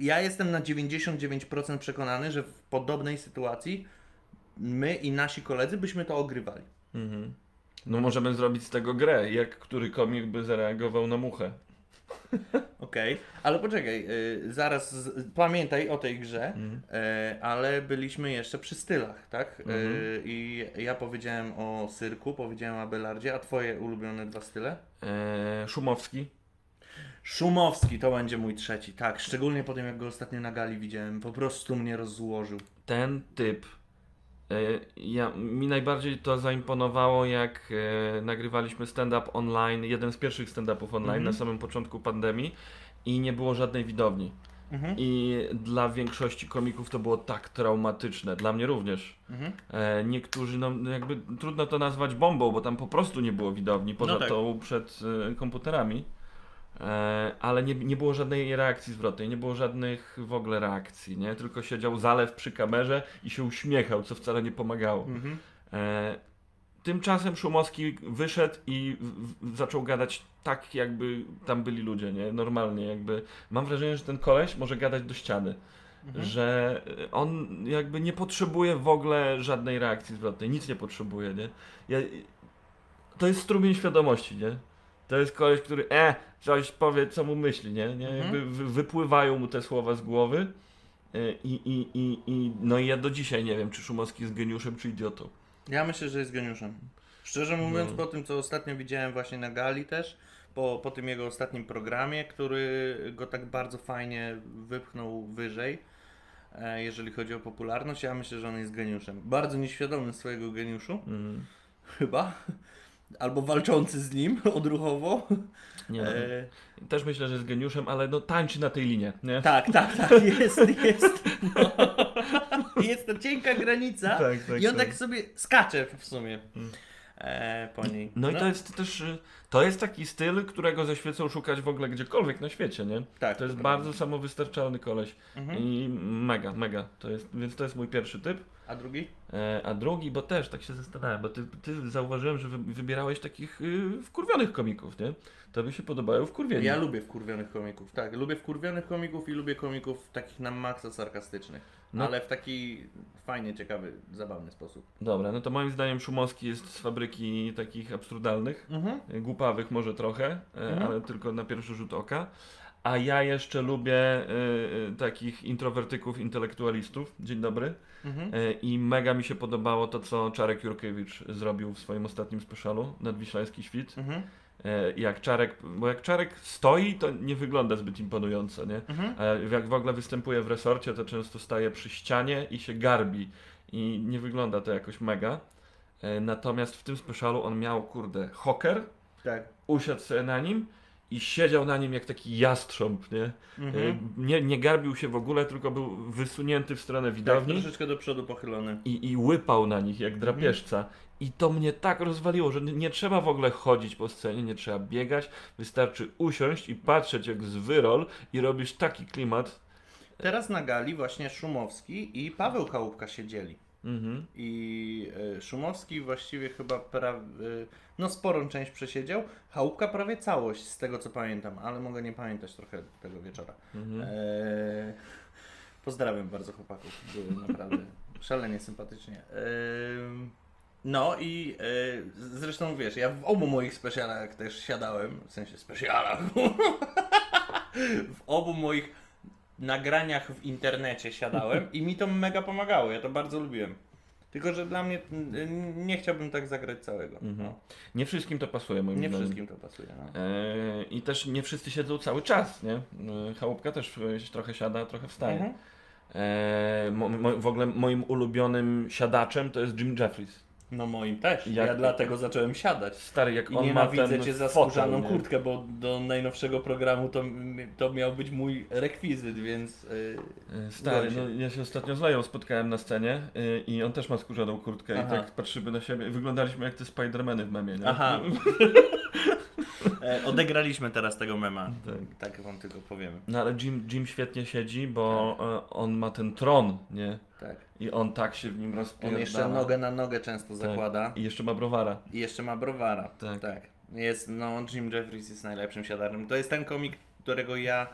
[0.00, 3.86] Ja jestem na 99% przekonany, że w podobnej sytuacji
[4.56, 6.62] my i nasi koledzy byśmy to ogrywali.
[6.94, 7.34] Mhm.
[7.86, 11.52] No możemy zrobić z tego grę, jak który komik by zareagował na muchę.
[12.80, 16.80] Okej, ale poczekaj, y, zaraz z, pamiętaj o tej grze, Mhm.
[16.92, 19.60] e, ale byliśmy jeszcze przy stylach, tak?
[19.60, 19.78] Mhm.
[19.92, 24.76] Y, I ja powiedziałem o cyrku, powiedziałem o Abelardzie, a twoje ulubione dwa style?
[25.02, 26.26] Eee, Szumowski.
[27.34, 31.20] Szumowski to będzie mój trzeci, tak, szczególnie po tym jak go ostatnio na gali widziałem,
[31.20, 32.58] po prostu mnie rozłożył.
[32.86, 33.66] ten typ.
[34.50, 34.56] e,
[34.96, 37.72] Ja, mi najbardziej to zaimponowało, jak
[38.18, 41.24] e, nagrywaliśmy stand-up online, jeden z pierwszych stand-upów online Mhm.
[41.24, 42.54] na samym początku pandemii
[43.06, 44.32] i nie było żadnej widowni.
[44.72, 44.94] Mhm.
[44.98, 49.16] I dla większości komików to było tak traumatyczne, dla mnie również.
[49.30, 49.52] Mhm.
[49.70, 53.94] E, niektórzy, no jakby trudno to nazwać bombą, bo tam po prostu nie było widowni,
[53.94, 54.28] poza No tak.
[54.28, 54.98] tą przed
[55.30, 56.04] e, komputerami.
[56.80, 61.34] E, ale nie, nie było żadnej reakcji zwrotnej, nie było żadnych w ogóle reakcji, nie?
[61.34, 65.04] Tylko siedział zalew przy kamerze i się uśmiechał, co wcale nie pomagało.
[65.04, 65.38] Mhm.
[65.72, 66.14] E,
[66.82, 72.32] tymczasem Szumowski wyszedł i w, w, zaczął gadać tak, jakby tam byli ludzie, nie?
[72.32, 73.22] Normalnie, jakby.
[73.50, 75.54] Mam wrażenie, że ten koleś może gadać do ściany.
[76.06, 76.24] Mhm.
[76.24, 81.48] Że on jakby nie potrzebuje w ogóle żadnej reakcji zwrotnej, nic nie potrzebuje, nie?
[81.88, 81.98] Ja,
[83.18, 84.56] to jest strumień świadomości, nie?
[85.10, 87.96] To jest koleś, który e, coś powie, co mu myśli, nie?
[87.96, 88.08] nie?
[88.08, 88.18] Mhm.
[88.18, 90.46] Jakby wy, wypływają mu te słowa z głowy
[91.14, 94.34] e, i, i, i, i no i ja do dzisiaj nie wiem, czy Szumowski jest
[94.34, 95.28] geniuszem, czy idiotą.
[95.68, 96.74] Ja myślę, że jest geniuszem.
[97.24, 97.96] Szczerze mówiąc, No.
[97.96, 100.16] po tym, co ostatnio widziałem właśnie na gali też,
[100.54, 104.36] po, po tym jego ostatnim programie, który go tak bardzo fajnie
[104.68, 105.78] wypchnął wyżej,
[106.54, 109.20] e, jeżeli chodzi o popularność, ja myślę, że on jest geniuszem.
[109.24, 111.44] Bardzo nieświadomy swojego geniuszu, Mm.
[111.98, 112.32] chyba.
[113.18, 115.26] Albo walczący z nim odruchowo.
[115.90, 116.10] Nie, no.
[116.10, 116.44] E,
[116.88, 119.42] Też myślę, że jest geniuszem, ale no tańczy na tej linie, nie?
[119.42, 121.24] tak, tak, tak, jest, jest.
[121.54, 121.70] No.
[122.82, 124.08] Jest to cienka granica.
[124.18, 124.86] Tak, tak, I on tak.
[124.86, 126.70] tak sobie skacze w sumie Mm.
[127.20, 128.12] E, po niej.
[128.16, 129.18] No i to jest też, y,
[129.50, 133.02] to jest taki styl, którego ze świecą szukać w ogóle gdziekolwiek na świecie, nie?
[133.18, 133.62] tak, To jest prawda.
[133.62, 135.58] bardzo samowystarczalny koleś Mhm.
[135.58, 138.44] i mega, mega, to jest, więc to jest mój pierwszy typ.
[138.66, 139.08] A drugi?
[139.32, 143.20] E, a drugi, bo też tak się zastanawiam, bo ty, ty zauważyłem, że wy, wybierałeś
[143.20, 145.12] takich y, wkurwionych komików, nie?
[145.52, 146.64] To by się podobają wkurwieni.
[146.64, 148.16] Ja lubię wkurwionych komików, tak.
[148.16, 151.62] Lubię wkurwionych komików i lubię komików takich na maksa sarkastycznych.
[151.94, 152.04] No.
[152.04, 152.84] Ale w taki
[153.26, 154.86] fajnie, ciekawy, zabawny sposób.
[155.00, 159.00] Dobra, no to moim zdaniem Szumowski jest z fabryki takich absurdalnych, Mhm.
[159.14, 160.82] y, głupawych może trochę, e, Mhm.
[160.82, 162.26] ale tylko na pierwszy rzut oka.
[162.82, 164.32] A ja jeszcze lubię y,
[164.92, 167.14] y, takich introwertyków, intelektualistów.
[167.20, 167.74] Dzień dobry.
[168.04, 168.34] Mhm.
[168.34, 172.92] E, I mega mi się podobało to, co Czarek Jurkiewicz zrobił w swoim ostatnim specialu,
[173.00, 173.98] Nadwiślański Świt.
[173.98, 174.22] Mhm.
[174.64, 178.80] E, Jak Czarek, bo jak Czarek stoi, to nie wygląda zbyt imponująco, nie?
[178.88, 179.14] Mhm.
[179.18, 183.28] A jak w ogóle występuje w resorcie, to często staje przy ścianie i się garbi.
[183.72, 185.40] I nie wygląda to jakoś mega.
[186.02, 188.82] E, Natomiast w tym specialu on miał, kurde, hoker,
[189.24, 189.42] Tak.
[189.66, 190.66] usiadł sobie na nim
[191.10, 193.32] i siedział na nim jak taki jastrząb, nie?
[193.58, 193.88] Mhm.
[193.88, 197.16] E, Nie, nie garbił się w ogóle, tylko był wysunięty w stronę tak.
[197.16, 198.76] widowni Troszeczkę do przodu pochylony.
[198.84, 200.84] i, i łypał na nich jak drapieżca.
[201.20, 204.78] I to mnie tak rozwaliło, że nie, trzeba w ogóle chodzić po scenie, nie trzeba
[204.78, 209.60] biegać, wystarczy usiąść i patrzeć jak z wyrol i robisz taki klimat.
[210.18, 213.56] Teraz na gali właśnie Szumowski i Paweł Chałupka siedzieli.
[213.84, 214.26] Mhm.
[214.34, 217.20] I e, Szumowski właściwie chyba pra, e,
[217.98, 219.22] no sporą część przesiedział.
[219.50, 223.54] Chałupka prawie całość z tego co pamiętam, ale mogę nie pamiętać trochę tego wieczora.
[223.74, 224.00] Mhm.
[224.00, 224.92] Eee,
[225.84, 227.78] pozdrawiam bardzo chłopaków, było naprawdę
[228.20, 229.14] szalenie sympatycznie.
[229.14, 230.30] Eee,
[230.84, 236.22] No i e, zresztą wiesz, ja w obu moich specjalach też siadałem, w sensie specjalach.
[238.18, 238.92] w obu moich
[239.58, 243.74] nagraniach w internecie siadałem i mi to mega pomagało, ja to bardzo lubiłem.
[244.30, 245.00] Tylko, że dla mnie
[245.76, 247.18] nie chciałbym tak zagrać całego.
[247.22, 247.54] No.
[247.94, 249.26] Nie wszystkim to pasuje moim Nie zdaniem.
[249.26, 249.88] wszystkim to pasuje.
[249.98, 250.20] No.
[250.20, 252.72] E, I też nie wszyscy siedzą cały czas, nie?
[252.72, 252.80] E,
[253.40, 255.32] Chałupka też e, trochę siada, trochę wstaje.
[255.32, 255.54] Mhm.
[256.14, 260.44] E, mo, mo, w ogóle moim ulubionym siadaczem to jest Jim Jeffries.
[260.72, 261.46] No moim też.
[261.46, 262.96] Jak- Ja dlatego zacząłem siadać.
[262.96, 265.08] Stary, jak I on ma nienawidzę ten cię za fotel, skórzaną nie?
[265.08, 267.24] kurtkę, bo do najnowszego programu to,
[267.76, 269.82] to miał być mój rekwizyt, więc...
[269.82, 270.16] Yy,
[270.68, 271.42] E, Stary, Zgodzę no, się.
[271.42, 274.94] ja się ostatnio z Leją spotkałem na scenie e, i on też ma skórzaną kurtkę
[274.98, 275.16] Aha.
[275.16, 276.10] i tak patrzymy na siebie.
[276.10, 277.86] Wyglądaliśmy jak te Spidermany w memie, nie?
[277.88, 278.20] Aha.
[280.02, 281.70] e, odegraliśmy teraz tego mema.
[281.86, 282.30] Tak.
[282.30, 283.20] Tak wam tylko powiem.
[283.28, 287.18] No ale Jim, Jim świetnie siedzi, bo e, on ma ten tron, nie?
[287.40, 287.56] Tak.
[287.80, 289.14] I on tak się w nim rozpierdala.
[289.14, 291.12] On jeszcze nogę na nogę często zakłada.
[291.16, 291.96] I jeszcze ma browara.
[292.12, 293.08] I jeszcze ma browara.
[293.18, 293.40] Tak.
[293.40, 293.62] tak.
[293.92, 296.26] Jest, no Jim Jeffries jest najlepszym siadarem.
[296.26, 297.86] To jest ten komik, którego ja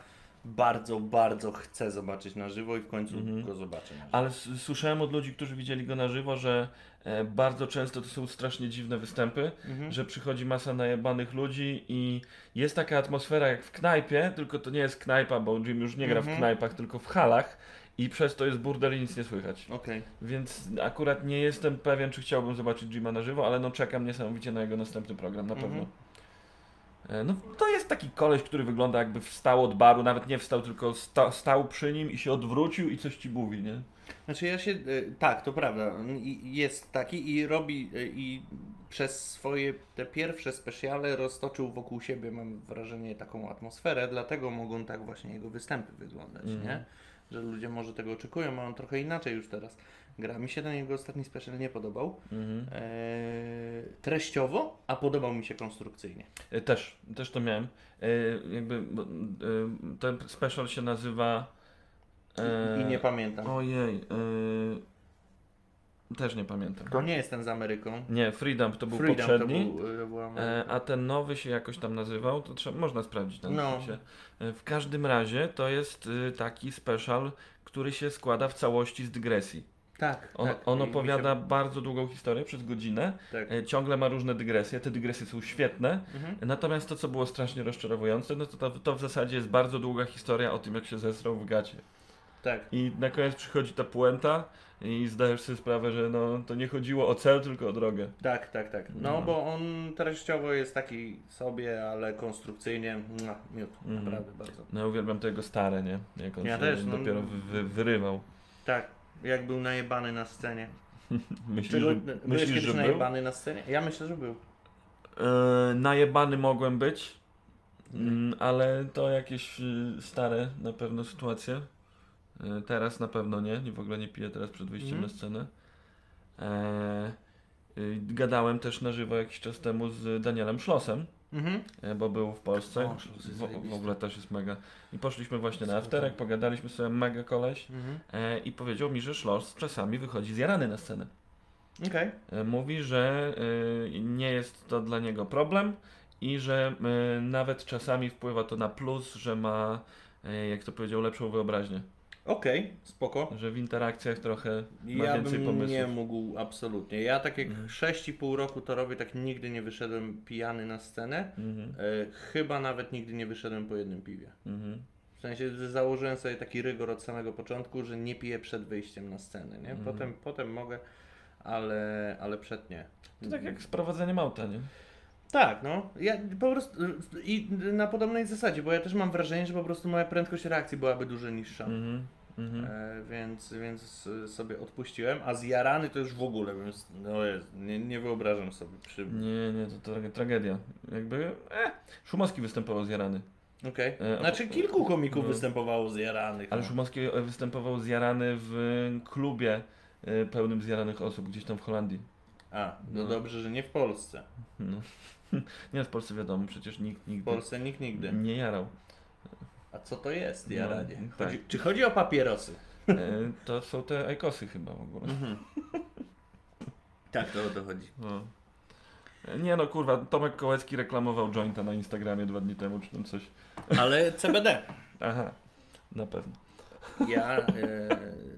[0.47, 3.43] bardzo, bardzo chcę zobaczyć na żywo i w końcu Mhm.
[3.43, 3.93] go zobaczę.
[4.11, 6.67] Ale słyszałem od ludzi, którzy widzieli go na żywo, że
[7.03, 9.91] e, bardzo często to są strasznie dziwne występy, Mhm.
[9.91, 12.21] że przychodzi masa najebanych ludzi i
[12.55, 16.07] jest taka atmosfera jak w knajpie, tylko to nie jest knajpa, bo Jim już nie
[16.07, 16.37] gra w Mhm.
[16.37, 17.57] knajpach, tylko w halach
[17.97, 19.65] i przez to jest burdel i nic nie słychać.
[19.69, 20.01] Okej.
[20.21, 24.51] Więc akurat nie jestem pewien, czy chciałbym zobaczyć Jima na żywo, ale no czekam niesamowicie
[24.51, 25.71] na jego następny program, na Mhm.
[25.71, 25.87] pewno.
[27.09, 30.61] E, No to jest taki koleś, który wygląda jakby wstał od baru, nawet nie wstał,
[30.61, 33.81] tylko sta, stał przy nim i się odwrócił i coś ci mówi, nie?
[34.25, 35.91] Znaczy ja się, y, tak, to prawda,
[36.23, 38.41] I- jest taki i robi, y, i
[38.89, 45.05] przez swoje te pierwsze specjale roztoczył wokół siebie, mam wrażenie, taką atmosferę, dlatego mogą tak
[45.05, 46.63] właśnie jego występy wyglądać, Mhm.
[46.63, 46.85] nie?
[47.31, 49.77] Że ludzie może tego oczekują, a on trochę inaczej już teraz
[50.19, 50.39] gra.
[50.39, 52.59] Mi się ten jego ostatni special nie podobał Mhm.
[52.71, 56.23] eee, treściowo, a podobał mi się konstrukcyjnie.
[56.51, 57.67] E, Też, też to miałem.
[58.01, 58.07] E,
[58.53, 58.81] jakby e,
[59.99, 61.53] ten special się nazywa.
[62.37, 63.47] e, I nie pamiętam.
[63.47, 64.01] Ojej.
[66.11, 66.87] E, też nie pamiętam.
[66.87, 68.03] To nie jest ten z Ameryką.
[68.09, 69.67] Nie, Freedom to był Freedom poprzedni.
[69.67, 70.73] to był, była E, Ameryka.
[70.73, 73.63] a ten nowy się jakoś tam nazywał, to trzeba, można sprawdzić na No.
[73.71, 73.97] Netflixie.
[74.39, 77.31] E, W każdym razie to jest taki special,
[77.63, 79.63] który się składa w całości z dygresji.
[79.97, 80.57] Tak, On, tak.
[80.65, 83.13] on opowiada Się, bardzo długą historię przez godzinę.
[83.31, 83.51] tak.
[83.51, 85.99] E, Ciągle ma różne dygresje, te dygresje są świetne.
[86.15, 86.35] Mhm.
[86.41, 90.05] Natomiast to, co było strasznie rozczarowujące, no to, to, to w zasadzie jest bardzo długa
[90.05, 91.77] historia o tym, jak się zesrał w gacie.
[92.43, 92.61] Tak.
[92.71, 94.43] I na koniec przychodzi ta puenta
[94.81, 98.07] i zdajesz sobie sprawę, że no, to nie chodziło o cel, tylko o drogę.
[98.21, 98.85] Tak, tak, tak.
[98.95, 99.21] No, No.
[99.21, 99.61] bo on
[99.95, 103.69] treściowo jest taki sobie, ale konstrukcyjnie mua, miód.
[103.85, 104.05] Mhm.
[104.05, 104.61] Naprawdę bardzo.
[104.73, 105.99] No ja uwielbiam te jego stare, nie?
[106.17, 106.97] Jak on Ja się też, no.
[106.97, 108.19] dopiero wy, wy, wyrywał.
[108.65, 108.87] Tak,
[109.23, 110.67] jak był najebany na scenie.
[111.47, 112.81] Myślisz, Czego, że, byłeś myślisz, kiedyś że był?
[112.81, 113.63] najebany na scenie?
[113.67, 114.35] Ja myślę, że był.
[115.17, 117.13] E, najebany mogłem być,
[117.93, 121.61] mm, ale to jakieś y, stare na pewno sytuacje.
[122.43, 125.11] E, teraz na pewno nie, nie w ogóle nie piję teraz przed wyjściem Mhm.
[125.11, 125.45] na scenę.
[126.39, 127.11] E,
[127.77, 131.63] y, gadałem też na żywo jakiś czas temu z Danielem Szlosem, Mhm.
[131.81, 132.85] e, bo był w Polsce.
[132.85, 134.55] O, w, w ogóle też jest mega.
[134.93, 137.99] I poszliśmy właśnie na afterek, pogadaliśmy sobie mega koleś Mhm.
[138.13, 141.05] e, i powiedział mi, że Szlos czasami wychodzi zjarany na scenę.
[141.87, 142.11] Okej.
[142.31, 143.33] E, Mówi, że
[143.95, 145.75] y, nie jest to dla niego problem
[146.21, 146.75] i że
[147.17, 149.79] y, nawet czasami wpływa to na plus, że ma,
[150.25, 151.81] y, jak to powiedział, lepszą wyobraźnię.
[152.27, 153.33] Okej, spoko.
[153.37, 155.69] Że w interakcjach trochę ma Ja więcej bym pomysłów.
[155.69, 157.01] nie mógł absolutnie.
[157.01, 157.67] Ja tak jak Mhm.
[157.67, 161.31] 6,5 roku to robię, tak nigdy nie wyszedłem pijany na scenę.
[161.37, 164.31] Mhm, E, chyba nawet nigdy nie wyszedłem po jednym piwie.
[164.45, 164.83] mhm,
[165.17, 169.09] W sensie że założyłem sobie taki rygor od samego początku, że nie piję przed wyjściem
[169.09, 169.69] na scenę, nie?
[169.71, 169.85] Mhm.
[169.85, 170.79] Potem, potem mogę,
[171.43, 172.85] ale, ale przed nie.
[173.23, 174.59] To tak jak z prowadzeniem auta, nie?
[175.31, 175.89] Tak, no.
[175.99, 176.79] Ja po prostu
[177.23, 180.77] i na podobnej zasadzie, bo ja też mam wrażenie, że po prostu moja prędkość reakcji
[180.77, 181.65] byłaby dużo niższa.
[181.65, 182.07] Mhm,
[182.37, 182.65] mhm.
[182.65, 187.79] E, więc, więc sobie odpuściłem, a zjarany to już w ogóle, więc no jest, nie,
[187.79, 189.05] nie wyobrażam sobie przy...
[189.05, 190.57] Nie, nie, to, to tragedia.
[190.91, 191.71] Jakby, e,
[192.05, 193.21] Szumowski występował zjarany.
[193.69, 193.93] Okej.
[193.99, 195.29] E, Znaczy kilku komików no.
[195.29, 196.47] występowało zjaranych.
[196.53, 196.67] Ale no.
[196.67, 198.55] Szumowski e, występował zjarany w
[199.05, 199.61] klubie
[200.03, 201.99] e, pełnym zjaranych osób gdzieś tam w Holandii.
[202.51, 203.09] A, no, No.
[203.09, 204.23] dobrze, że nie w Polsce.
[204.59, 204.81] No.
[205.73, 208.13] Nie, w Polsce wiadomo, przecież nikt W nigdy Polsce nikt nigdy.
[208.13, 208.67] nie jarał.
[209.71, 210.95] A co to jest No, jaranie?
[211.17, 211.27] tak.
[211.27, 212.53] Chodzi, Czy chodzi o papierosy?
[212.89, 212.95] E,
[213.45, 215.13] To są te ajkosy chyba w ogóle.
[217.11, 217.87] Tak, to o to chodzi.
[217.99, 218.21] No.
[219.27, 223.03] E, Nie no kurwa, Tomek Kołecki reklamował jointa na Instagramie dwa dni temu, czy tam
[223.03, 223.21] coś.
[223.79, 224.61] Ale CBD.
[224.99, 225.31] Aha,
[225.91, 226.33] na pewno.
[227.07, 227.47] Ja, e,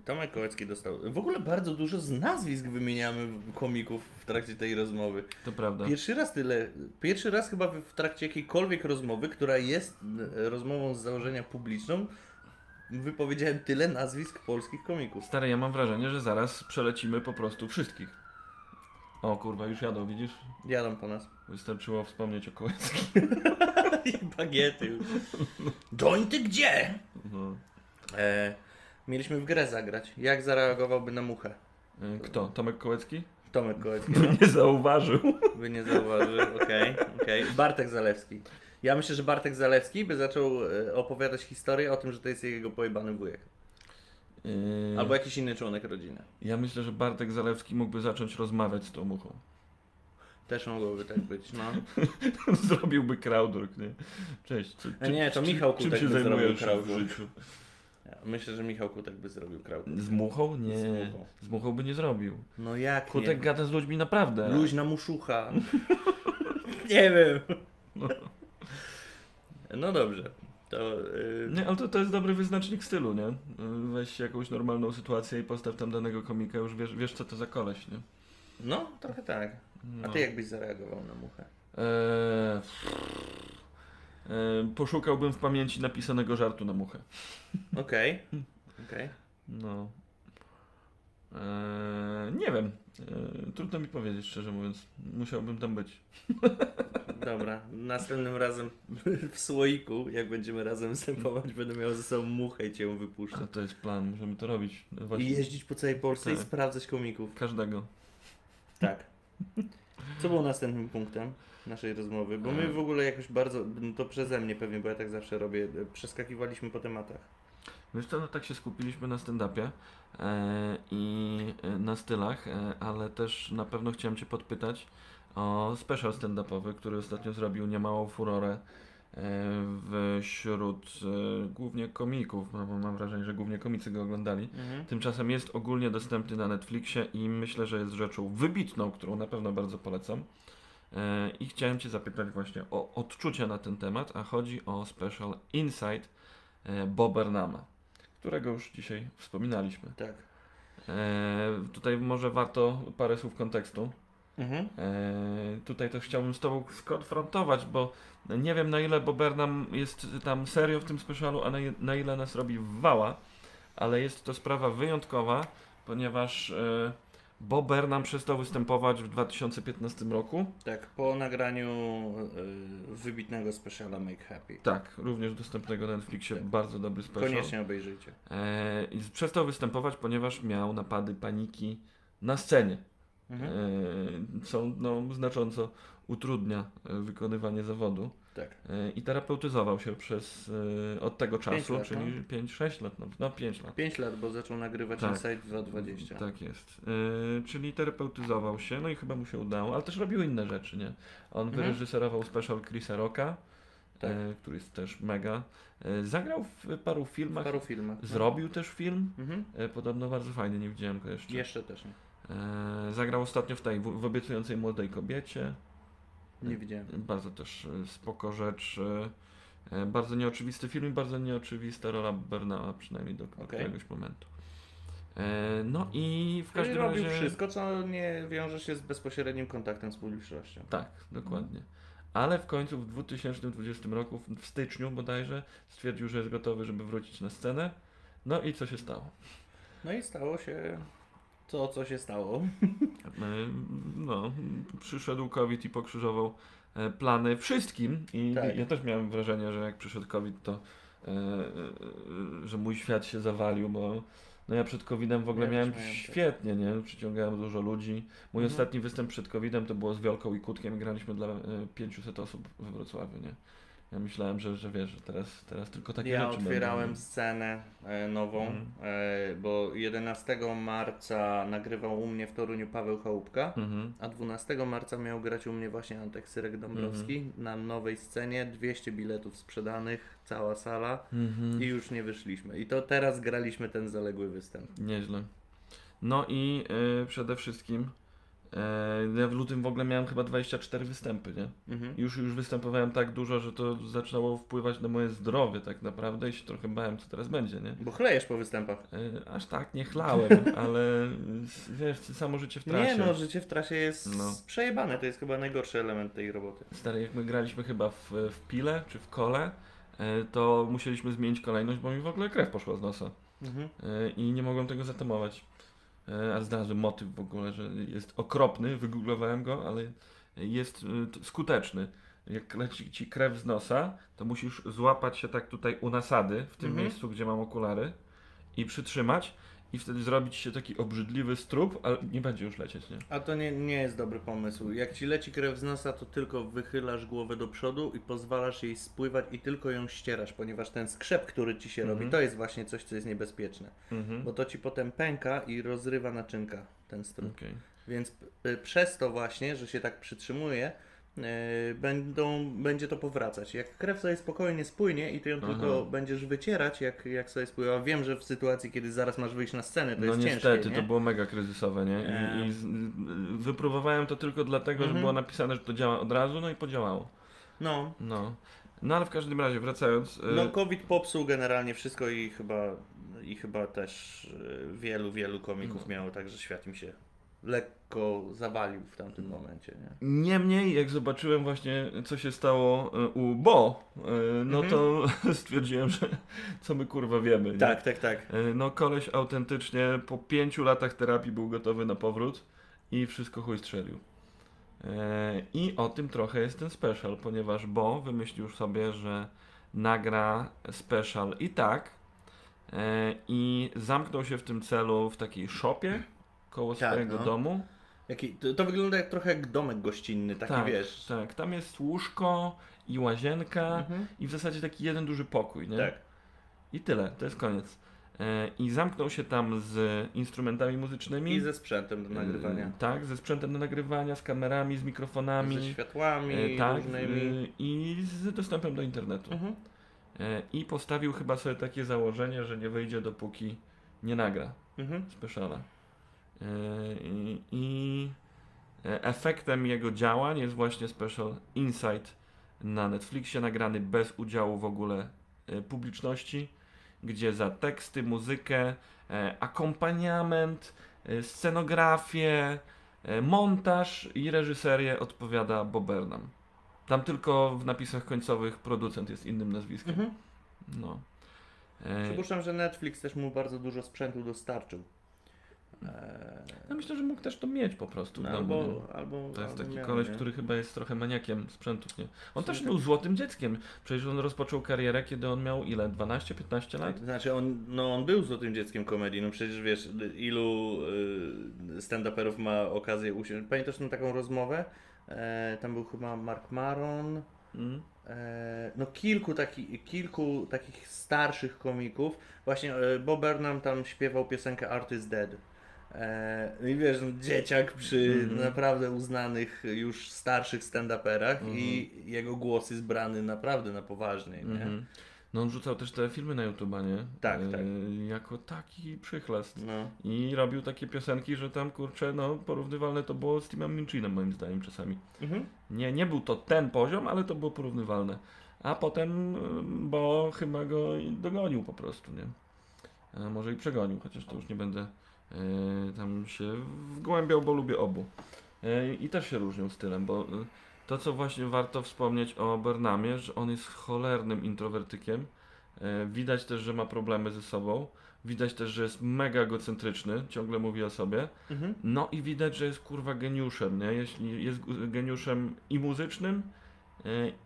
[0.05, 0.99] Tomek Kołecki dostał.
[1.11, 5.23] W ogóle bardzo dużo z nazwisk wymieniamy komików w trakcie tej rozmowy.
[5.45, 5.85] To prawda.
[5.85, 6.69] Pierwszy raz tyle,
[7.01, 9.97] pierwszy raz chyba w trakcie jakiejkolwiek rozmowy, która jest
[10.37, 12.05] e, rozmową z założenia publiczną,
[12.91, 15.25] wypowiedziałem tyle nazwisk polskich komików.
[15.25, 18.09] Stary, ja mam wrażenie, że zaraz przelecimy po prostu wszystkich.
[19.21, 20.31] O kurwa, już jadą, widzisz?
[20.67, 21.29] Jadą po nas.
[21.49, 23.01] Wystarczyło wspomnieć o Kołeckim.
[24.05, 25.07] I bagiety już.
[25.91, 26.99] Doń ty gdzie?
[27.31, 27.55] No.
[28.17, 28.55] E,
[29.07, 30.11] mieliśmy w grę zagrać.
[30.17, 31.49] Jak zareagowałby na muchę?
[32.03, 32.47] Y, Kto?
[32.47, 33.21] Tomek Kołecki?
[33.51, 34.11] Tomek Kołecki.
[34.15, 34.31] No.
[34.41, 35.19] Nie zauważył.
[35.55, 37.45] By nie zauważył, okej, okej.
[37.45, 38.41] Bartek Zalewski.
[38.83, 42.43] Ja myślę, że Bartek Zalewski by zaczął e, opowiadać historię o tym, że to jest
[42.43, 43.39] jego pojebany wujek.
[44.45, 46.21] Y, Albo jakiś inny członek rodziny.
[46.41, 49.33] Ja myślę, że Bartek Zalewski mógłby zacząć rozmawiać z tą muchą.
[50.47, 51.63] Też mogłoby tak być, no.
[52.67, 53.89] Zrobiłby crowdwork, nie?
[54.45, 54.75] Cześć.
[54.77, 57.09] Czy, A nie, to Michał czym Kutek się by zrobił zajmujesz w crowdwork.
[57.09, 57.27] życiu?
[58.25, 59.85] Myślę, że Michał Kutek by zrobił crowd.
[59.97, 60.57] Z muchą?
[60.57, 60.77] Nie.
[60.77, 61.25] Z muchą.
[61.41, 62.37] Z muchą by nie zrobił.
[62.57, 63.43] No jak Kutek nie?
[63.43, 64.49] gada z ludźmi naprawdę.
[64.49, 65.51] Luźna muszucha.
[66.89, 67.39] nie wiem.
[69.77, 70.29] No dobrze.
[70.69, 73.33] To y, Nie, ale to, to jest dobry wyznacznik stylu, nie?
[73.93, 77.45] Weź jakąś normalną sytuację i postaw tam danego komika, już wiesz, wiesz co to za
[77.45, 77.97] koleś, nie?
[78.59, 79.51] no, trochę tak.
[80.03, 80.09] A No.
[80.13, 81.43] ty jakbyś zareagował na muchę?
[81.77, 82.61] Eee,
[84.75, 86.99] poszukałbym w pamięci napisanego żartu na muchę.
[87.75, 88.19] Okej.
[88.87, 89.09] Okej.
[89.47, 89.89] No.
[91.35, 92.71] Eee, nie wiem.
[92.99, 94.85] Eee, trudno mi powiedzieć, szczerze mówiąc.
[95.13, 95.97] Musiałbym tam być.
[97.25, 98.69] Dobra, następnym razem
[99.31, 103.47] w słoiku, jak będziemy razem występować, będę miał ze sobą muchę i cię ją wypuszczę.
[103.51, 104.85] to jest plan, możemy to robić.
[104.91, 106.45] I Właśnie jeździć po całej Polsce i Tak.
[106.45, 107.33] sprawdzać komików.
[107.33, 107.85] każdego.
[108.79, 109.03] Tak.
[110.21, 111.33] Co było następnym punktem
[111.67, 112.37] naszej rozmowy?
[112.37, 115.37] Bo my w ogóle jakoś bardzo, no to przeze mnie pewnie, bo ja tak zawsze
[115.37, 117.21] robię, przeskakiwaliśmy po tematach.
[117.93, 119.69] Wiesz co, no tak się skupiliśmy na stand-upie
[120.19, 124.87] e, i e, na stylach, e, ale też na pewno chciałem Cię podpytać
[125.35, 128.57] o special stand-upowy, który ostatnio zrobił niemałą furorę
[129.13, 134.43] e, wśród e, głównie komików, no bo mam wrażenie, że głównie komicy go oglądali.
[134.43, 134.85] Mhm.
[134.85, 139.51] Tymczasem jest ogólnie dostępny na Netflixie i myślę, że jest rzeczą wybitną, którą na pewno
[139.51, 140.23] bardzo polecam.
[140.95, 145.37] E, I chciałem Cię zapytać właśnie o odczucia na ten temat, a chodzi o special
[145.53, 146.09] Insight
[146.63, 147.65] e, Bobernama,
[148.19, 149.91] którego już dzisiaj wspominaliśmy.
[149.95, 150.13] Tak.
[150.89, 153.91] E, tutaj może warto parę słów kontekstu.
[154.37, 154.69] Mhm.
[155.65, 157.91] Tutaj też chciałbym z Tobą skonfrontować, bo
[158.29, 162.17] nie wiem na ile Bobernam jest tam serio w tym specialu, a na, na ile
[162.17, 163.15] nas robi wała,
[163.75, 165.47] ale jest to sprawa wyjątkowa,
[165.85, 166.53] ponieważ
[167.41, 170.45] e, Bobernam przestał występować w 2015 roku.
[170.63, 171.67] Tak, po nagraniu
[172.91, 174.57] y, wybitnego speciala Make Happy.
[174.63, 176.45] Tak, również dostępnego na Netflixie, Tak.
[176.45, 177.29] bardzo dobry special.
[177.29, 178.11] Koniecznie obejrzyjcie.
[178.31, 181.81] E, I przestał występować, ponieważ miał napady paniki
[182.21, 182.77] na scenie.
[183.29, 183.51] Mhm.
[183.51, 185.71] E, co no, znacząco
[186.07, 188.09] utrudnia e, wykonywanie zawodu.
[188.39, 188.49] Tak.
[188.69, 190.51] E, I terapeutyzował się przez
[190.97, 193.75] e, od tego czasu, lat, czyli 5-6 lat, no, no 5 lat.
[193.75, 195.11] 5 lat, bo zaczął nagrywać Tak.
[195.11, 196.15] Inside 2.20.
[196.19, 196.81] Tak jest.
[197.43, 200.77] E, czyli terapeutyzował się, no i chyba mu się udało, ale też robił inne rzeczy,
[200.77, 200.93] nie?
[201.31, 201.63] On Mhm.
[201.63, 203.37] wyreżyserował special Chrisa Rocka,
[203.99, 204.11] Tak.
[204.41, 205.43] który jest też mega.
[206.03, 207.97] Zagrał w paru W filmach, paru filmach.
[208.01, 208.07] no.
[208.07, 209.43] zrobił też film, Mhm.
[209.73, 211.33] podobno bardzo fajny, nie widziałem go jeszcze.
[211.33, 211.91] Jeszcze też nie.
[212.93, 215.53] Zagrał ostatnio w tej, w, w obiecującej młodej kobiecie.
[216.43, 216.85] Nie widziałem.
[216.93, 218.79] Bardzo też e, spoko rzecz.
[219.71, 223.47] e, e, Bardzo nieoczywisty film i bardzo nieoczywista rola Bernała, przynajmniej do, Okej.
[223.47, 224.27] któregoś momentu.
[225.65, 227.15] No i w każdym robił razie...
[227.15, 230.61] wszystko, co nie wiąże się z bezpośrednim kontaktem z publicznością.
[230.69, 231.61] Tak, dokładnie.
[232.13, 237.21] Ale w końcu w 2020 roku, w styczniu bodajże, stwierdził, że jest gotowy, żeby wrócić
[237.21, 237.71] na scenę.
[238.25, 239.09] No i co się stało?
[239.83, 240.77] No i stało się
[241.51, 242.41] to, co się stało.
[243.05, 243.21] E,
[243.95, 244.31] No,
[244.79, 246.33] przyszedł COVID i pokrzyżował
[246.75, 248.05] e, plany wszystkim.
[248.13, 248.57] I Tak.
[248.57, 250.59] ja też miałem wrażenie, że jak przyszedł COVID, to
[251.07, 251.13] e,
[252.45, 254.03] że mój świat się zawalił, bo
[254.49, 255.81] no ja przed COVIDem w ogóle Ja miałem tak.
[255.83, 256.81] świetnie, nie?
[256.85, 257.93] Przyciągałem dużo ludzi.
[258.33, 258.51] Mój Mhm.
[258.51, 261.37] ostatni występ przed COVIDem to było z Wiolką i Kutkiem graliśmy dla e,
[261.75, 263.33] 500 osób we Wrocławiu, nie?
[263.91, 266.99] Ja myślałem, że, że wiesz, że teraz, teraz tylko takie ja rzeczy otwierałem będą.
[266.99, 268.65] scenę e, nową, Mhm.
[268.81, 273.93] e, bo 11 marca nagrywał u mnie w Toruniu Paweł Chałupka, Mhm.
[273.99, 277.43] a 12 marca miał grać u mnie właśnie Antek Syrek Dąbrowski Mhm.
[277.43, 281.03] na nowej scenie, 200 biletów sprzedanych, cała sala
[281.59, 282.59] i już nie wyszliśmy.
[282.59, 284.77] I to teraz graliśmy ten zaległy występ.
[284.79, 285.23] Nieźle.
[286.01, 286.63] No i
[287.03, 287.89] y, przede wszystkim E,
[289.15, 291.73] ja w lutym w ogóle miałem chyba 24 występy, nie?
[291.75, 291.93] Mhm.
[291.97, 296.33] Już, już występowałem tak dużo, że to zaczęło wpływać na moje zdrowie tak naprawdę i
[296.33, 297.75] się trochę bałem, co teraz będzie, nie?
[297.81, 298.77] Bo chlejesz po występach.
[298.93, 300.29] E, aż tak nie chlałem,
[300.63, 300.81] ale
[301.69, 302.91] wiesz, samo życie w trasie.
[302.97, 304.33] Nie no, życie w trasie jest No.
[304.47, 306.65] przejebane, to jest chyba najgorszy element tej roboty.
[306.73, 309.51] Stary, jak my graliśmy chyba w, w pile czy w kole,
[309.97, 313.11] e, to musieliśmy zmienić kolejność, bo mi w ogóle krew poszła z nosa.
[313.41, 313.69] Mhm.
[313.83, 315.45] E, i nie mogłem tego zatamować.
[316.09, 319.83] E, A znalazłem motyw w ogóle, że jest okropny, wygooglowałem go, ale
[320.37, 320.85] jest
[321.19, 321.87] e, skuteczny.
[322.27, 326.57] Jak leci ci krew z nosa, to musisz złapać się tak tutaj u nasady, w
[326.57, 326.85] tym Mhm.
[326.87, 327.93] miejscu, gdzie mam okulary
[328.57, 329.33] i przytrzymać
[329.73, 332.97] i wtedy zrobić się taki obrzydliwy strup, ale nie będzie już lecieć, nie?
[333.09, 334.71] A to nie, nie jest dobry pomysł.
[334.71, 338.75] Jak ci leci krew z nosa, to tylko wychylasz głowę do przodu i pozwalasz jej
[338.75, 341.99] spływać i tylko ją ścierasz, ponieważ ten skrzep, który ci się Mhm.
[341.99, 343.69] robi, to jest właśnie coś, co jest niebezpieczne.
[343.91, 344.23] Mhm.
[344.23, 347.31] Bo to ci potem pęka i rozrywa naczynka, ten strup.
[347.37, 347.53] Okej.
[347.87, 348.13] Więc
[348.45, 350.71] y, przez to właśnie, że się tak przytrzymuje,
[351.75, 353.53] będą, będzie to powracać.
[353.53, 355.47] Jak krew sobie spokojnie spłynie i ty ją Aha.
[355.47, 357.79] tylko będziesz wycierać, jak, jak sobie spływa.
[357.81, 360.69] Wiem, że w sytuacji, kiedy zaraz masz wyjść na scenę, to No jest niestety, ciężkie,
[360.69, 360.75] nie?
[360.75, 361.99] to było mega kryzysowe, nie?
[362.43, 362.65] I, i z,
[363.43, 365.01] wypróbowałem to tylko dlatego, że Mhm.
[365.01, 367.09] było napisane, że to działa od razu, no i podziałało.
[367.61, 368.35] No, No.
[368.81, 370.17] No ale w każdym razie, wracając.
[370.17, 372.75] y, no COVID popsuł generalnie wszystko i chyba,
[373.23, 374.27] i chyba też
[374.73, 375.87] wielu, wielu komików No.
[375.87, 376.93] miało tak, że świat im się
[377.43, 380.07] lekko zawalił w tamtym momencie, nie?
[380.09, 384.69] Niemniej, jak zobaczyłem właśnie, co się stało y, u Bo, y, no Mhm.
[384.69, 386.09] to stwierdziłem, że
[386.61, 387.51] co my kurwa wiemy.
[387.51, 387.57] nie?
[387.57, 388.33] Tak, tak, tak.
[388.33, 392.45] Y, No koleś autentycznie po pięciu latach terapii był gotowy na powrót
[392.91, 393.99] i wszystko chuj strzelił.
[394.83, 399.27] E, I o tym trochę jest ten special, ponieważ Bo wymyślił sobie, że
[399.73, 401.89] nagra special i tak
[402.73, 406.03] e, i zamknął się w tym celu w takiej shopie
[406.49, 407.25] koło Tak, swojego no.
[407.25, 407.65] domu.
[408.09, 411.05] Jaki, to, to wygląda jak trochę jak domek gościnny, taki tak, wiesz.
[411.05, 412.55] tak, tam jest łóżko
[412.87, 414.07] i łazienka Mhm.
[414.19, 415.77] i w zasadzie taki jeden duży pokój, nie?
[415.77, 415.93] Tak.
[416.73, 417.79] I tyle, to jest koniec.
[418.19, 421.31] E, I zamknął się tam z instrumentami muzycznymi.
[421.33, 422.65] I ze sprzętem do nagrywania.
[422.65, 425.55] E, Tak, ze sprzętem do nagrywania, z kamerami, z mikrofonami.
[425.55, 427.53] Ze światłami e, tak, różnymi.
[427.59, 429.33] i z dostępem do internetu.
[429.33, 429.55] Mhm.
[430.53, 433.55] I postawił chyba sobie takie założenie, że nie wyjdzie dopóki
[434.03, 435.05] nie nagra Mhm.
[435.11, 435.59] speciala.
[436.41, 436.45] E,
[437.51, 438.11] I,
[438.83, 442.15] efektem jego działań jest właśnie special Insight
[442.61, 445.09] na Netflixie, nagrany bez udziału w ogóle
[445.47, 446.49] e, publiczności,
[447.03, 448.75] gdzie za teksty, muzykę,
[449.09, 450.73] e, akompaniament,
[451.21, 452.59] scenografię,
[453.21, 456.27] montaż i reżyserię odpowiada Bob Burnham.
[456.87, 459.93] Tam tylko w napisach końcowych producent jest innym nazwiskiem.
[459.93, 460.13] Mhm.
[460.77, 460.99] No.
[462.03, 464.83] Przypuszczam, że Netflix też mu bardzo dużo sprzętu dostarczył.
[466.69, 468.21] Ja myślę, że mógł też to mieć po prostu.
[468.23, 468.59] no, domu, nie?
[468.61, 470.15] albo, albo, To jest albo taki miał, koleś, nie?
[470.15, 472.07] który chyba jest trochę maniakiem sprzętów, nie?
[472.35, 473.57] On też był złotym dzieckiem.
[473.85, 475.89] Przecież on rozpoczął karierę, kiedy on miał ile?
[475.89, 476.99] 12-15 lat?
[476.99, 480.79] Znaczy on, no on był złotym dzieckiem komedii, no przecież wiesz, ilu
[481.77, 483.47] y, stand-uperów ma okazję usiąść.
[483.49, 484.65] Pamiętasz tą taką rozmowę?
[485.07, 487.21] E, tam był chyba Mark Maron,
[487.55, 487.81] Mm.
[488.07, 492.17] e, no kilku, taki, kilku takich starszych komików.
[492.45, 495.29] Właśnie e, Bob Burnham tam śpiewał piosenkę Art is Dead.
[495.91, 498.39] E, no I wiesz, no, dzieciak przy Mhm.
[498.49, 501.57] naprawdę uznanych już starszych stand-uperach Mhm.
[501.57, 504.53] i jego głos jest brany naprawdę na poważnie, nie?
[504.53, 504.85] Mhm.
[505.33, 506.97] No on rzucał też te filmy na YouTube'a, nie?
[507.21, 507.61] Tak, E, tak.
[508.07, 509.57] Jako taki przychlast.
[509.65, 509.89] No.
[510.03, 514.33] I robił takie piosenki, że tam kurczę, no porównywalne to było z Timem Minchinem moim
[514.33, 514.97] zdaniem czasami.
[515.21, 515.45] Mhm.
[515.71, 518.17] Nie, nie był to ten poziom, ale to było porównywalne.
[518.63, 519.35] A potem,
[519.89, 522.25] bo chyba go dogonił po prostu, nie?
[523.13, 524.87] A może i przegonił, chociaż to już nie będę
[525.97, 526.53] tam się
[526.91, 528.05] wgłębiał, bo lubię obu.
[528.63, 530.25] Y, I też się różnią stylem, bo y,
[530.87, 535.25] to, co właśnie warto wspomnieć o Bernamie, że on jest cholernym introwertykiem.
[536.07, 537.87] Widać też, że ma problemy ze sobą.
[538.25, 541.29] Widać też, że jest mega egocentryczny, ciągle mówi o sobie.
[541.51, 541.73] Mhm.
[541.83, 543.85] No i widać, że jest kurwa geniuszem, nie?
[543.85, 546.58] Jeśli jest geniuszem i muzycznym, e,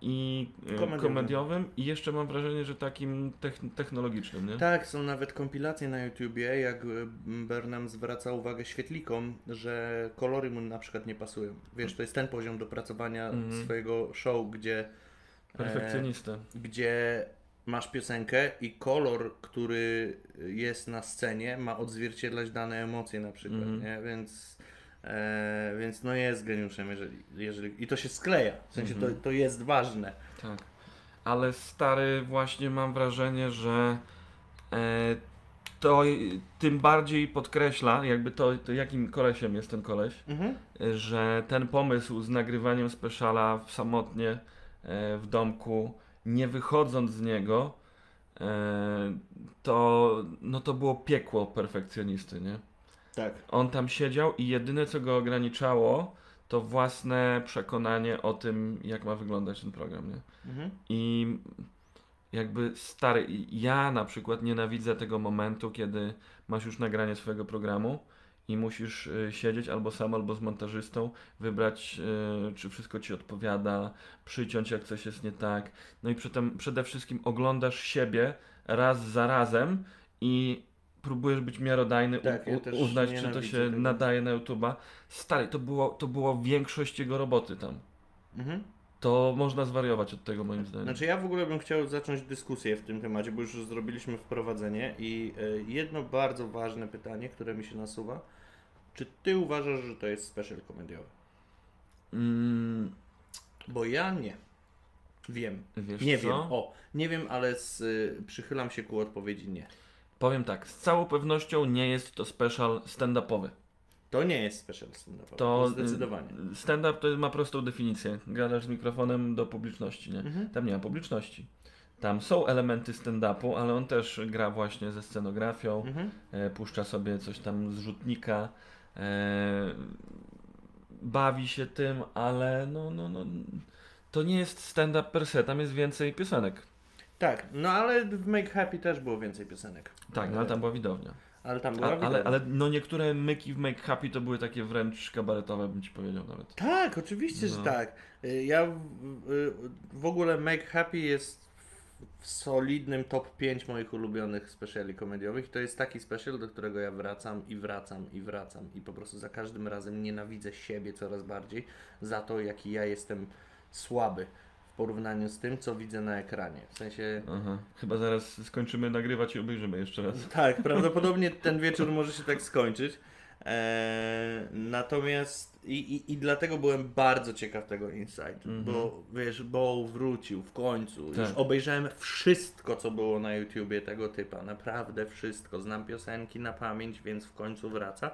[0.02, 1.00] i e, Komediowym.
[1.00, 4.58] komediowym, i jeszcze mam wrażenie, że takim techn- technologicznym, nie?
[4.58, 10.62] Tak, są nawet kompilacje na YouTubie, jak y, Burnham zwraca uwagę świetlikom, że kolory mu
[10.62, 11.54] na przykład nie pasują.
[11.78, 13.64] Wiesz, to jest ten poziom dopracowania Mhm.
[13.64, 14.90] swojego show, gdzie,
[15.58, 16.38] Perfekcjonista.
[16.56, 17.26] gdzie
[17.66, 23.82] masz piosenkę i kolor, który jest na scenie, ma odzwierciedlać dane emocje na przykład, Mhm.
[23.82, 24.08] nie?
[24.10, 24.58] Więc,
[25.04, 27.84] e, więc no jest geniuszem, jeżeli, jeżeli...
[27.84, 29.16] I to się skleja, w sensie Mhm.
[29.16, 30.14] to, to jest ważne.
[30.42, 30.60] Tak.
[31.24, 33.98] Ale stary, właśnie mam wrażenie, że
[34.74, 35.16] e,
[35.80, 36.04] to
[36.60, 40.56] tym bardziej podkreśla, jakby to, to jakim kolesiem jest ten koleś, Mhm.
[40.94, 45.94] że ten pomysł z nagrywaniem speciala w samotnie e, w domku,
[46.26, 47.74] nie wychodząc z niego,
[48.42, 48.48] e,
[49.64, 52.60] to, no to było piekło perfekcjonisty, nie?
[53.16, 53.34] Tak.
[53.50, 56.16] On tam siedział i jedyne co go ograniczało,
[56.48, 60.22] to własne przekonanie o tym, jak ma wyglądać ten program, nie?
[60.52, 60.70] Mhm.
[60.90, 61.28] I
[62.32, 66.14] jakby stary, ja na przykład nienawidzę tego momentu, kiedy
[66.48, 68.00] masz już nagranie swojego programu
[68.48, 71.10] i musisz y, siedzieć albo sam, albo z montażystą,
[71.40, 72.00] wybrać,
[72.50, 73.94] y, czy wszystko ci odpowiada,
[74.26, 75.72] przyciąć, jak coś jest nie tak.
[76.04, 78.34] No i przytem przede wszystkim oglądasz siebie
[78.66, 79.84] raz za razem
[80.22, 80.64] i
[81.04, 83.80] próbujesz być miarodajny, Tak, u, ja u, uznać, czy to się tego.
[83.80, 84.76] nadaje na YouTube'a.
[85.10, 87.80] Stary, to było, to było większość jego roboty tam.
[88.38, 88.64] Mhm.
[89.00, 90.88] To można zwariować od tego moim zdaniem.
[90.88, 94.96] Znaczy ja w ogóle bym chciał zacząć dyskusję w tym temacie, bo już zrobiliśmy wprowadzenie
[95.00, 98.22] i e, jedno bardzo ważne pytanie, które mi się nasuwa.
[98.94, 101.10] Czy ty uważasz, że to jest special komediowy?
[102.14, 102.92] Mm,
[103.68, 104.38] Bo ja nie.
[105.30, 105.64] Wiem.
[105.78, 106.28] wiesz nie co?
[106.28, 106.34] wiem.
[106.36, 107.84] O, nie wiem, ale z,
[108.26, 109.68] przychylam się ku odpowiedzi nie.
[110.24, 113.50] Powiem tak, z całą pewnością nie jest to special stand-upowy.
[114.10, 115.36] To nie jest special stand-upowy.
[115.36, 116.28] To zdecydowanie.
[116.52, 118.20] y, Stand-up to ma prostą definicję.
[118.28, 120.20] Gadasz z mikrofonem do publiczności, nie?
[120.20, 120.50] Mhm.
[120.50, 121.46] Tam nie ma publiczności.
[122.00, 126.12] Tam są elementy stand-upu, ale on też gra właśnie ze scenografią, Mhm.
[126.32, 128.50] e, puszcza sobie coś tam z rzutnika,
[128.98, 129.72] e,
[131.02, 133.26] bawi się tym, ale no, no, no,
[134.12, 136.62] to nie jest stand-up per se, tam jest więcej piosenek.
[137.20, 139.90] Tak, no ale w Make Happy też było więcej piosenek.
[140.14, 141.14] Tak, no ale tam była widownia.
[141.44, 142.24] Ale tam była A, ale, widownia.
[142.24, 146.28] ale no niektóre myki w Make Happy to były takie wręcz kabaretowe, bym ci powiedział
[146.28, 146.56] nawet.
[146.56, 147.64] Tak, oczywiście, że No.
[147.64, 147.96] tak.
[148.24, 149.54] Y, Ja w, y,
[149.94, 151.44] w ogóle Make Happy jest
[152.20, 155.50] w solidnym top 5 moich ulubionych speciali komediowych.
[155.50, 159.20] To jest taki special, do którego ja wracam i wracam i wracam i po prostu
[159.20, 161.66] za każdym razem nienawidzę siebie coraz bardziej
[162.02, 163.28] za to, jaki ja jestem
[163.72, 164.26] słaby
[164.78, 166.62] porównaniu z tym, co widzę na ekranie.
[166.70, 167.22] W sensie...
[167.32, 167.58] Aha.
[167.76, 170.28] Chyba zaraz skończymy nagrywać i obejrzymy jeszcze raz.
[170.34, 173.00] Tak, prawdopodobnie ten wieczór może się tak skończyć.
[173.46, 178.64] Eee, natomiast i, i, i dlatego byłem bardzo ciekaw tego Insight, Mhm.
[178.64, 181.08] bo wiesz, Bo wrócił w końcu.
[181.08, 181.38] Już Tak.
[181.38, 184.42] obejrzałem wszystko, co było na YouTubie tego typa.
[184.42, 185.60] Naprawdę wszystko.
[185.60, 188.12] Znam piosenki na pamięć, więc w końcu wraca.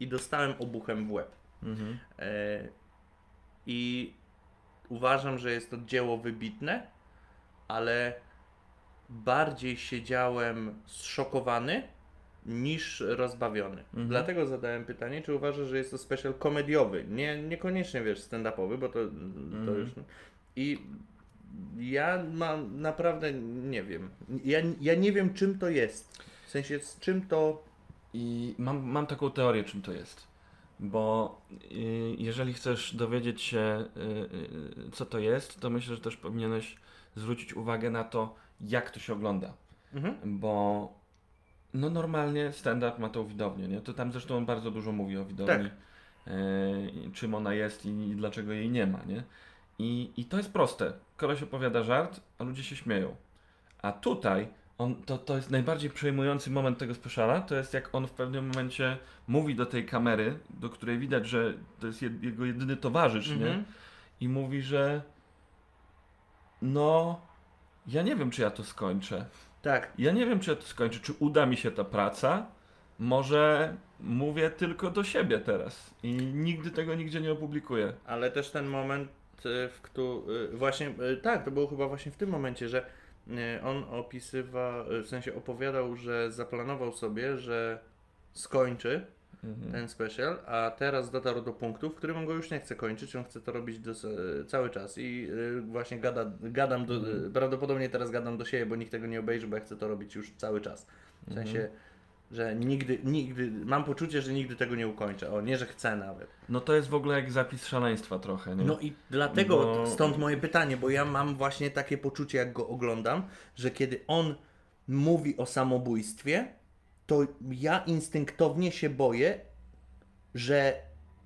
[0.00, 1.30] I dostałem obuchem w łeb.
[1.62, 1.98] Mhm.
[2.18, 2.68] E,
[3.66, 4.12] I
[4.96, 6.86] uważam, że jest to dzieło wybitne,
[7.68, 8.14] ale
[9.08, 11.82] bardziej siedziałem zszokowany
[12.46, 13.80] niż rozbawiony.
[13.84, 14.08] Mhm.
[14.08, 17.04] Dlatego zadałem pytanie, czy uważasz, że jest to special komediowy?
[17.08, 19.00] Nie, niekoniecznie wiesz, stand-upowy, bo to, to
[19.62, 19.78] Mhm.
[19.78, 19.88] już.
[20.56, 20.78] I
[21.78, 23.32] ja mam naprawdę
[23.72, 24.10] nie wiem.
[24.44, 26.22] Ja, ja nie wiem, czym to jest.
[26.46, 27.64] W sensie, z czym to.
[28.14, 30.26] I mam, mam taką teorię, czym to jest.
[30.80, 31.40] Bo
[31.72, 34.00] y, jeżeli chcesz dowiedzieć się, y,
[34.86, 36.76] y, co to jest, to myślę, że też powinieneś
[37.16, 39.52] zwrócić uwagę na to, jak to się ogląda.
[39.94, 40.38] Mhm.
[40.38, 40.88] Bo
[41.74, 43.80] no normalnie stand-up ma tą widownię, nie?
[43.80, 45.70] To tam zresztą on bardzo dużo mówi o widowni.
[45.70, 45.72] Tak.
[47.12, 49.22] czym ona jest i, i dlaczego jej nie ma, nie?
[49.78, 50.92] I, I to jest proste.
[51.16, 53.16] Koleś opowiada żart, a ludzie się śmieją.
[53.82, 54.48] A tutaj
[54.78, 58.48] on, to, to jest najbardziej przejmujący moment tego speciala, to jest jak on w pewnym
[58.48, 58.98] momencie
[59.28, 63.34] mówi do tej kamery, do której widać, że to jest jed, jego jedyny towarzysz, nie?
[63.34, 63.64] Mhm.
[64.20, 65.02] I mówi, że
[66.62, 67.20] no,
[67.86, 69.26] ja nie wiem, czy ja to skończę.
[69.62, 69.92] Tak.
[69.98, 72.46] Ja nie wiem, czy ja to skończę, czy uda mi się ta praca.
[72.98, 77.92] Może mówię tylko do siebie teraz i nigdy tego nigdzie nie opublikuję.
[78.06, 79.10] Ale też ten moment,
[79.46, 82.86] y, w którym właśnie, y, tak, to było chyba właśnie w tym momencie, że
[83.64, 87.78] on opisywał, y, w sensie opowiadał, że zaplanował sobie, że
[88.32, 89.06] skończy
[89.44, 89.72] Mhm.
[89.72, 93.16] ten special, a teraz dotarł do punktu, w którym on go już nie chce kończyć,
[93.16, 93.92] on chce to robić do,
[94.46, 96.94] cały czas i y, właśnie gada, gadam do,
[97.26, 99.88] y, prawdopodobnie teraz gadam do siebie, bo nikt tego nie obejrzy, bo ja chcę to
[99.88, 100.86] robić już cały czas.
[101.26, 101.68] W sensie,
[102.32, 105.32] że nigdy, nigdy, mam poczucie, że nigdy tego nie ukończę.
[105.32, 106.28] O, nie, że chcę nawet.
[106.48, 108.64] No to jest w ogóle jak zapis szaleństwa trochę, nie?
[108.64, 112.68] No i dlatego Bo- stąd moje pytanie, bo ja mam właśnie takie poczucie, jak go
[112.68, 113.22] oglądam,
[113.56, 114.34] że kiedy on
[114.88, 116.48] mówi o samobójstwie,
[117.06, 119.40] to ja instynktownie się boję,
[120.34, 120.74] że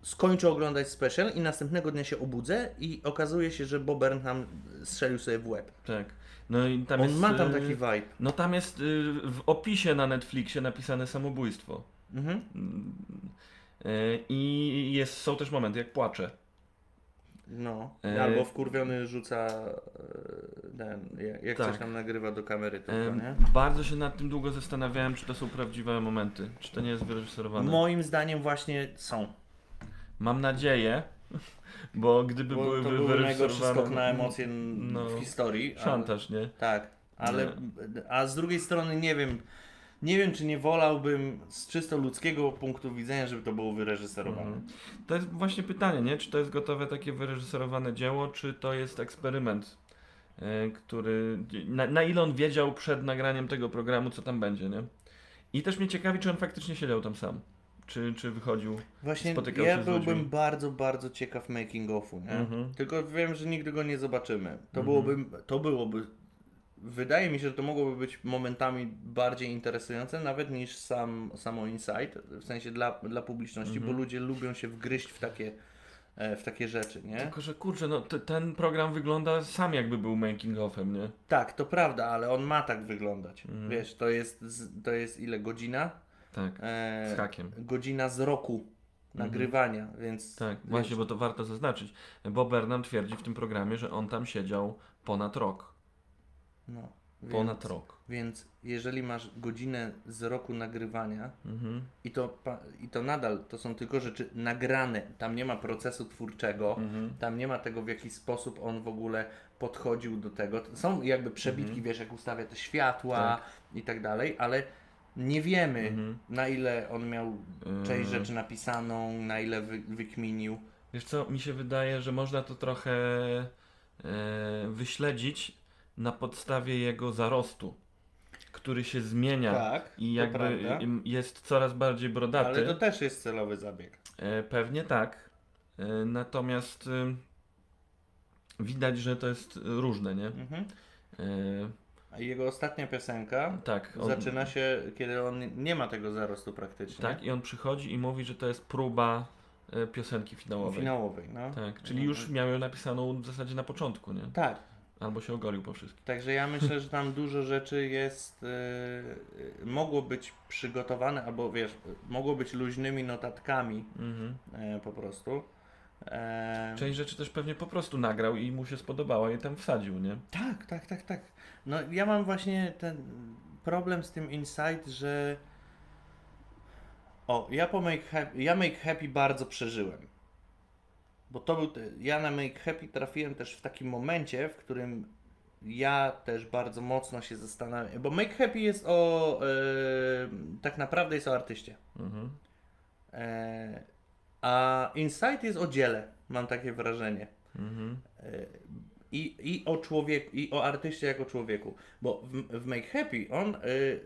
[0.03, 4.47] skończę oglądać special i następnego dnia się obudzę i okazuje się, że Bob Burnham
[4.85, 5.73] strzelił sobie w łeb.
[5.85, 6.07] Tak.
[6.51, 8.03] No i tam on jest, ma tam y, taki vibe.
[8.21, 11.83] No tam jest y, w opisie na Netflixie napisane samobójstwo.
[12.15, 12.41] Mhm.
[13.87, 16.31] Y, I jest, są też momenty, jak płacze.
[17.49, 21.01] No, albo wkurwiony rzuca e, ten,
[21.43, 21.67] jak, Tak.
[21.67, 23.35] coś tam nagrywa do kamery tylko, nie?
[23.53, 27.05] bardzo się nad tym długo zastanawiałem, czy to są prawdziwe momenty, czy to nie jest
[27.05, 27.71] wyreżyserowane.
[27.71, 29.27] Moim zdaniem właśnie są.
[30.19, 31.03] Mam nadzieję,
[31.95, 35.75] bo gdyby Bo były to był najgorszy skok na emocje n- no, w historii.
[35.79, 36.49] Szantaż, nie?
[36.59, 37.53] Tak, ale
[38.09, 39.43] a z drugiej strony nie wiem,
[40.03, 44.47] nie wiem czy nie wolałbym z czysto ludzkiego punktu widzenia, żeby to było wyreżyserowane.
[44.47, 44.67] Mhm.
[45.07, 46.19] To jest właśnie pytanie, nie?
[46.19, 49.79] Czy to jest gotowe takie wyreżyserowane dzieło, czy to jest eksperyment,
[50.39, 51.39] e, który...
[51.67, 54.83] Na, na ile on wiedział przed nagraniem tego programu, co tam będzie, nie?
[55.53, 57.41] I też mnie ciekawi, czy on faktycznie siedział tam sam.
[57.87, 58.77] Czy, czy wychodził...
[59.03, 60.31] Właśnie Spotykał ja się z byłbym ludźmi.
[60.31, 62.31] bardzo, bardzo ciekaw making offu, nie?
[62.31, 62.75] Mhm.
[62.75, 64.59] Tylko wiem, że nigdy go nie zobaczymy.
[64.73, 64.85] To Mhm.
[64.87, 65.17] byłoby,
[65.47, 66.07] to byłoby,
[66.79, 72.19] wydaje mi się, że to mogłoby być momentami bardziej interesujące nawet niż sam, samo Insight,
[72.31, 73.93] w sensie dla, dla publiczności, Mhm.
[73.93, 75.53] bo ludzie lubią się wgryźć w takie,
[76.17, 77.17] e, w takie rzeczy, nie?
[77.17, 81.11] Tylko, że kurczę, no te, ten program wygląda sam jakby był making offem, nie?
[81.29, 83.45] Tak, to prawda, ale on ma tak wyglądać.
[83.47, 83.69] Mhm.
[83.69, 85.41] Wiesz, to jest, z- to jest ile?
[85.41, 85.91] Godzina?
[86.37, 87.51] Tak, E, z hakiem.
[87.59, 88.67] godzina z roku
[89.15, 90.37] nagrywania, więc...
[90.37, 91.95] Tak, właśnie, bo to warto zaznaczyć.
[92.31, 95.75] Bo Bernam twierdzi w tym programie, że on tam siedział ponad rok.
[96.69, 96.89] No,
[97.31, 97.97] Ponad więc, rok.
[98.09, 101.83] Więc jeżeli masz godzinę z roku nagrywania Mhm.
[102.05, 102.39] i to,
[102.81, 107.11] i to nadal to są tylko rzeczy nagrane, tam nie ma procesu twórczego, Mhm.
[107.19, 109.25] tam nie ma tego w jaki sposób on w ogóle
[109.59, 110.63] podchodził do tego.
[110.75, 111.83] Są jakby przebitki, Mhm.
[111.85, 113.41] wiesz, jak ustawia te światła
[113.75, 114.63] i tak dalej, ale
[115.17, 116.19] nie wiemy Mhm.
[116.29, 117.37] na ile on miał
[117.87, 120.59] część Yy, rzeczy napisaną, na ile wy, wykminił.
[120.95, 123.47] Wiesz co, mi się wydaje, że można to trochę e,
[124.69, 125.53] wyśledzić
[125.99, 127.75] na podstawie jego zarostu,
[128.53, 130.59] który się zmienia Tak, i jakby
[131.05, 132.49] jest coraz bardziej brodaty.
[132.49, 133.99] Ale to też jest celowy zabieg.
[134.17, 135.31] E, pewnie tak.
[135.79, 137.15] E, natomiast e,
[138.61, 140.27] widać, że to jest różne, nie?
[140.27, 140.65] Mhm.
[141.19, 141.25] E,
[142.19, 143.93] jego ostatnia piosenka tak.
[144.01, 147.03] on- zaczyna się, kiedy on nie ma tego zarostu praktycznie.
[147.03, 149.27] Tak, i on przychodzi i mówi, że to jest próba
[149.73, 150.79] e, piosenki finałowej.
[150.81, 151.51] Finałowej, no.
[151.51, 154.23] Tak, czyli już miał ją napisaną w zasadzie na początku, nie?
[154.35, 154.59] Tak.
[155.01, 156.05] Albo się ogolił po wszystkim.
[156.05, 161.75] Także ja myślę, że tam dużo rzeczy jest, yy, mogło być przygotowane, albo wiesz,
[162.09, 164.35] mogło być luźnymi notatkami Mhm.
[164.55, 165.43] e, po prostu.
[166.07, 169.99] E, Część rzeczy też pewnie po prostu nagrał i mu się spodobała i tam wsadził,
[169.99, 170.17] nie?
[170.31, 171.21] Tak, tak, tak, tak.
[171.67, 172.97] No ja mam właśnie ten
[173.65, 175.37] problem z tym Insight, że
[177.27, 180.07] o, ja po Make Happy, ja Make Happy bardzo przeżyłem.
[181.31, 185.07] Bo to był, ja na Make Happy trafiłem też w takim momencie, w którym
[185.63, 189.47] ja też bardzo mocno się zastanawiam, bo Make Happy jest o, e,
[190.63, 191.77] tak naprawdę jest o artyście.
[192.01, 192.31] Mhm.
[193.13, 193.83] E,
[194.43, 197.27] a Insight jest o dziele, mam takie wrażenie.
[197.59, 197.97] Mhm.
[198.23, 198.47] E,
[199.13, 201.75] I, I o człowieku, i o artyście jako człowieku.
[202.03, 204.01] Bo w, w Make Happy on y,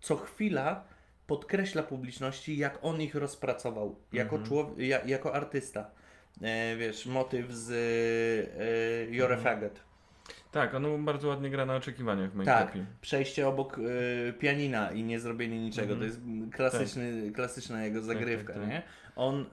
[0.00, 0.84] co chwila
[1.26, 4.48] podkreśla publiczności, jak on ich rozpracował jako, Mhm.
[4.48, 5.90] człowiek, ja, jako artysta.
[6.42, 9.40] E, wiesz, motyw z y, You're a Mhm.
[9.40, 9.80] Faggot.
[10.52, 12.86] Tak, on bardzo ładnie gra na oczekiwaniach w Make Tak, Happy.
[13.00, 15.92] przejście obok y, pianina i nie zrobienie niczego.
[15.92, 16.00] Mhm.
[16.00, 16.20] To jest
[16.56, 18.70] klasyczny, klasyczna jego zagrywka, tak, tak.
[18.70, 18.82] nie?
[19.16, 19.44] On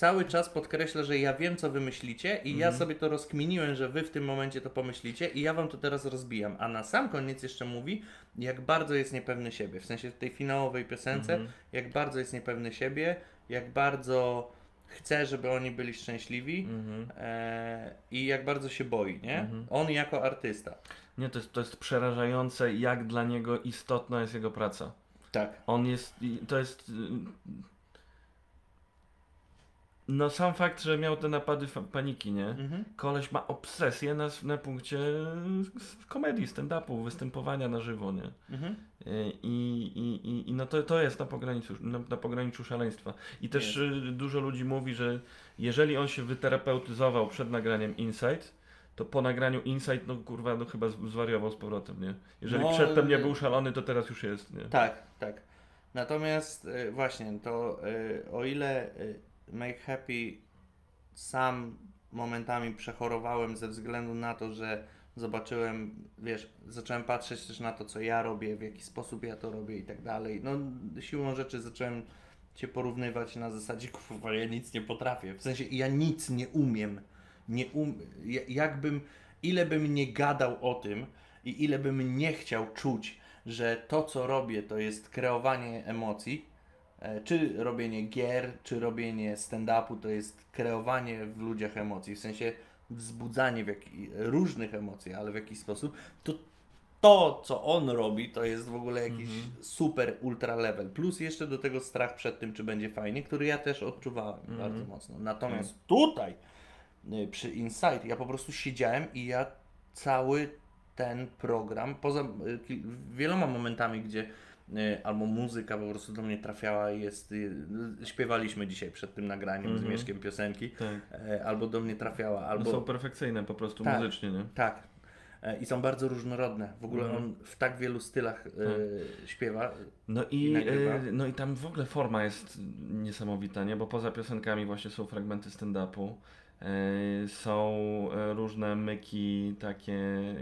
[0.00, 2.78] cały czas podkreśla, że ja wiem, co wy myślicie i ja Mhm.
[2.78, 6.04] sobie to rozkminiłem, że wy w tym momencie to pomyślicie i ja wam to teraz
[6.06, 6.56] rozbijam.
[6.58, 8.02] A na sam koniec jeszcze mówi,
[8.38, 9.80] jak bardzo jest niepewny siebie.
[9.80, 11.50] W sensie w tej finałowej piosence, Mhm.
[11.72, 13.16] jak bardzo jest niepewny siebie,
[13.48, 14.52] jak bardzo
[14.86, 17.08] chce, żeby oni byli szczęśliwi Mhm.
[17.16, 19.48] e, i jak bardzo się boi, nie?
[19.70, 20.74] On jako artysta.
[21.18, 24.92] Nie, to jest, to jest przerażające, jak dla niego istotna jest jego praca.
[25.32, 25.52] Tak.
[25.66, 26.14] On jest,
[26.48, 26.92] to jest...
[30.12, 32.46] No sam fakt, że miał te napady paniki, nie?
[32.48, 32.84] Mhm.
[32.96, 34.98] Koleś ma obsesję na, na punkcie
[36.08, 38.30] komedii, stand-upu, występowania na żywo, nie?
[38.50, 38.76] Mhm.
[39.06, 43.14] Y, I, i, i, i no to, to jest na pograniczu, na, na pograniczu szaleństwa.
[43.40, 44.06] I też Jest.
[44.06, 45.20] y, dużo ludzi mówi, że
[45.58, 48.54] jeżeli on się wyterapeutyzował przed nagraniem Insight,
[48.96, 52.14] to po nagraniu Insight, no kurwa, no chyba zwariował z powrotem, nie?
[52.42, 54.62] Jeżeli No, przedtem nie y- był szalony, to teraz już jest, nie?
[54.64, 55.42] Tak, tak.
[55.94, 57.80] Natomiast y, właśnie to
[58.32, 58.90] o ile
[59.52, 60.36] Make Happy
[61.14, 61.78] sam
[62.12, 64.86] momentami przechorowałem ze względu na to, że
[65.16, 69.50] zobaczyłem, wiesz, zacząłem patrzeć też na to, co ja robię, w jaki sposób ja to
[69.50, 70.40] robię i tak dalej.
[70.44, 70.50] No
[71.00, 72.02] siłą rzeczy zacząłem
[72.54, 75.34] cię porównywać na zasadzie, kurwa, ja nic nie potrafię.
[75.34, 77.00] W sensie ja nic nie umiem.
[77.48, 77.94] Nie um...
[78.24, 79.00] ja- Jakbym,
[79.42, 81.06] ile bym nie gadał o tym
[81.44, 86.46] i ile bym nie chciał czuć, że to, co robię, to jest kreowanie emocji,
[87.24, 92.14] czy robienie gier, czy robienie stand-upu, to jest kreowanie w ludziach emocji.
[92.14, 92.52] W sensie
[92.90, 93.74] wzbudzanie w
[94.16, 96.32] różnych emocji, ale w jakiś sposób, to
[97.00, 99.28] to, co on robi, to jest w ogóle jakiś
[99.60, 100.90] super ultra level.
[100.90, 104.84] Plus jeszcze do tego strach przed tym, czy będzie fajnie, który ja też odczuwałem bardzo
[104.84, 105.18] mocno.
[105.18, 106.34] Natomiast tutaj,
[107.12, 109.46] y, przy Insight, ja po prostu siedziałem i ja
[109.92, 110.50] cały
[110.96, 112.80] ten program, poza y,
[113.10, 114.30] wieloma momentami, gdzie
[115.04, 117.52] albo muzyka po prostu do mnie trafiała i jest, y,
[118.04, 120.88] śpiewaliśmy dzisiaj przed tym nagraniem z Mieszkiem piosenki, Tak.
[121.12, 122.70] e, albo do mnie trafiała, No albo...
[122.70, 123.98] są perfekcyjne po prostu Tak.
[123.98, 124.44] muzycznie, nie?
[124.54, 124.82] Tak.
[125.42, 126.72] E, I są bardzo różnorodne.
[126.80, 127.22] W ogóle Mhm.
[127.24, 129.70] on w tak wielu stylach e, śpiewa.
[130.08, 132.58] No I i, e, no i tam w ogóle forma jest
[132.90, 133.76] niesamowita, nie?
[133.76, 136.14] Bo poza piosenkami właśnie są fragmenty stand-upu,
[136.62, 137.78] e, są
[138.12, 140.34] e, różne myki takie e,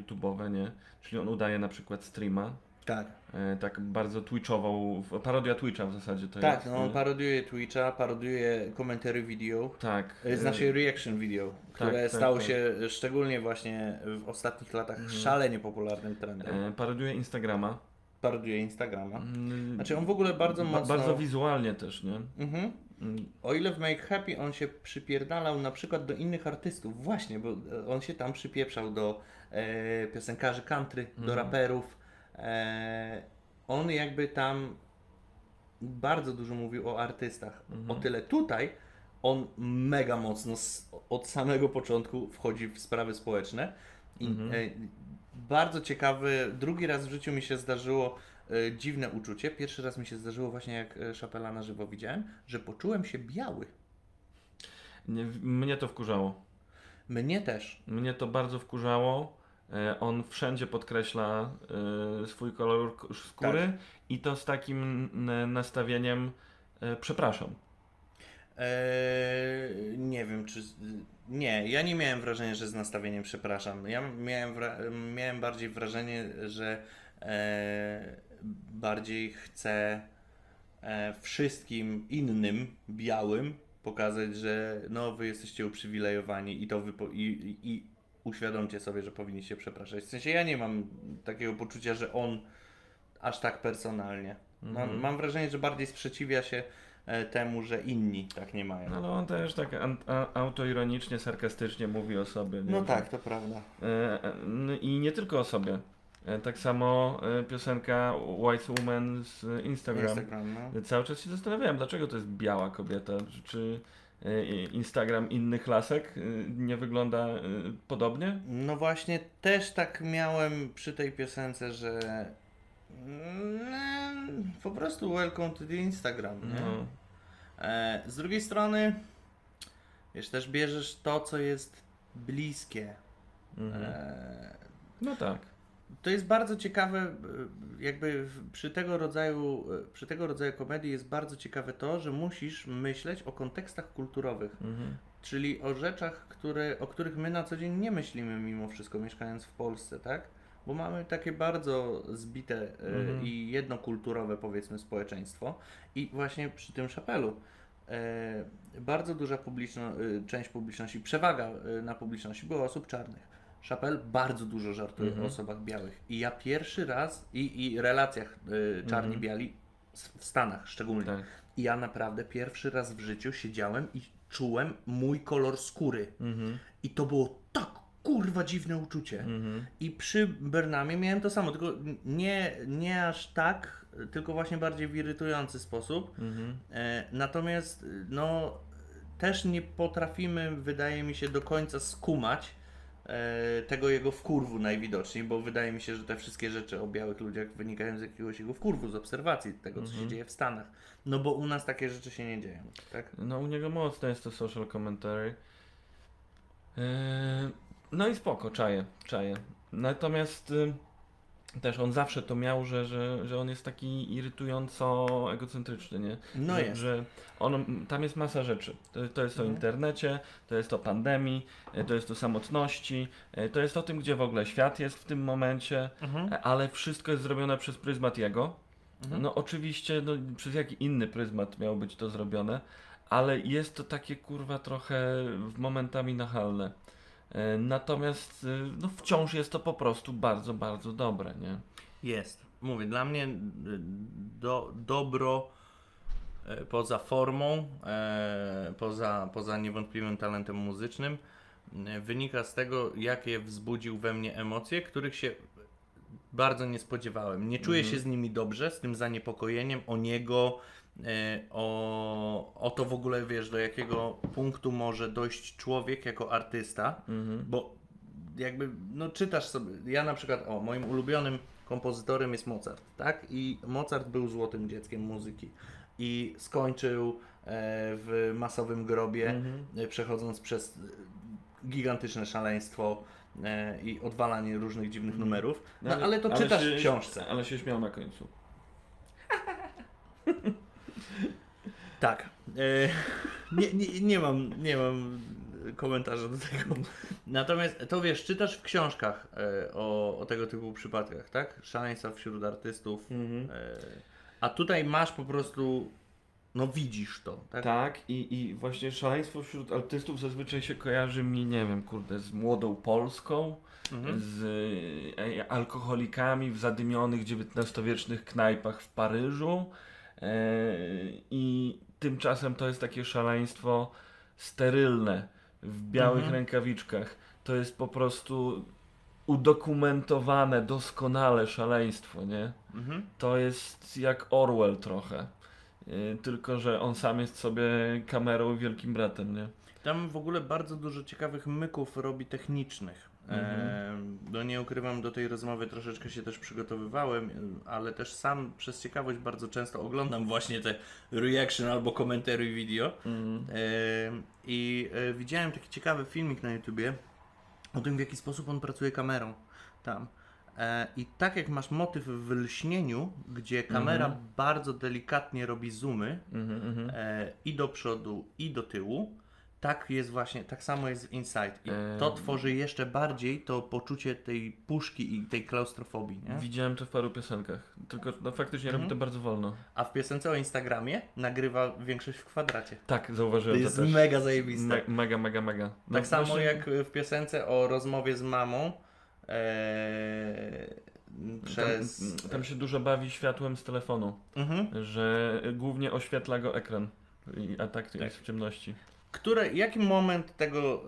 [0.00, 0.70] YouTube'owe, nie?
[1.02, 2.52] Czyli on udaje na przykład streama,
[2.84, 3.06] Tak.
[3.34, 6.66] e, tak bardzo twitchową, parodia Twitcha w zasadzie to Tak, jest.
[6.66, 6.94] no on nie?
[6.94, 9.70] parodiuje Twitcha, parodiuje komentary video.
[9.80, 10.14] tak.
[10.24, 12.46] e, e, Znaczy reaction video, które tak, stało tak.
[12.46, 16.64] się szczególnie właśnie w ostatnich latach szalenie popularnym trendem.
[16.64, 17.78] e, parodiuje Instagrama.
[18.20, 19.18] Parodiuje Instagrama.
[19.18, 20.96] Mm, Znaczy on w ogóle bardzo ba- mocno...
[20.96, 22.20] Bardzo wizualnie też, nie?
[22.38, 22.72] Mhm.
[23.00, 27.38] Mm, O ile w Make Happy on się przypierdalał na przykład do innych artystów, właśnie,
[27.38, 29.20] bo e, on się tam przypieprzał do
[29.50, 31.38] e, piosenkarzy country, do Mhm.
[31.38, 32.01] raperów.
[32.34, 33.22] E,
[33.68, 34.76] on jakby tam
[35.80, 37.62] bardzo dużo mówił o artystach.
[37.70, 37.90] Mhm.
[37.90, 38.72] O tyle tutaj
[39.22, 40.54] on mega mocno
[41.10, 43.72] od samego początku wchodzi w sprawy społeczne.
[44.20, 44.52] I Mhm.
[44.52, 44.70] e,
[45.34, 48.18] bardzo ciekawy, drugi raz w życiu mi się zdarzyło
[48.50, 49.50] e, dziwne uczucie.
[49.50, 53.66] Pierwszy raz mi się zdarzyło właśnie jak Chapela na żywo widziałem, że poczułem się biały.
[55.08, 56.44] nie, mnie to wkurzało.
[57.08, 57.82] Mnie też.
[57.86, 59.36] Mnie to bardzo wkurzało.
[59.72, 61.50] E, On wszędzie podkreśla
[62.22, 63.80] e, swój kolor skóry Tak.
[64.08, 65.10] i to z takim
[65.52, 66.32] nastawieniem
[66.80, 67.54] e, przepraszam.
[68.58, 70.62] Eee, nie wiem, czy.
[71.28, 73.88] Nie, ja nie miałem wrażenia, że z nastawieniem przepraszam.
[73.88, 74.54] Ja miałem,
[75.14, 76.82] miałem bardziej wrażenie, że
[77.22, 78.16] e,
[78.72, 80.00] bardziej chcę
[81.20, 87.91] wszystkim innym białym pokazać, że no wy jesteście uprzywilejowani i to i, i
[88.24, 90.04] uświadomcie sobie, że powinniście przepraszać.
[90.04, 90.84] W sensie ja nie mam
[91.24, 92.40] takiego poczucia, że on
[93.20, 94.36] aż tak personalnie.
[94.62, 96.62] Mam, mam wrażenie, że bardziej sprzeciwia się
[97.06, 98.90] e, temu, że inni tak nie mają.
[98.90, 99.68] No, ale on też tak
[100.34, 102.62] autoironicznie, sarkastycznie mówi o sobie.
[102.64, 103.62] No tak, to prawda.
[103.82, 105.78] E, e, I nie tylko o sobie.
[106.42, 110.04] Tak samo piosenka White Woman z Instagram.
[110.04, 110.82] Instagram, no.
[110.82, 113.12] Cały czas się zastanawiałem, dlaczego to jest biała kobieta.
[113.44, 113.80] Czy-
[114.72, 117.28] Instagram innych lasek e, nie wygląda
[117.88, 118.40] podobnie?
[118.46, 122.00] No właśnie, też tak miałem przy tej piosence, że
[123.06, 126.40] mm, po prostu welcome to the Instagram?
[126.42, 126.86] No.
[127.58, 128.94] E, z drugiej strony,
[130.14, 131.82] wiesz, też bierzesz to, co jest
[132.14, 132.94] bliskie.
[133.58, 133.82] Mhm.
[133.82, 134.54] E,
[135.00, 135.51] No tak.
[136.02, 137.14] To jest bardzo ciekawe, e,
[137.80, 142.66] jakby przy tego rodzaju, e, przy tego rodzaju komedii jest bardzo ciekawe to, że musisz
[142.66, 144.52] myśleć o kontekstach kulturowych.
[144.60, 144.96] Mhm.
[145.22, 149.44] Czyli o rzeczach, które, o których my na co dzień nie myślimy mimo wszystko, mieszkając
[149.44, 150.28] w Polsce, tak?
[150.66, 153.22] Bo mamy takie bardzo zbite e, Mhm.
[153.22, 155.58] i jednokulturowe, powiedzmy, społeczeństwo.
[155.94, 157.36] I właśnie przy tym szapelu
[158.80, 159.92] bardzo duża publiczno,
[160.26, 161.50] część publiczności, przewaga
[161.82, 163.31] na publiczności była osób czarnych.
[163.62, 165.24] Szapel bardzo dużo żartuje Mhm.
[165.26, 166.00] o osobach białych.
[166.08, 168.36] I ja pierwszy raz, i, i relacjach
[168.82, 169.52] e, czarni-biali
[169.94, 171.04] s- w Stanach szczególnie.
[171.04, 171.24] Tak.
[171.56, 176.12] I ja naprawdę pierwszy raz w życiu siedziałem i czułem mój kolor skóry.
[176.20, 176.58] Mhm.
[176.82, 177.70] I to było tak
[178.02, 179.20] kurwa dziwne uczucie.
[179.20, 179.66] Mhm.
[179.80, 181.72] I przy Bernamie miałem to samo, tylko
[182.04, 186.18] nie, nie aż tak, tylko właśnie bardziej w irytujący sposób.
[186.18, 186.56] Mhm.
[186.72, 188.58] E, natomiast no
[189.18, 192.54] też nie potrafimy, wydaje mi się, do końca skumać
[193.68, 197.52] tego jego wkurwu najwidoczniej, bo wydaje mi się, że te wszystkie rzeczy o białych ludziach
[197.52, 200.66] wynikają z jakiegoś jego wkurwu, z obserwacji tego, co się dzieje w Stanach.
[201.06, 203.10] No bo u nas takie rzeczy się nie dzieją, tak?
[203.18, 205.34] No u niego mocno jest to social commentary.
[206.78, 207.50] Eee,
[207.92, 209.36] no i spoko, czaję, czaję.
[209.72, 210.74] Natomiast y,
[211.60, 216.16] też on zawsze to miał, że, że, że on jest taki irytująco egocentryczny, nie?
[216.34, 216.80] No że, jest.
[216.80, 217.04] Że
[217.40, 218.76] on, tam jest masa rzeczy.
[218.92, 219.56] To, to jest o Mhm.
[219.56, 223.98] internecie, to jest o pandemii, e, to jest o samotności, e, to jest o tym,
[223.98, 226.32] gdzie w ogóle świat jest w tym momencie, Mhm.
[226.32, 228.54] e, ale wszystko jest zrobione przez pryzmat jego.
[229.04, 229.22] Mhm.
[229.22, 232.60] No oczywiście, no, przez jaki inny pryzmat miało być to zrobione,
[233.10, 236.72] ale jest to takie kurwa trochę w momentami nachalne.
[237.32, 238.46] E, Natomiast y,
[238.82, 241.58] no, wciąż jest to po prostu bardzo, bardzo dobre, nie?
[242.10, 242.46] Jest.
[242.62, 243.28] Mówię, dla mnie y,
[244.40, 245.48] do, dobro
[246.46, 251.18] e, poza formą, e, poza, poza niewątpliwym talentem muzycznym,
[251.86, 255.34] e, wynika z tego, jakie wzbudził we mnie emocje, których się
[256.32, 257.48] bardzo nie spodziewałem.
[257.48, 257.94] Nie czuję Mhm.
[257.96, 260.81] się z nimi dobrze, z tym zaniepokojeniem o niego, e,
[261.50, 267.44] o, o to w ogóle, wiesz, do jakiego punktu może dojść człowiek jako artysta, Mhm.
[267.48, 267.74] bo
[268.36, 273.26] jakby, no czytasz sobie, ja na przykład, o, moim ulubionym kompozytorem jest Mozart, tak?
[273.30, 275.50] I Mozart był złotym dzieckiem muzyki
[275.98, 277.16] i skończył e,
[277.96, 279.64] w masowym grobie, Mhm.
[279.76, 283.04] e, przechodząc przez e, gigantyczne szaleństwo
[283.44, 287.26] e, i odwalanie różnych dziwnych numerów, no ale, to czytasz się, w książce.
[287.26, 288.28] Ale się śmiał na końcu.
[292.02, 292.30] Tak.
[292.56, 292.88] E,
[293.60, 295.20] nie, nie, nie, mam, nie mam
[295.76, 296.74] komentarza do tego.
[297.26, 301.60] Natomiast to wiesz, czytasz w książkach e, o, o tego typu przypadkach, tak?
[301.62, 303.10] Szaleństwa wśród artystów.
[303.10, 303.50] Mhm.
[303.50, 303.78] E,
[304.40, 305.92] a tutaj masz po prostu,
[306.54, 307.64] no widzisz to, tak?
[307.64, 312.32] Tak, i, i właśnie szaleństwo wśród artystów zazwyczaj się kojarzy mi, nie wiem, kurde, z
[312.32, 313.56] młodą Polską,
[313.92, 314.20] Mhm.
[314.20, 314.44] z
[315.18, 319.70] e, alkoholikami w zadymionych XIX-wiecznych knajpach w Paryżu.
[320.22, 320.32] E,
[321.30, 323.90] I tymczasem to jest takie szaleństwo
[324.36, 325.28] sterylne,
[325.62, 326.34] w białych Mhm.
[326.34, 327.16] rękawiczkach.
[327.44, 328.64] To jest po prostu
[329.26, 332.52] udokumentowane doskonale szaleństwo, nie?
[332.74, 333.06] Mhm.
[333.18, 335.26] To jest jak Orwell trochę.
[335.86, 337.62] Yy, tylko, że on sam jest sobie
[338.06, 339.48] kamerą i wielkim bratem, nie?
[339.82, 343.10] Tam w ogóle bardzo dużo ciekawych myków robi technicznych.
[343.32, 343.98] E,
[344.30, 347.30] no nie ukrywam, do tej rozmowy troszeczkę się też przygotowywałem,
[347.64, 350.74] ale też sam przez ciekawość bardzo często oglądam właśnie te
[351.12, 352.92] reaction albo commentary video.
[353.06, 354.22] Mhm.
[354.44, 356.94] I e, widziałem taki ciekawy filmik na YouTubie
[357.74, 359.34] o tym, w jaki sposób on pracuje kamerą
[359.82, 360.06] tam.
[360.58, 364.24] E, I tak jak masz motyw w lśnieniu, gdzie kamera Mhm.
[364.36, 366.90] bardzo delikatnie robi zoomy Mhm, mhm.
[366.94, 369.18] e, i do przodu, i do tyłu,
[369.62, 371.52] tak jest właśnie, tak samo jest w Inside.
[371.64, 376.38] I to tworzy jeszcze bardziej to poczucie tej puszki i tej klaustrofobii, nie?
[376.40, 377.74] Widziałem to w paru piosenkach.
[377.88, 378.82] Tylko no, faktycznie Mhm.
[378.82, 379.56] robi to bardzo wolno.
[379.74, 382.76] A w piosence o Instagramie nagrywa większość w kwadracie.
[382.86, 383.92] Tak, To zauważyłem to, jest też.
[383.92, 384.66] mega zajebiste.
[384.66, 385.70] Me, mega, mega, mega.
[385.88, 388.72] No, Tak samo właśnie jak w piosence o rozmowie z mamą
[389.28, 390.74] e,
[391.44, 392.16] przez...
[392.22, 394.84] Tam, tam się dużo bawi światłem z telefonu, Mhm.
[394.84, 396.88] że głównie oświetla go ekran.
[397.58, 398.74] A tak, jest w ciemności.
[399.12, 400.82] Które, jaki moment tego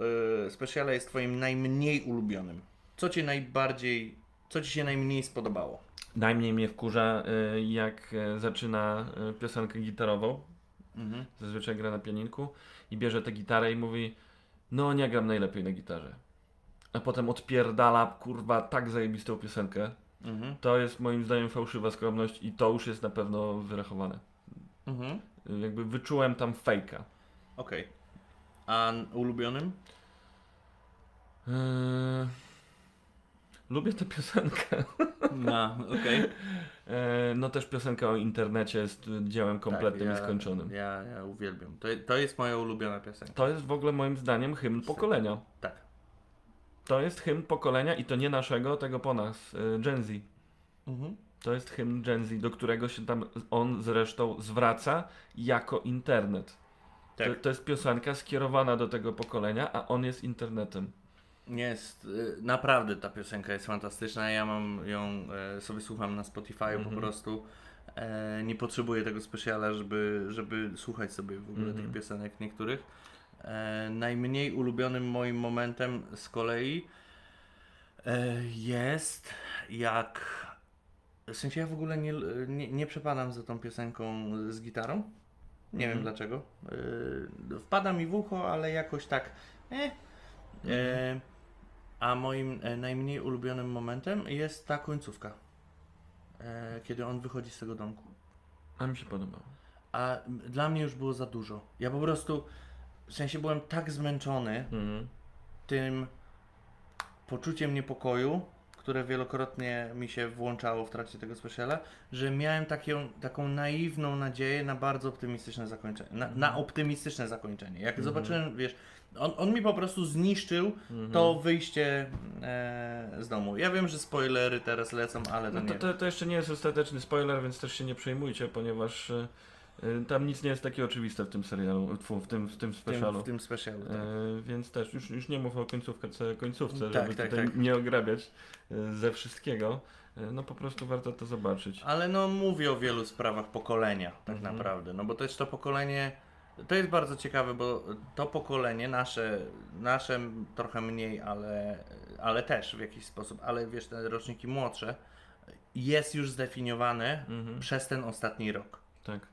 [0.47, 2.61] e, speciala jest twoim najmniej ulubionym?
[2.97, 4.14] Co cię najbardziej,
[4.49, 5.83] co ci się najmniej spodobało?
[6.16, 7.22] Najmniej mnie wkurza,
[7.57, 10.41] y, jak y, zaczyna y, piosenkę gitarową.
[10.97, 11.25] Mhm.
[11.41, 12.49] Zazwyczaj gra na pianinku
[12.91, 14.14] i bierze tę gitarę i mówi
[14.72, 16.14] no nie gram najlepiej na gitarze.
[16.93, 19.91] A potem odpierdala, kurwa, tak zajebistą piosenkę.
[20.25, 20.57] Mhm.
[20.61, 24.18] To jest moim zdaniem fałszywa skromność i to już jest na pewno wyrachowane.
[24.87, 25.20] Mhm.
[25.51, 27.05] Y, Jakby wyczułem tam fejka.
[27.57, 27.89] Okej.
[28.67, 29.73] A ulubionym?
[31.47, 31.55] Yy...
[33.71, 34.77] Lubię tę piosenkę.
[35.37, 36.21] No, okej.
[36.21, 40.71] Yy, No też piosenka o internecie jest dziełem kompletnym Tak, ja, nieskończonym.
[40.71, 41.77] Ja, ja uwielbiam.
[41.81, 43.35] To, to jest moja ulubiona piosenka.
[43.35, 45.39] To jest w ogóle moim zdaniem hymn pokolenia.
[45.61, 45.73] Tak.
[46.85, 50.11] To jest hymn pokolenia i to nie naszego, tego po nas, y, Gen Z.
[50.87, 51.17] Mhm.
[51.43, 56.57] To jest hymn Gen Z, do którego się tam on zresztą zwraca jako internet.
[57.17, 57.29] Tak.
[57.29, 60.91] To, to jest piosenka skierowana do tego pokolenia, a on jest internetem.
[61.49, 64.31] Jest, y, naprawdę ta piosenka jest fantastyczna.
[64.31, 66.85] Ja mam ją, e, sobie słucham na Spotify'u Mhm.
[66.85, 67.45] po prostu.
[67.97, 71.85] E, nie potrzebuję tego specjala, żeby, żeby słuchać sobie w ogóle Mhm.
[71.85, 72.83] tych piosenek niektórych.
[73.45, 76.87] E, najmniej ulubionym moim momentem z kolei
[78.55, 79.31] jest
[79.71, 80.21] jak.
[81.27, 82.12] W sensie ja w ogóle nie,
[82.49, 85.03] nie, nie przepadam za tą piosenką z gitarą.
[85.75, 86.03] Nie wiem Mhm.
[86.03, 86.43] dlaczego.
[87.57, 89.31] E, wpada mi w ucho, ale jakoś tak.
[89.70, 89.93] Eh.
[90.68, 91.20] E,
[92.01, 95.35] a moim e, najmniej ulubionym momentem jest ta końcówka.
[96.41, 98.03] E, kiedy on wychodzi z tego domku.
[98.79, 99.43] A mi się podobało.
[99.93, 101.61] A dla mnie już było za dużo.
[101.81, 102.45] Ja po prostu,
[103.07, 105.09] w sensie byłem tak zmęczony Mhm.
[105.66, 106.07] tym
[107.27, 108.41] poczuciem niepokoju,
[108.85, 111.78] które wielokrotnie mi się włączało w trakcie tego speciala,
[112.12, 116.11] że miałem taką, taką naiwną nadzieję na bardzo optymistyczne zakończenie.
[116.12, 117.80] Na, na optymistyczne zakończenie.
[117.80, 118.05] Jak Mhm.
[118.05, 118.74] zobaczyłem, wiesz,
[119.18, 121.11] on, on mi po prostu zniszczył Mhm.
[121.11, 122.07] to wyjście
[122.43, 123.57] e, z domu.
[123.57, 125.68] Ja wiem, że spoilery teraz lecą, ale to No nie.
[125.68, 129.29] to, to, to jeszcze nie jest ostateczny spoiler, więc też się nie przejmujcie, ponieważ y,
[130.09, 132.75] tam nic nie jest takie oczywiste w tym serialu, w tym, w tym w tym,
[132.75, 133.21] specialu.
[133.21, 133.83] w tym specialu.
[133.84, 133.96] Tak.
[133.96, 137.57] E, więc też już, już nie mów o końcówce, końcówce Tak, żeby tak, tutaj tak.
[137.57, 138.30] nie ograbiać
[138.71, 139.80] e, ze wszystkiego.
[140.17, 141.83] E, no po prostu warto to zobaczyć.
[141.84, 144.57] Ale no mówię o wielu sprawach pokolenia, tak Mhm.
[144.57, 144.92] naprawdę.
[144.92, 146.13] No bo też to pokolenie
[146.68, 147.84] To jest bardzo ciekawe, bo
[148.14, 149.41] to pokolenie nasze,
[149.80, 150.21] nasze
[150.55, 151.79] trochę mniej, ale,
[152.18, 154.95] ale też w jakiś sposób, ale wiesz, te roczniki młodsze,
[155.75, 157.61] jest już zdefiniowane Mhm.
[157.61, 158.79] przez ten ostatni rok.
[159.05, 159.26] Tak.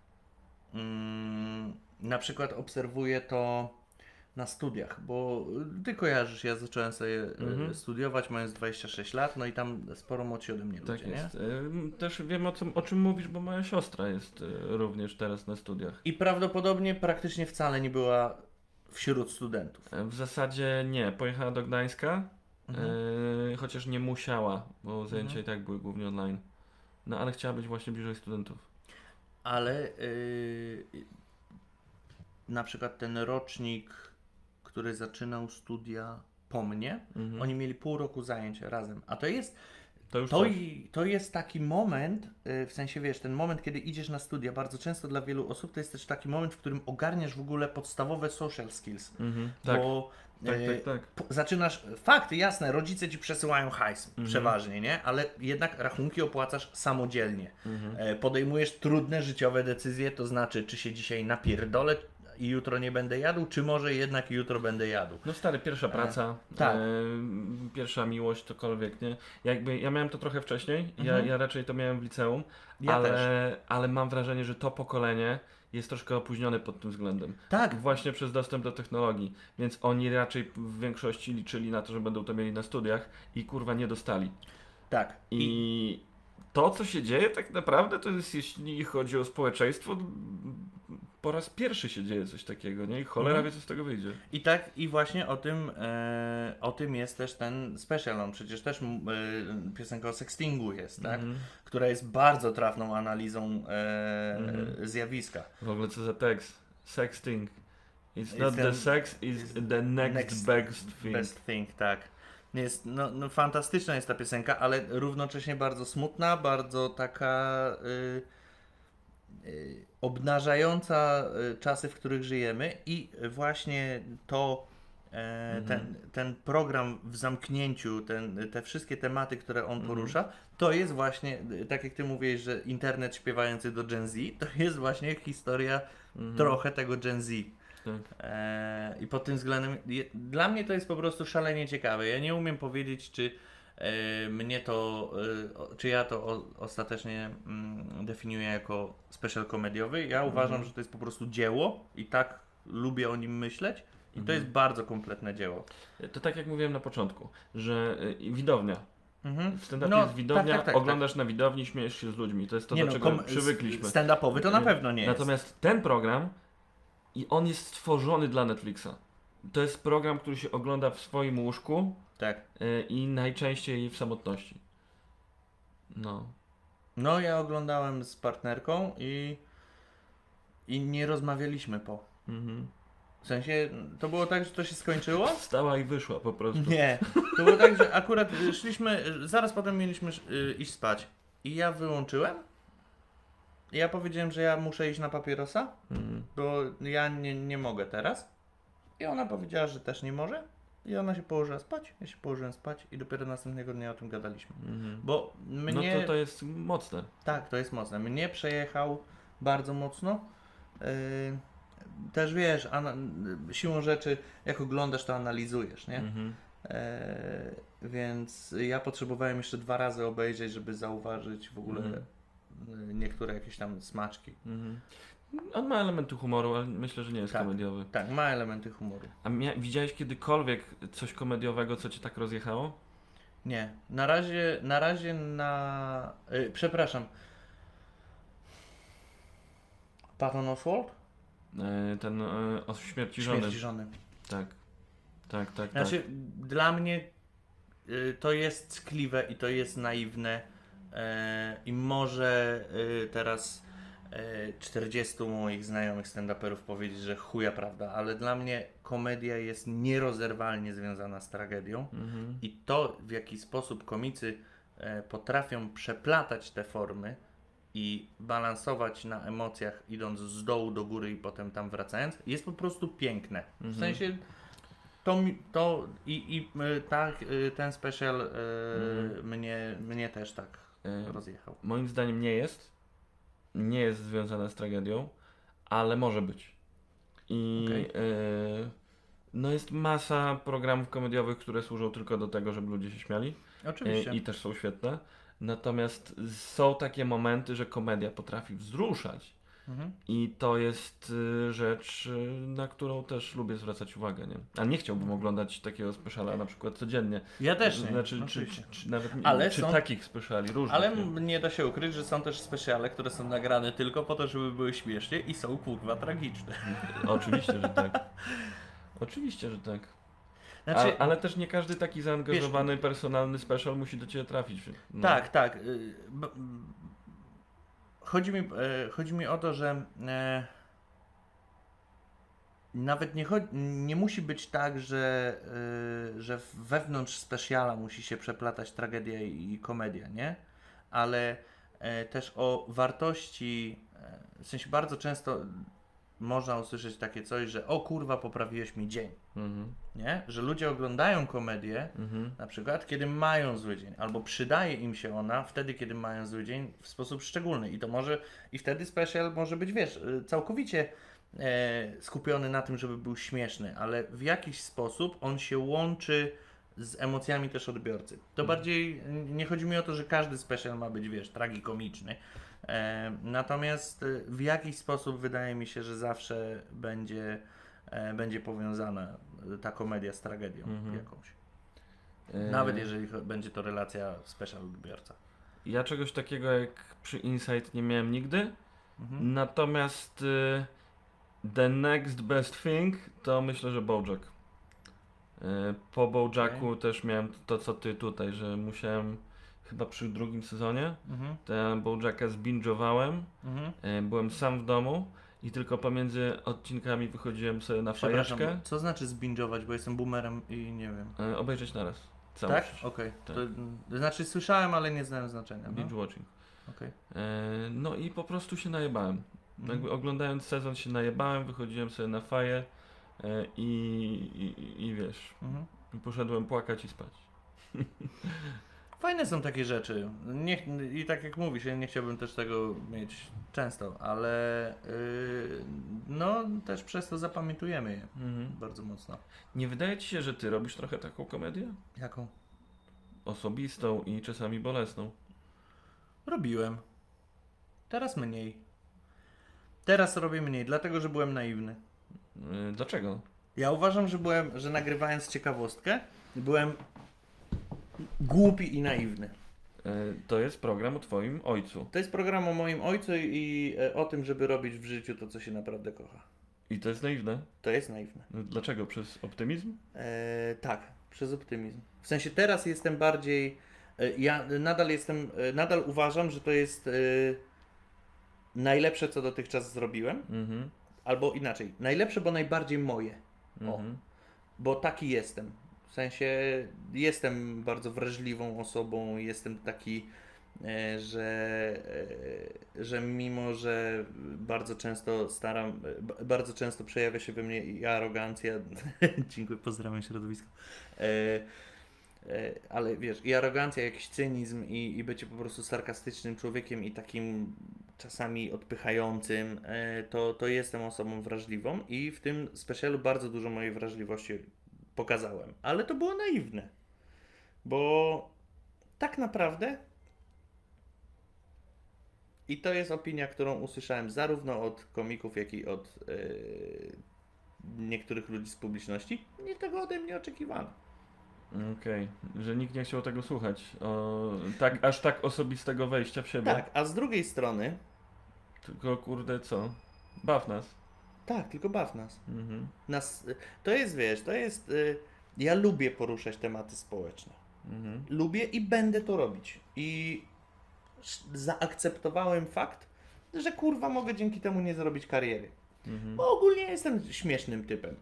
[0.73, 3.69] Mm, na przykład obserwuję to
[4.35, 5.45] na studiach, bo
[5.85, 7.73] ty kojarzysz, ja zacząłem sobie e, Mhm.
[7.73, 11.11] studiować mając 26 lat, no i tam sporo młodsi ode mnie Tak ludzie, nie?
[11.11, 11.35] jest.
[11.35, 15.47] Ym, Też wiem o, tym, o czym mówisz, bo moja siostra jest y, również teraz
[15.47, 16.01] na studiach.
[16.05, 18.37] I prawdopodobnie praktycznie wcale nie była
[18.91, 19.85] wśród studentów.
[19.93, 21.11] E, W zasadzie nie.
[21.11, 22.23] Pojechała do Gdańska,
[22.69, 22.89] Mhm.
[23.53, 26.37] e, chociaż nie musiała, bo zajęcia i tak były głównie online.
[27.07, 28.57] No ale chciała być właśnie bliżej studentów.
[29.43, 30.85] Ale yy,
[32.49, 33.89] na przykład ten rocznik,
[34.63, 36.19] który zaczynał studia
[36.49, 37.41] po mnie, Mhm.
[37.41, 39.01] oni mieli pół roku zajęć razem.
[39.07, 39.55] A to jest,
[40.11, 43.79] To już to, i, to jest taki moment, yy, w sensie wiesz, ten moment, kiedy
[43.79, 46.81] idziesz na studia, bardzo często dla wielu osób to jest też taki moment, w którym
[46.85, 49.11] ogarniasz w ogóle podstawowe social skills.
[49.19, 49.51] Mhm.
[49.65, 50.09] Tak, Bo
[50.45, 51.07] tak, yy, tak, tak.
[51.07, 54.27] po- zaczynasz, fakty, jasne, rodzice ci przesyłają hajs, Mhm.
[54.27, 55.03] przeważnie, nie?
[55.03, 57.51] Ale jednak rachunki opłacasz samodzielnie.
[57.65, 57.95] Mhm.
[57.97, 61.95] E, Podejmujesz trudne życiowe decyzje, to znaczy, czy się dzisiaj napierdolę
[62.37, 65.17] i jutro nie będę jadł, czy może jednak jutro będę jadł.
[65.25, 66.75] No stary, pierwsza praca, tak.
[66.75, 66.79] e,
[67.75, 69.15] pierwsza miłość, cokolwiek, nie?
[69.43, 71.27] Jakby, ja miałem to trochę wcześniej, ja, Mhm.
[71.27, 72.43] ja raczej to miałem w liceum,
[72.81, 75.39] Ja ale, ale mam wrażenie, że to pokolenie
[75.73, 77.33] jest troszkę opóźnione pod tym względem.
[77.49, 81.99] Tak, Właśnie przez dostęp do technologii, więc oni raczej w większości liczyli na to, że
[81.99, 84.31] będą to mieli na studiach i kurwa nie dostali.
[84.89, 85.17] tak.
[85.31, 85.99] I
[86.53, 89.97] to, co się dzieje, tak naprawdę, to jest, jeśli chodzi o społeczeństwo,
[91.21, 92.99] po raz pierwszy się dzieje coś takiego, nie?
[92.99, 93.45] I cholera Mhm.
[93.45, 94.11] wie, co z tego wyjdzie.
[94.31, 98.21] I tak, i właśnie o tym, e, o tym jest też ten special.
[98.21, 98.85] On przecież też e,
[99.77, 101.13] piosenka o sextingu jest, tak?
[101.19, 101.35] Mhm.
[101.63, 104.87] Która jest bardzo trafną analizą e, Mhm.
[104.87, 105.43] zjawiska.
[105.61, 106.53] W ogóle co za tekst?
[106.85, 107.49] Sexting.
[108.17, 111.13] It's It's not the- the sex, it's the next, next best thing.
[111.13, 111.99] Best thing, tak.
[112.53, 118.21] Jest, no, no, fantastyczna jest ta piosenka, ale równocześnie bardzo smutna, bardzo taka y,
[120.01, 121.23] obnażająca
[121.53, 124.67] y, czasy, w których żyjemy i właśnie to
[125.13, 125.65] e, Mhm.
[125.65, 129.87] ten, ten program w zamknięciu, ten, te wszystkie tematy, które on Mhm.
[129.87, 134.15] porusza, to jest właśnie, y, tak jak ty mówisz, że internet śpiewający do Gen Z,
[134.39, 135.81] to jest właśnie historia
[136.15, 136.37] Mhm.
[136.37, 137.31] trochę tego Gen Z.
[137.85, 137.93] Tak.
[138.19, 139.77] Eee, I pod tym względem
[140.13, 142.07] dla mnie to jest po prostu szalenie ciekawe.
[142.07, 143.31] Ja nie umiem powiedzieć, czy e,
[144.29, 145.09] mnie to,
[145.71, 150.07] e, czy ja to ostatecznie mm, definiuję jako special komediowy.
[150.07, 150.63] Ja uważam, Mhm.
[150.67, 153.83] że to jest po prostu dzieło i tak lubię o nim myśleć.
[154.11, 154.39] I to Mhm.
[154.39, 155.65] jest bardzo kompletne dzieło.
[156.11, 157.97] To tak jak mówiłem na początku, że
[158.31, 158.75] widownia.
[159.25, 159.57] Mhm.
[159.57, 162.47] W stand-upie No, jest widownia, tak, tak, tak, oglądasz na widowni, śmiejesz się z ludźmi.
[162.47, 163.89] To jest to, nie do no, czego przywykliśmy.
[163.89, 165.19] Stand-upowy to na Y, pewno nie jest.
[165.19, 166.29] Natomiast ten program
[167.15, 168.87] i on jest stworzony dla Netflixa.
[169.53, 172.41] To jest program, który się ogląda w swoim łóżku Tak.
[172.61, 174.57] y, i najczęściej w samotności.
[175.95, 176.25] No.
[176.97, 179.37] No, ja oglądałem z partnerką i,
[180.67, 182.05] i nie rozmawialiśmy po.
[182.27, 182.67] Mhm.
[183.21, 183.69] W sensie,
[183.99, 185.27] to było tak, że to się skończyło?
[185.27, 186.69] Wstała i wyszła po prostu.
[186.69, 186.99] Nie.
[187.37, 191.07] To było tak, że akurat y, szliśmy, y, zaraz potem mieliśmy y, iść spać.
[191.43, 192.35] I ja wyłączyłem.
[193.71, 196.23] I ja powiedziałem, że ja muszę iść na papierosa, Mhm.
[196.35, 198.29] bo ja nie, nie mogę teraz.
[198.99, 200.43] I ona powiedziała, że też nie może.
[200.85, 204.09] I ona się położyła spać, ja się położyłem spać i dopiero następnego dnia o tym
[204.09, 204.55] gadaliśmy.
[204.65, 205.01] Mhm.
[205.03, 205.95] Bo mnie...
[205.95, 207.03] No to to jest mocne.
[207.23, 207.99] Tak, to jest mocne.
[207.99, 209.03] Mnie przejechał
[209.41, 210.25] bardzo mocno.
[210.81, 210.87] Yy,
[212.13, 212.69] też wiesz,
[213.51, 215.97] siłą rzeczy, jak oglądasz, to analizujesz, nie?
[215.97, 216.33] Mhm.
[216.65, 222.03] E, więc ja potrzebowałem jeszcze dwa razy obejrzeć, żeby zauważyć w ogóle Mhm.
[222.89, 224.33] y, niektóre jakieś tam smaczki.
[224.45, 224.79] Mhm.
[225.53, 227.41] On ma elementy humoru, ale myślę, że nie jest Tak.
[227.41, 227.85] komediowy.
[227.91, 229.07] Tak, ma elementy humoru.
[229.23, 232.79] A mia- widziałeś kiedykolwiek coś komediowego, co cię tak rozjechało?
[233.45, 236.13] Nie, na razie, na razie na...
[236.33, 237.05] Y, przepraszam.
[240.17, 240.91] Patton Oswald?
[241.59, 243.39] E, ten e, o śmierci żony.
[243.39, 243.85] Śmierci żony.
[244.29, 244.45] Tak.
[245.27, 246.03] Tak, tak, Znaczy,
[246.37, 247.03] dla mnie
[247.89, 250.41] y, to jest ckliwe i to jest naiwne
[250.93, 252.63] e, i może
[253.03, 253.63] y, teraz
[254.59, 261.21] 40 moich znajomych stand-uperów powiedzieć, że chuja prawda, ale dla mnie komedia jest nierozerwalnie związana
[261.21, 261.87] z tragedią.
[261.93, 262.37] Mhm.
[262.41, 264.37] i to w jaki sposób komicy
[264.77, 267.15] e, potrafią przeplatać te formy
[267.73, 272.51] i balansować na emocjach idąc z dołu do góry i potem tam wracając jest po
[272.51, 273.43] prostu piękne.
[273.61, 273.73] W Mhm.
[273.79, 274.17] sensie
[275.03, 275.17] to,
[275.51, 277.15] to i, i y, tak
[277.55, 279.27] ten special Mhm.
[279.29, 281.55] mnie, mnie też tak E, rozjechał.
[281.63, 282.71] moim zdaniem nie jest.
[283.55, 285.09] Nie jest związana z tragedią,
[285.65, 286.55] ale może być.
[287.29, 287.85] I Okej.
[287.85, 288.69] e,
[289.33, 293.35] no jest masa programów komediowych, które służą tylko do tego, żeby ludzie się śmiali.
[293.65, 294.11] Oczywiście.
[294.11, 294.99] E, I też są świetne.
[295.41, 299.33] Natomiast są takie momenty, że komedia potrafi wzruszać.
[299.71, 299.91] Mhm.
[300.07, 301.09] I to jest
[301.49, 304.35] y, rzecz, y, na którą też lubię zwracać uwagę, nie?
[304.57, 307.21] A nie chciałbym oglądać takiego speciala na przykład codziennie.
[307.41, 307.87] Ja też nie.
[307.87, 308.63] Znaczy, czy, oczywiście.
[308.71, 310.75] czy, czy nawet Ale czy są- takich speciali różnych.
[310.75, 311.01] Ale nie?
[311.01, 314.27] m- nie da się ukryć, że są też specjale, które są nagrane tylko po to,
[314.27, 316.53] żeby były śmiesznie i są kurwa tragiczne.
[317.07, 317.99] Oczywiście, że tak.
[318.99, 319.87] Oczywiście, że tak.
[320.63, 324.63] Znaczy, A, ale też nie każdy taki zaangażowany, personalny special musi do ciebie trafić.
[324.93, 325.01] No.
[325.01, 325.55] Tak, tak.
[325.55, 326.73] y, b- m,
[328.11, 330.47] Chodzi mi, e, chodzi mi o to, że e,
[332.73, 335.35] nawet nie, nie musi być tak, że,
[336.17, 340.35] e, że wewnątrz specjala musi się przeplatać tragedia i komedia, nie?
[340.89, 341.37] Ale
[342.09, 343.85] też o wartości,
[344.39, 345.39] w sensie bardzo często
[346.21, 350.21] można usłyszeć takie coś, że o kurwa poprawiłeś mi dzień, Mhm, nie?
[350.27, 352.31] Że ludzie oglądają komedię mhm.
[352.39, 356.43] na przykład, kiedy mają zły dzień, albo przydaje im się ona wtedy, kiedy mają zły
[356.43, 357.71] dzień w sposób szczególny.
[357.71, 358.21] I to może,
[358.51, 360.89] i wtedy special może być, wiesz, y, całkowicie
[361.39, 366.31] e, skupiony na tym, żeby był śmieszny, ale w jakiś sposób on się łączy
[366.77, 368.19] z emocjami też odbiorcy.
[368.35, 372.15] To bardziej, nie chodzi mi o to, że każdy special ma być, wiesz, tragikomiczny.
[372.67, 377.41] E, natomiast y, w jakiś sposób wydaje mi się, że zawsze będzie,
[377.85, 379.07] e, będzie powiązana
[379.61, 380.95] ta komedia z tragedią Mhm.
[380.95, 381.25] jakąś.
[382.33, 385.13] E, Nawet jeżeli będzie to relacja special odbiorca.
[385.65, 386.69] Ja czegoś takiego jak
[387.03, 388.51] przy Insight nie miałem nigdy.
[388.99, 389.33] Mhm.
[389.33, 390.65] Natomiast y,
[391.53, 394.23] The Next Best Thing to myślę, że Bojack.
[394.25, 395.45] Y,
[395.93, 399.17] po Bojacku też miałem to co ty tutaj, że musiałem
[399.71, 401.35] chyba przy drugim sezonie Mhm.
[401.45, 403.21] ten Bojacka zbinge'owałem.
[403.43, 403.71] Mhm.
[404.05, 405.11] Y, byłem sam w domu
[405.43, 408.59] i tylko pomiędzy odcinkami wychodziłem sobie na fajeczkę.
[408.63, 411.31] co znaczy zbingować, bo jestem boomerem i nie wiem.
[411.33, 412.07] Y, obejrzeć naraz.
[412.39, 412.49] tak?
[412.49, 412.83] Całość.
[412.83, 413.11] Okej.
[413.25, 413.35] Tak.
[413.35, 413.41] To,
[413.89, 415.63] to znaczy słyszałem, ale nie znałem znaczenia.
[415.67, 415.73] No.
[415.73, 416.25] Binge watching.
[416.69, 416.87] Okej.
[417.15, 417.21] E,
[417.69, 419.21] No i po prostu się najebałem.
[419.59, 419.69] Mhm.
[419.79, 422.63] Jakby oglądając sezon się najebałem, wychodziłem sobie na faję
[423.23, 423.65] e, i,
[424.35, 425.65] i, i wiesz, Mhm.
[426.03, 427.13] poszedłem płakać i spać.
[429.01, 430.09] Fajne są takie rzeczy.
[430.25, 435.65] Nie, I tak jak mówisz, ja nie chciałbym też tego mieć często, ale yy,
[436.07, 438.07] no też przez to zapamiętujemy je
[438.59, 439.17] bardzo mocno.
[439.55, 441.73] Nie wydaje ci się, że ty robisz trochę taką komedię?
[441.97, 442.27] Jaką?
[443.25, 445.11] Osobistą i czasami bolesną.
[446.25, 446.77] Robiłem.
[447.89, 448.57] Teraz mniej.
[449.85, 451.75] Teraz robię mniej, dlatego że byłem naiwny.
[452.69, 453.21] E, Dlaczego?
[453.57, 455.99] Ja uważam, że byłem, że nagrywając ciekawostkę,
[456.35, 456.73] byłem
[458.21, 459.29] głupi i naiwny.
[459.85, 459.91] E,
[460.27, 461.87] To jest program o twoim ojcu.
[461.91, 465.27] To jest program o moim ojcu i e, o tym, żeby robić w życiu to,
[465.27, 466.21] co się naprawdę kocha.
[466.69, 467.41] I to jest naiwne.
[467.61, 468.23] To jest naiwne.
[468.31, 468.85] No, Dlaczego?
[468.85, 469.77] Przez optymizm?
[469.95, 471.79] E, tak, przez optymizm.
[472.01, 473.57] W sensie teraz jestem bardziej.
[474.17, 475.29] Ja nadal jestem.
[475.53, 476.89] Nadal uważam, że to jest
[478.55, 480.17] najlepsze, co dotychczas zrobiłem.
[480.29, 480.69] Mhm.
[481.03, 483.15] Albo inaczej, najlepsze, bo najbardziej moje.
[483.61, 483.75] O.
[483.75, 483.97] Mhm.
[484.59, 485.51] Bo taki jestem.
[485.91, 486.27] W sensie
[486.93, 490.05] jestem bardzo wrażliwą osobą, jestem taki,
[490.65, 491.23] e, że,
[492.77, 494.05] e, że mimo, że
[494.37, 495.81] bardzo często staram,
[496.21, 498.53] bardzo często przejawia się we mnie i arogancja.
[499.35, 500.47] Dziękuję, pozdrawiam środowisko.
[500.99, 501.39] E,
[502.69, 507.55] ale wiesz, i arogancja, jakiś cynizm i, i bycie po prostu sarkastycznym człowiekiem i takim
[507.97, 509.61] czasami odpychającym,
[510.09, 514.33] to, to jestem osobą wrażliwą i w tym specjalu bardzo dużo mojej wrażliwości
[515.01, 515.53] pokazałem.
[515.61, 516.69] Ale to było naiwne,
[517.65, 518.29] bo
[518.99, 519.77] tak naprawdę
[522.47, 526.13] i to jest opinia, którą usłyszałem zarówno od komików, jak i od e,
[527.77, 529.25] niektórych ludzi z publiczności.
[529.45, 530.69] Nie tego ode mnie oczekiwano.
[531.79, 533.63] Okej, że nikt nie chciał tego słuchać.
[533.79, 536.45] O, tak, aż tak osobistego wejścia w siebie.
[536.45, 537.77] Tak, a z drugiej strony,
[538.65, 539.69] Tylko kurde co?
[540.23, 540.80] Baw nas.
[541.33, 542.19] Tak, tylko baw nas.
[542.27, 542.67] Mhm.
[542.87, 543.25] nas
[543.63, 544.69] to jest, wiesz, to jest.
[544.69, 544.99] y,
[545.37, 547.33] Ja lubię poruszać tematy społeczne.
[547.65, 548.03] Mhm.
[548.09, 549.59] Lubię i będę to robić.
[549.75, 550.21] I
[551.33, 552.87] zaakceptowałem fakt,
[553.33, 555.49] że kurwa mogę dzięki temu nie zrobić kariery.
[555.87, 556.15] Mhm.
[556.15, 557.95] Bo ogólnie jestem śmiesznym typem.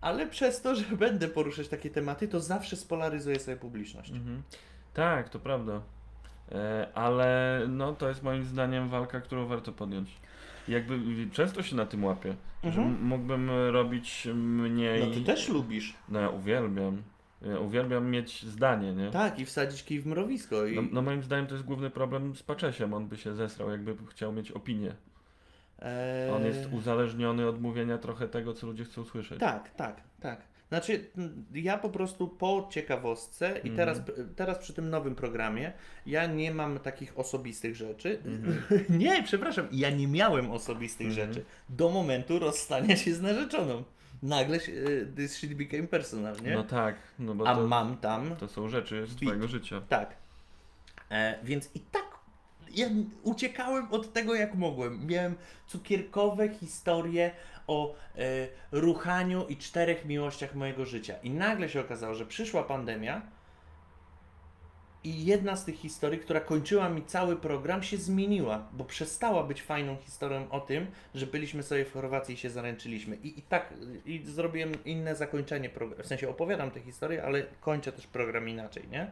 [0.00, 4.10] Ale przez to, że będę poruszać takie tematy, to zawsze spolaryzuję sobie publiczność.
[4.10, 4.42] Mhm.
[4.94, 5.82] Tak, to prawda.
[6.52, 10.10] E, ale no to jest moim zdaniem walka, którą warto podjąć.
[10.68, 10.98] Jakby
[11.32, 12.86] często się na tym łapię, że Mhm.
[12.88, 15.00] m- mógłbym robić mniej.
[15.08, 15.94] No ty też lubisz.
[16.08, 17.02] No ja uwielbiam.
[17.42, 19.10] Ja uwielbiam mieć zdanie, nie?
[19.10, 20.66] Tak, i wsadzić kij w mrowisko.
[20.66, 20.76] I...
[20.76, 22.94] No, no moim zdaniem to jest główny problem z Paczesiem.
[22.94, 24.92] On by się zesrał, jakby chciał mieć opinię.
[25.82, 29.40] E, On jest uzależniony od mówienia trochę tego, co ludzie chcą słyszeć.
[29.40, 30.40] Tak, tak, tak.
[30.68, 31.10] Znaczy,
[31.54, 33.76] ja po prostu po ciekawostce i Mhm.
[33.76, 34.00] teraz,
[34.36, 35.72] teraz przy tym nowym programie,
[36.06, 38.18] ja nie mam takich osobistych rzeczy.
[38.24, 38.62] Mhm.
[39.02, 41.28] nie, przepraszam, ja nie miałem osobistych Mhm.
[41.28, 43.84] rzeczy do momentu rozstania się z narzeczoną.
[44.22, 46.54] Nagle y, this shit became personal, nie?
[46.54, 49.80] No tak, no bo A to, mam tam to są rzeczy z twojego życia.
[49.88, 50.16] Tak.
[51.10, 52.06] E, więc i tak
[52.74, 52.86] ja
[53.22, 55.06] uciekałem od tego jak mogłem.
[55.06, 55.34] Miałem
[55.66, 57.30] cukierkowe historie
[57.66, 61.14] o e, ruchaniu i czterech miłościach mojego życia.
[61.22, 63.22] I nagle się okazało, że przyszła pandemia
[65.06, 69.62] i jedna z tych historii, która kończyła mi cały program, się zmieniła, bo przestała być
[69.62, 73.16] fajną historią o tym, że byliśmy sobie w Chorwacji i się zaręczyliśmy.
[73.16, 73.74] I, i tak
[74.06, 76.02] i zrobiłem inne zakończenie programu.
[76.02, 79.10] W sensie opowiadam tę historię, ale kończę też program inaczej, nie?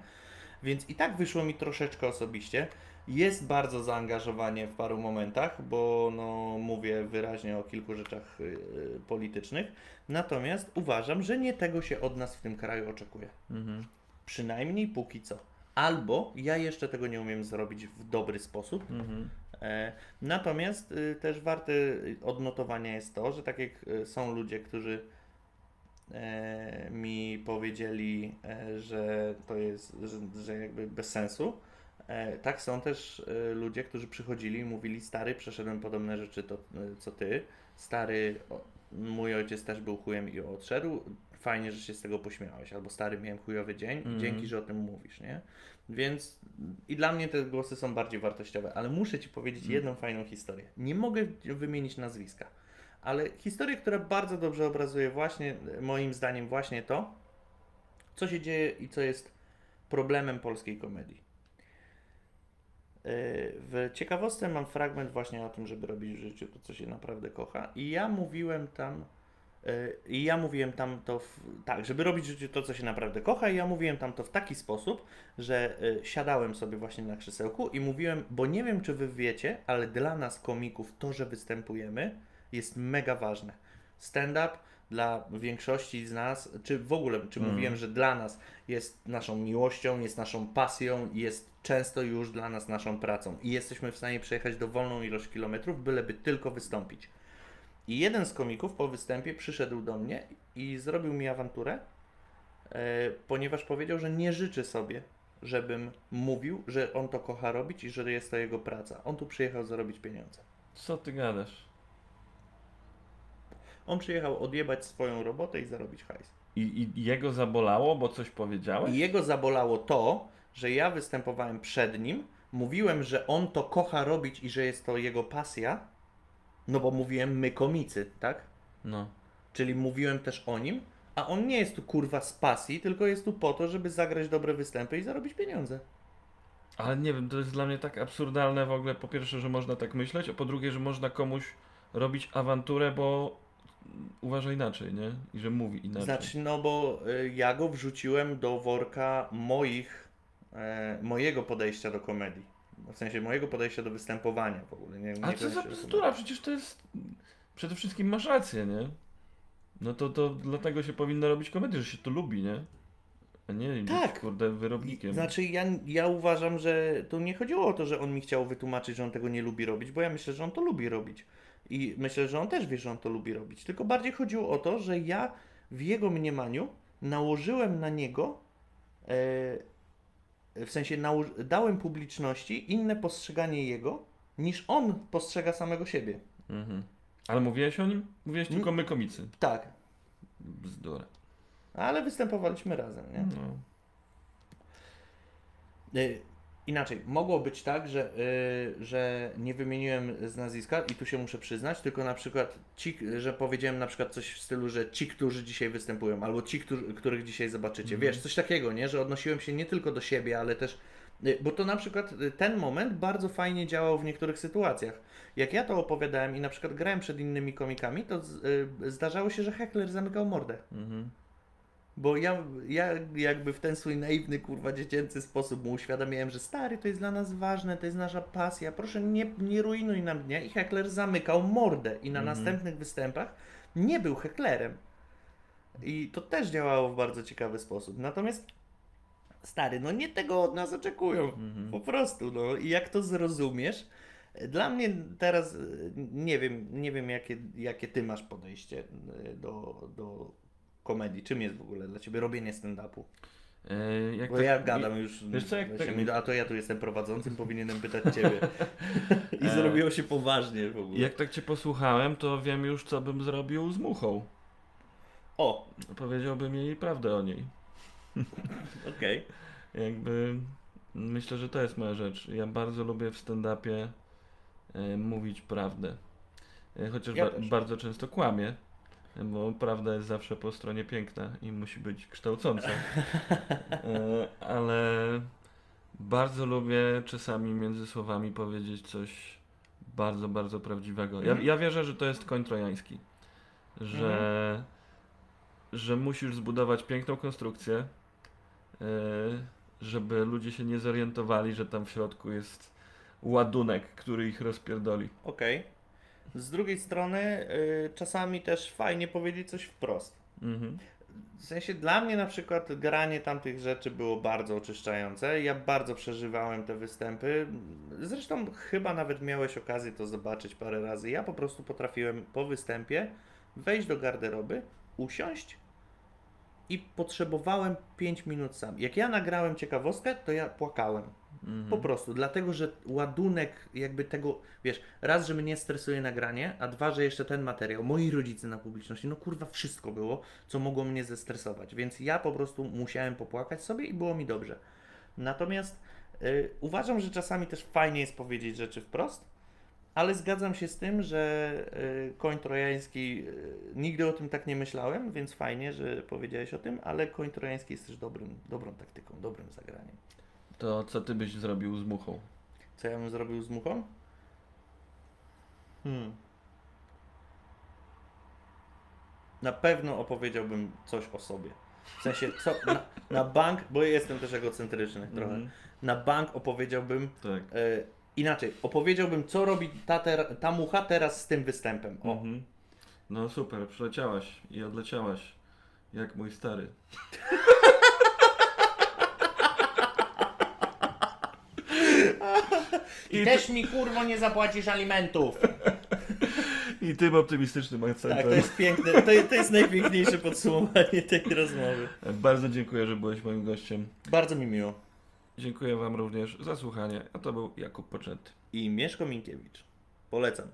[0.63, 2.67] Więc i tak wyszło mi troszeczkę osobiście.
[3.09, 9.73] Jest bardzo zaangażowanie w paru momentach, bo no, mówię wyraźnie o kilku rzeczach yy, politycznych.
[10.09, 13.29] Natomiast uważam, że nie tego się od nas w tym kraju oczekuje.
[13.51, 13.85] Mhm.
[14.27, 15.39] Przynajmniej póki co.
[15.75, 18.91] Albo ja jeszcze tego nie umiem zrobić w dobry sposób.
[18.91, 19.29] Mhm.
[19.63, 24.61] E, natomiast y, też warte y, odnotowania jest to, że tak jak y, są ludzie,
[24.61, 25.05] którzy
[26.13, 31.57] e, mi powiedzieli, e, że to jest, że, że jakby bez sensu,
[32.43, 36.59] tak są też e, ludzie, którzy przychodzili i mówili, stary, przeszedłem podobne rzeczy to, e,
[36.99, 37.43] co ty,
[37.77, 38.41] stary,
[38.93, 41.03] mój ojciec też był chujem i odszedł,
[41.39, 44.21] fajnie, że się z tego pośmiałeś, albo stary, miałem chujowy dzień, Mhm.
[44.21, 45.41] dzięki, że o tym mówisz, nie?
[45.89, 46.39] Więc
[46.89, 49.75] i dla mnie te głosy są bardziej wartościowe, ale muszę Ci powiedzieć Mhm.
[49.75, 50.65] jedną fajną historię.
[50.77, 52.47] Nie mogę wymienić nazwiska,
[53.03, 57.15] ale historię, która bardzo dobrze obrazuje właśnie, moim zdaniem, właśnie to,
[58.17, 59.33] co się dzieje i co jest
[59.89, 61.24] problemem polskiej komedii.
[63.05, 67.31] W ciekawostce mam fragment właśnie o tym, żeby robić w życiu to, co się naprawdę
[67.31, 67.73] kocha.
[67.77, 69.05] I ja mówiłem tam,
[69.65, 72.85] yy, i ja mówiłem tam to, w, tak, żeby robić w życiu to, co się
[72.85, 75.05] naprawdę kocha, i ja mówiłem tam to w taki sposób,
[75.39, 79.57] że y, siadałem sobie właśnie na krzesełku i mówiłem, bo nie wiem, czy wy wiecie,
[79.67, 82.21] ale dla nas komików to, że występujemy,
[82.53, 83.53] jest mega ważne.
[83.99, 84.59] Stand-up
[84.91, 87.53] dla większości z nas, czy w ogóle, czy Mm.
[87.53, 88.39] mówiłem, że dla nas
[88.69, 93.93] jest naszą miłością, jest naszą pasją, jest często już dla nas naszą pracą i jesteśmy
[93.93, 97.09] w stanie przejechać dowolną ilość kilometrów, byleby tylko wystąpić.
[97.89, 100.23] I jeden z komików po występie przyszedł do mnie
[100.57, 101.79] i zrobił mi awanturę,
[102.73, 105.03] e, ponieważ powiedział, że nie życzy sobie,
[105.43, 109.05] żebym mówił, że on to kocha robić i że jest to jego praca.
[109.05, 110.41] On tu przyjechał zarobić pieniądze.
[110.75, 111.65] Co ty gadasz?
[113.87, 116.31] On przyjechał odjebać swoją robotę i zarobić hajs.
[116.57, 118.95] I, I jego zabolało, bo coś powiedziałeś?
[118.95, 124.43] I jego zabolało to, że ja występowałem przed nim, mówiłem, że on to kocha robić
[124.43, 125.81] i że jest to jego pasja,
[126.69, 128.43] no bo mówiłem my komicy, tak?
[128.85, 129.07] No.
[129.53, 130.81] Czyli mówiłem też o nim,
[131.15, 134.29] a on nie jest tu kurwa z pasji, tylko jest tu po to, żeby zagrać
[134.29, 135.81] dobre występy i zarobić pieniądze.
[136.77, 138.95] Ale nie wiem, to jest dla mnie tak absurdalne w ogóle.
[138.95, 141.45] Po pierwsze, że można tak myśleć, a po drugie, że można komuś
[141.93, 143.37] robić awanturę, bo
[144.21, 145.13] uważa inaczej, nie?
[145.35, 146.05] I że mówi inaczej.
[146.05, 150.09] Znaczy, no bo y, ja go wrzuciłem do worka moich,
[150.53, 152.43] e, mojego podejścia do komedii.
[152.93, 155.01] W sensie mojego podejścia do występowania w ogóle.
[155.01, 156.13] Nie, A co za bzdura?
[156.13, 156.83] Przecież to jest...
[157.57, 158.89] Przede wszystkim masz rację, nie?
[159.81, 162.65] No to, to dlatego się powinno robić komedię, że się to lubi, nie?
[163.49, 164.13] A nie Tak.
[164.13, 165.15] być, kurde, wyrobnikiem.
[165.15, 168.97] Znaczy, ja, ja uważam, że tu nie chodziło o to, że on mi chciał wytłumaczyć,
[168.97, 171.27] że on tego nie lubi robić, bo ja myślę, że on to lubi robić.
[171.71, 173.65] I myślę, że on też wie, że on to lubi robić.
[173.65, 175.33] Tylko bardziej chodziło o to, że ja
[175.71, 176.69] w jego mniemaniu
[177.03, 178.39] nałożyłem na niego,
[179.03, 179.09] e,
[180.67, 180.97] w sensie
[181.39, 184.05] dałem publiczności inne postrzeganie jego,
[184.39, 186.21] niż on postrzega samego siebie.
[186.51, 186.83] Mhm.
[187.29, 188.07] Ale mówiłeś o nim?
[188.27, 189.29] Mówiłeś tylko my komicy.
[189.39, 189.69] Tak,
[190.41, 191.05] Bzdura.
[191.75, 193.19] ale występowaliśmy razem, nie?
[193.19, 193.57] No.
[196.67, 198.11] Inaczej, mogło być tak, że,
[198.81, 202.99] y, że nie wymieniłem z nazwiska i tu się muszę przyznać, tylko na przykład ci,
[203.19, 206.95] że powiedziałem na przykład coś w stylu, że ci, którzy dzisiaj występują, albo ci, którzy,
[206.95, 207.95] których dzisiaj zobaczycie.
[207.95, 208.01] Mhm.
[208.01, 208.89] Wiesz, coś takiego, nie?
[208.89, 210.79] Że odnosiłem się nie tylko do siebie, ale też.
[211.27, 215.01] y, Bo to na przykład y, ten moment bardzo fajnie działał w niektórych sytuacjach.
[215.37, 218.45] Jak ja to opowiadałem i na przykład grałem przed innymi komikami, to z,
[218.85, 220.59] y, zdarzało się, że heckler zamykał mordę.
[220.73, 221.11] Mhm.
[221.97, 226.79] Bo ja, ja jakby w ten swój naiwny, kurwa, dziecięcy sposób mu uświadamiałem, że stary,
[226.79, 230.41] to jest dla nas ważne, to jest nasza pasja, proszę nie, nie rujnuj nam dnia.
[230.41, 232.39] I Heckler zamykał mordę i na Mhm.
[232.39, 233.35] następnych występach
[233.77, 234.77] nie był Hecklerem.
[235.83, 237.99] I to też działało w bardzo ciekawy sposób.
[237.99, 238.47] Natomiast
[239.43, 241.25] stary, no nie tego od nas oczekują.
[241.25, 241.71] Mhm.
[241.71, 242.57] Po prostu, no.
[242.57, 243.87] I jak to zrozumiesz,
[244.49, 245.57] Dla mnie teraz
[246.13, 250.31] nie wiem, nie wiem jakie, jakie ty masz podejście y, do, do
[250.85, 251.23] komedii.
[251.23, 253.03] Czym jest w ogóle dla ciebie robienie stand-upu?
[253.71, 256.45] E, jak Bo tak- ja gadam już, wiesz co, jak tak- mi- a to ja
[256.45, 258.41] tu jestem prowadzącym, powinienem pytać ciebie.
[259.43, 260.99] I E, zrobiło się poważnie w ogóle.
[261.01, 264.25] Jak tak cię posłuchałem, to wiem już, co bym zrobił z muchą.
[265.39, 267.45] O, Powiedziałbym jej prawdę o niej.
[268.97, 269.25] okej.
[269.75, 270.35] Jakby
[270.95, 272.29] myślę, że to jest moja rzecz.
[272.29, 273.89] Ja bardzo lubię w stand-upie
[274.75, 275.97] e, mówić prawdę.
[276.79, 277.49] E, chociaż Ja ba- też.
[277.49, 278.55] bardzo często kłamię,
[279.25, 282.69] bo prawda jest zawsze po stronie piękna i musi być kształcąca.
[283.85, 284.81] E, ale
[286.01, 289.39] bardzo lubię czasami między słowami powiedzieć coś
[289.97, 291.23] bardzo, bardzo prawdziwego.
[291.23, 291.47] Ja, Mhm.
[291.47, 292.99] ja wierzę, że to jest koń trojański.
[293.81, 294.65] Że,
[295.73, 298.85] że musisz zbudować piękną konstrukcję, e,
[299.81, 302.71] żeby ludzie się nie zorientowali, że tam w środku jest
[303.23, 305.09] ładunek, który ich rozpierdoli.
[305.25, 305.63] Okej.
[306.35, 310.17] Z drugiej strony y, czasami też fajnie powiedzieć coś wprost.
[310.43, 310.79] Mhm.
[311.39, 315.43] W sensie dla mnie na przykład granie tamtych rzeczy było bardzo oczyszczające.
[315.43, 317.47] Ja bardzo przeżywałem te występy.
[318.01, 321.11] Zresztą chyba nawet miałeś okazję to zobaczyć parę razy.
[321.11, 323.11] Ja po prostu potrafiłem po występie
[323.57, 324.63] wejść do garderoby,
[324.97, 325.59] usiąść
[326.69, 328.79] i potrzebowałem 5 minut sam.
[328.79, 331.05] Jak ja nagrałem ciekawostkę, to ja płakałem.
[331.47, 331.69] Mhm.
[331.71, 336.91] Po prostu, dlatego że ładunek jakby tego, wiesz, raz, że mnie stresuje nagranie, a dwa,
[336.91, 341.05] że jeszcze ten materiał, moi rodzice na publiczności, no kurwa, wszystko było, co mogło mnie
[341.05, 344.59] zestresować, więc ja po prostu musiałem popłakać sobie i było mi dobrze.
[345.19, 345.81] Natomiast
[346.23, 349.25] y, uważam, że czasami też fajnie jest powiedzieć rzeczy wprost,
[349.95, 351.53] ale zgadzam się z tym, że
[352.11, 356.59] y, koń trojański, y, nigdy o tym tak nie myślałem, więc fajnie, że powiedziałeś o
[356.59, 359.97] tym, ale koń trojański jest też dobrym, dobrą taktyką, dobrym zagraniem.
[360.59, 362.21] To co ty byś zrobił z muchą?
[362.77, 363.83] Co ja bym zrobił z muchą?
[365.85, 366.13] Hmm.
[369.43, 371.51] Na pewno opowiedziałbym coś o sobie.
[371.99, 375.35] W sensie, co, na, na bank, bo ja jestem też egocentryczny trochę.
[375.35, 375.51] Mhm.
[375.83, 377.43] Na bank opowiedziałbym Tak.
[377.53, 377.83] e,
[378.17, 378.55] inaczej.
[378.63, 381.99] Opowiedziałbym, co robi ta, ter, ta mucha teraz z tym występem.
[382.03, 382.45] O, Mhm.
[383.11, 385.35] No super, przyleciałaś i odleciałaś.
[385.95, 386.69] Jak mój stary.
[393.11, 395.39] I też mi kurwo nie zapłacisz alimentów.
[396.83, 398.19] I tym optymistycznym akcentem.
[398.19, 398.93] Tak, to jest piękne.
[398.93, 401.89] To, to jest najpiękniejsze podsumowanie tej rozmowy.
[402.13, 403.87] Bardzo dziękuję, że byłeś moim gościem.
[404.11, 404.75] Bardzo mi miło.
[405.39, 408.31] Dziękuję Wam również za słuchanie, a to był Jakub Poczęty.
[408.53, 409.65] I Mieszko Minkiewicz.
[410.11, 410.49] Polecam.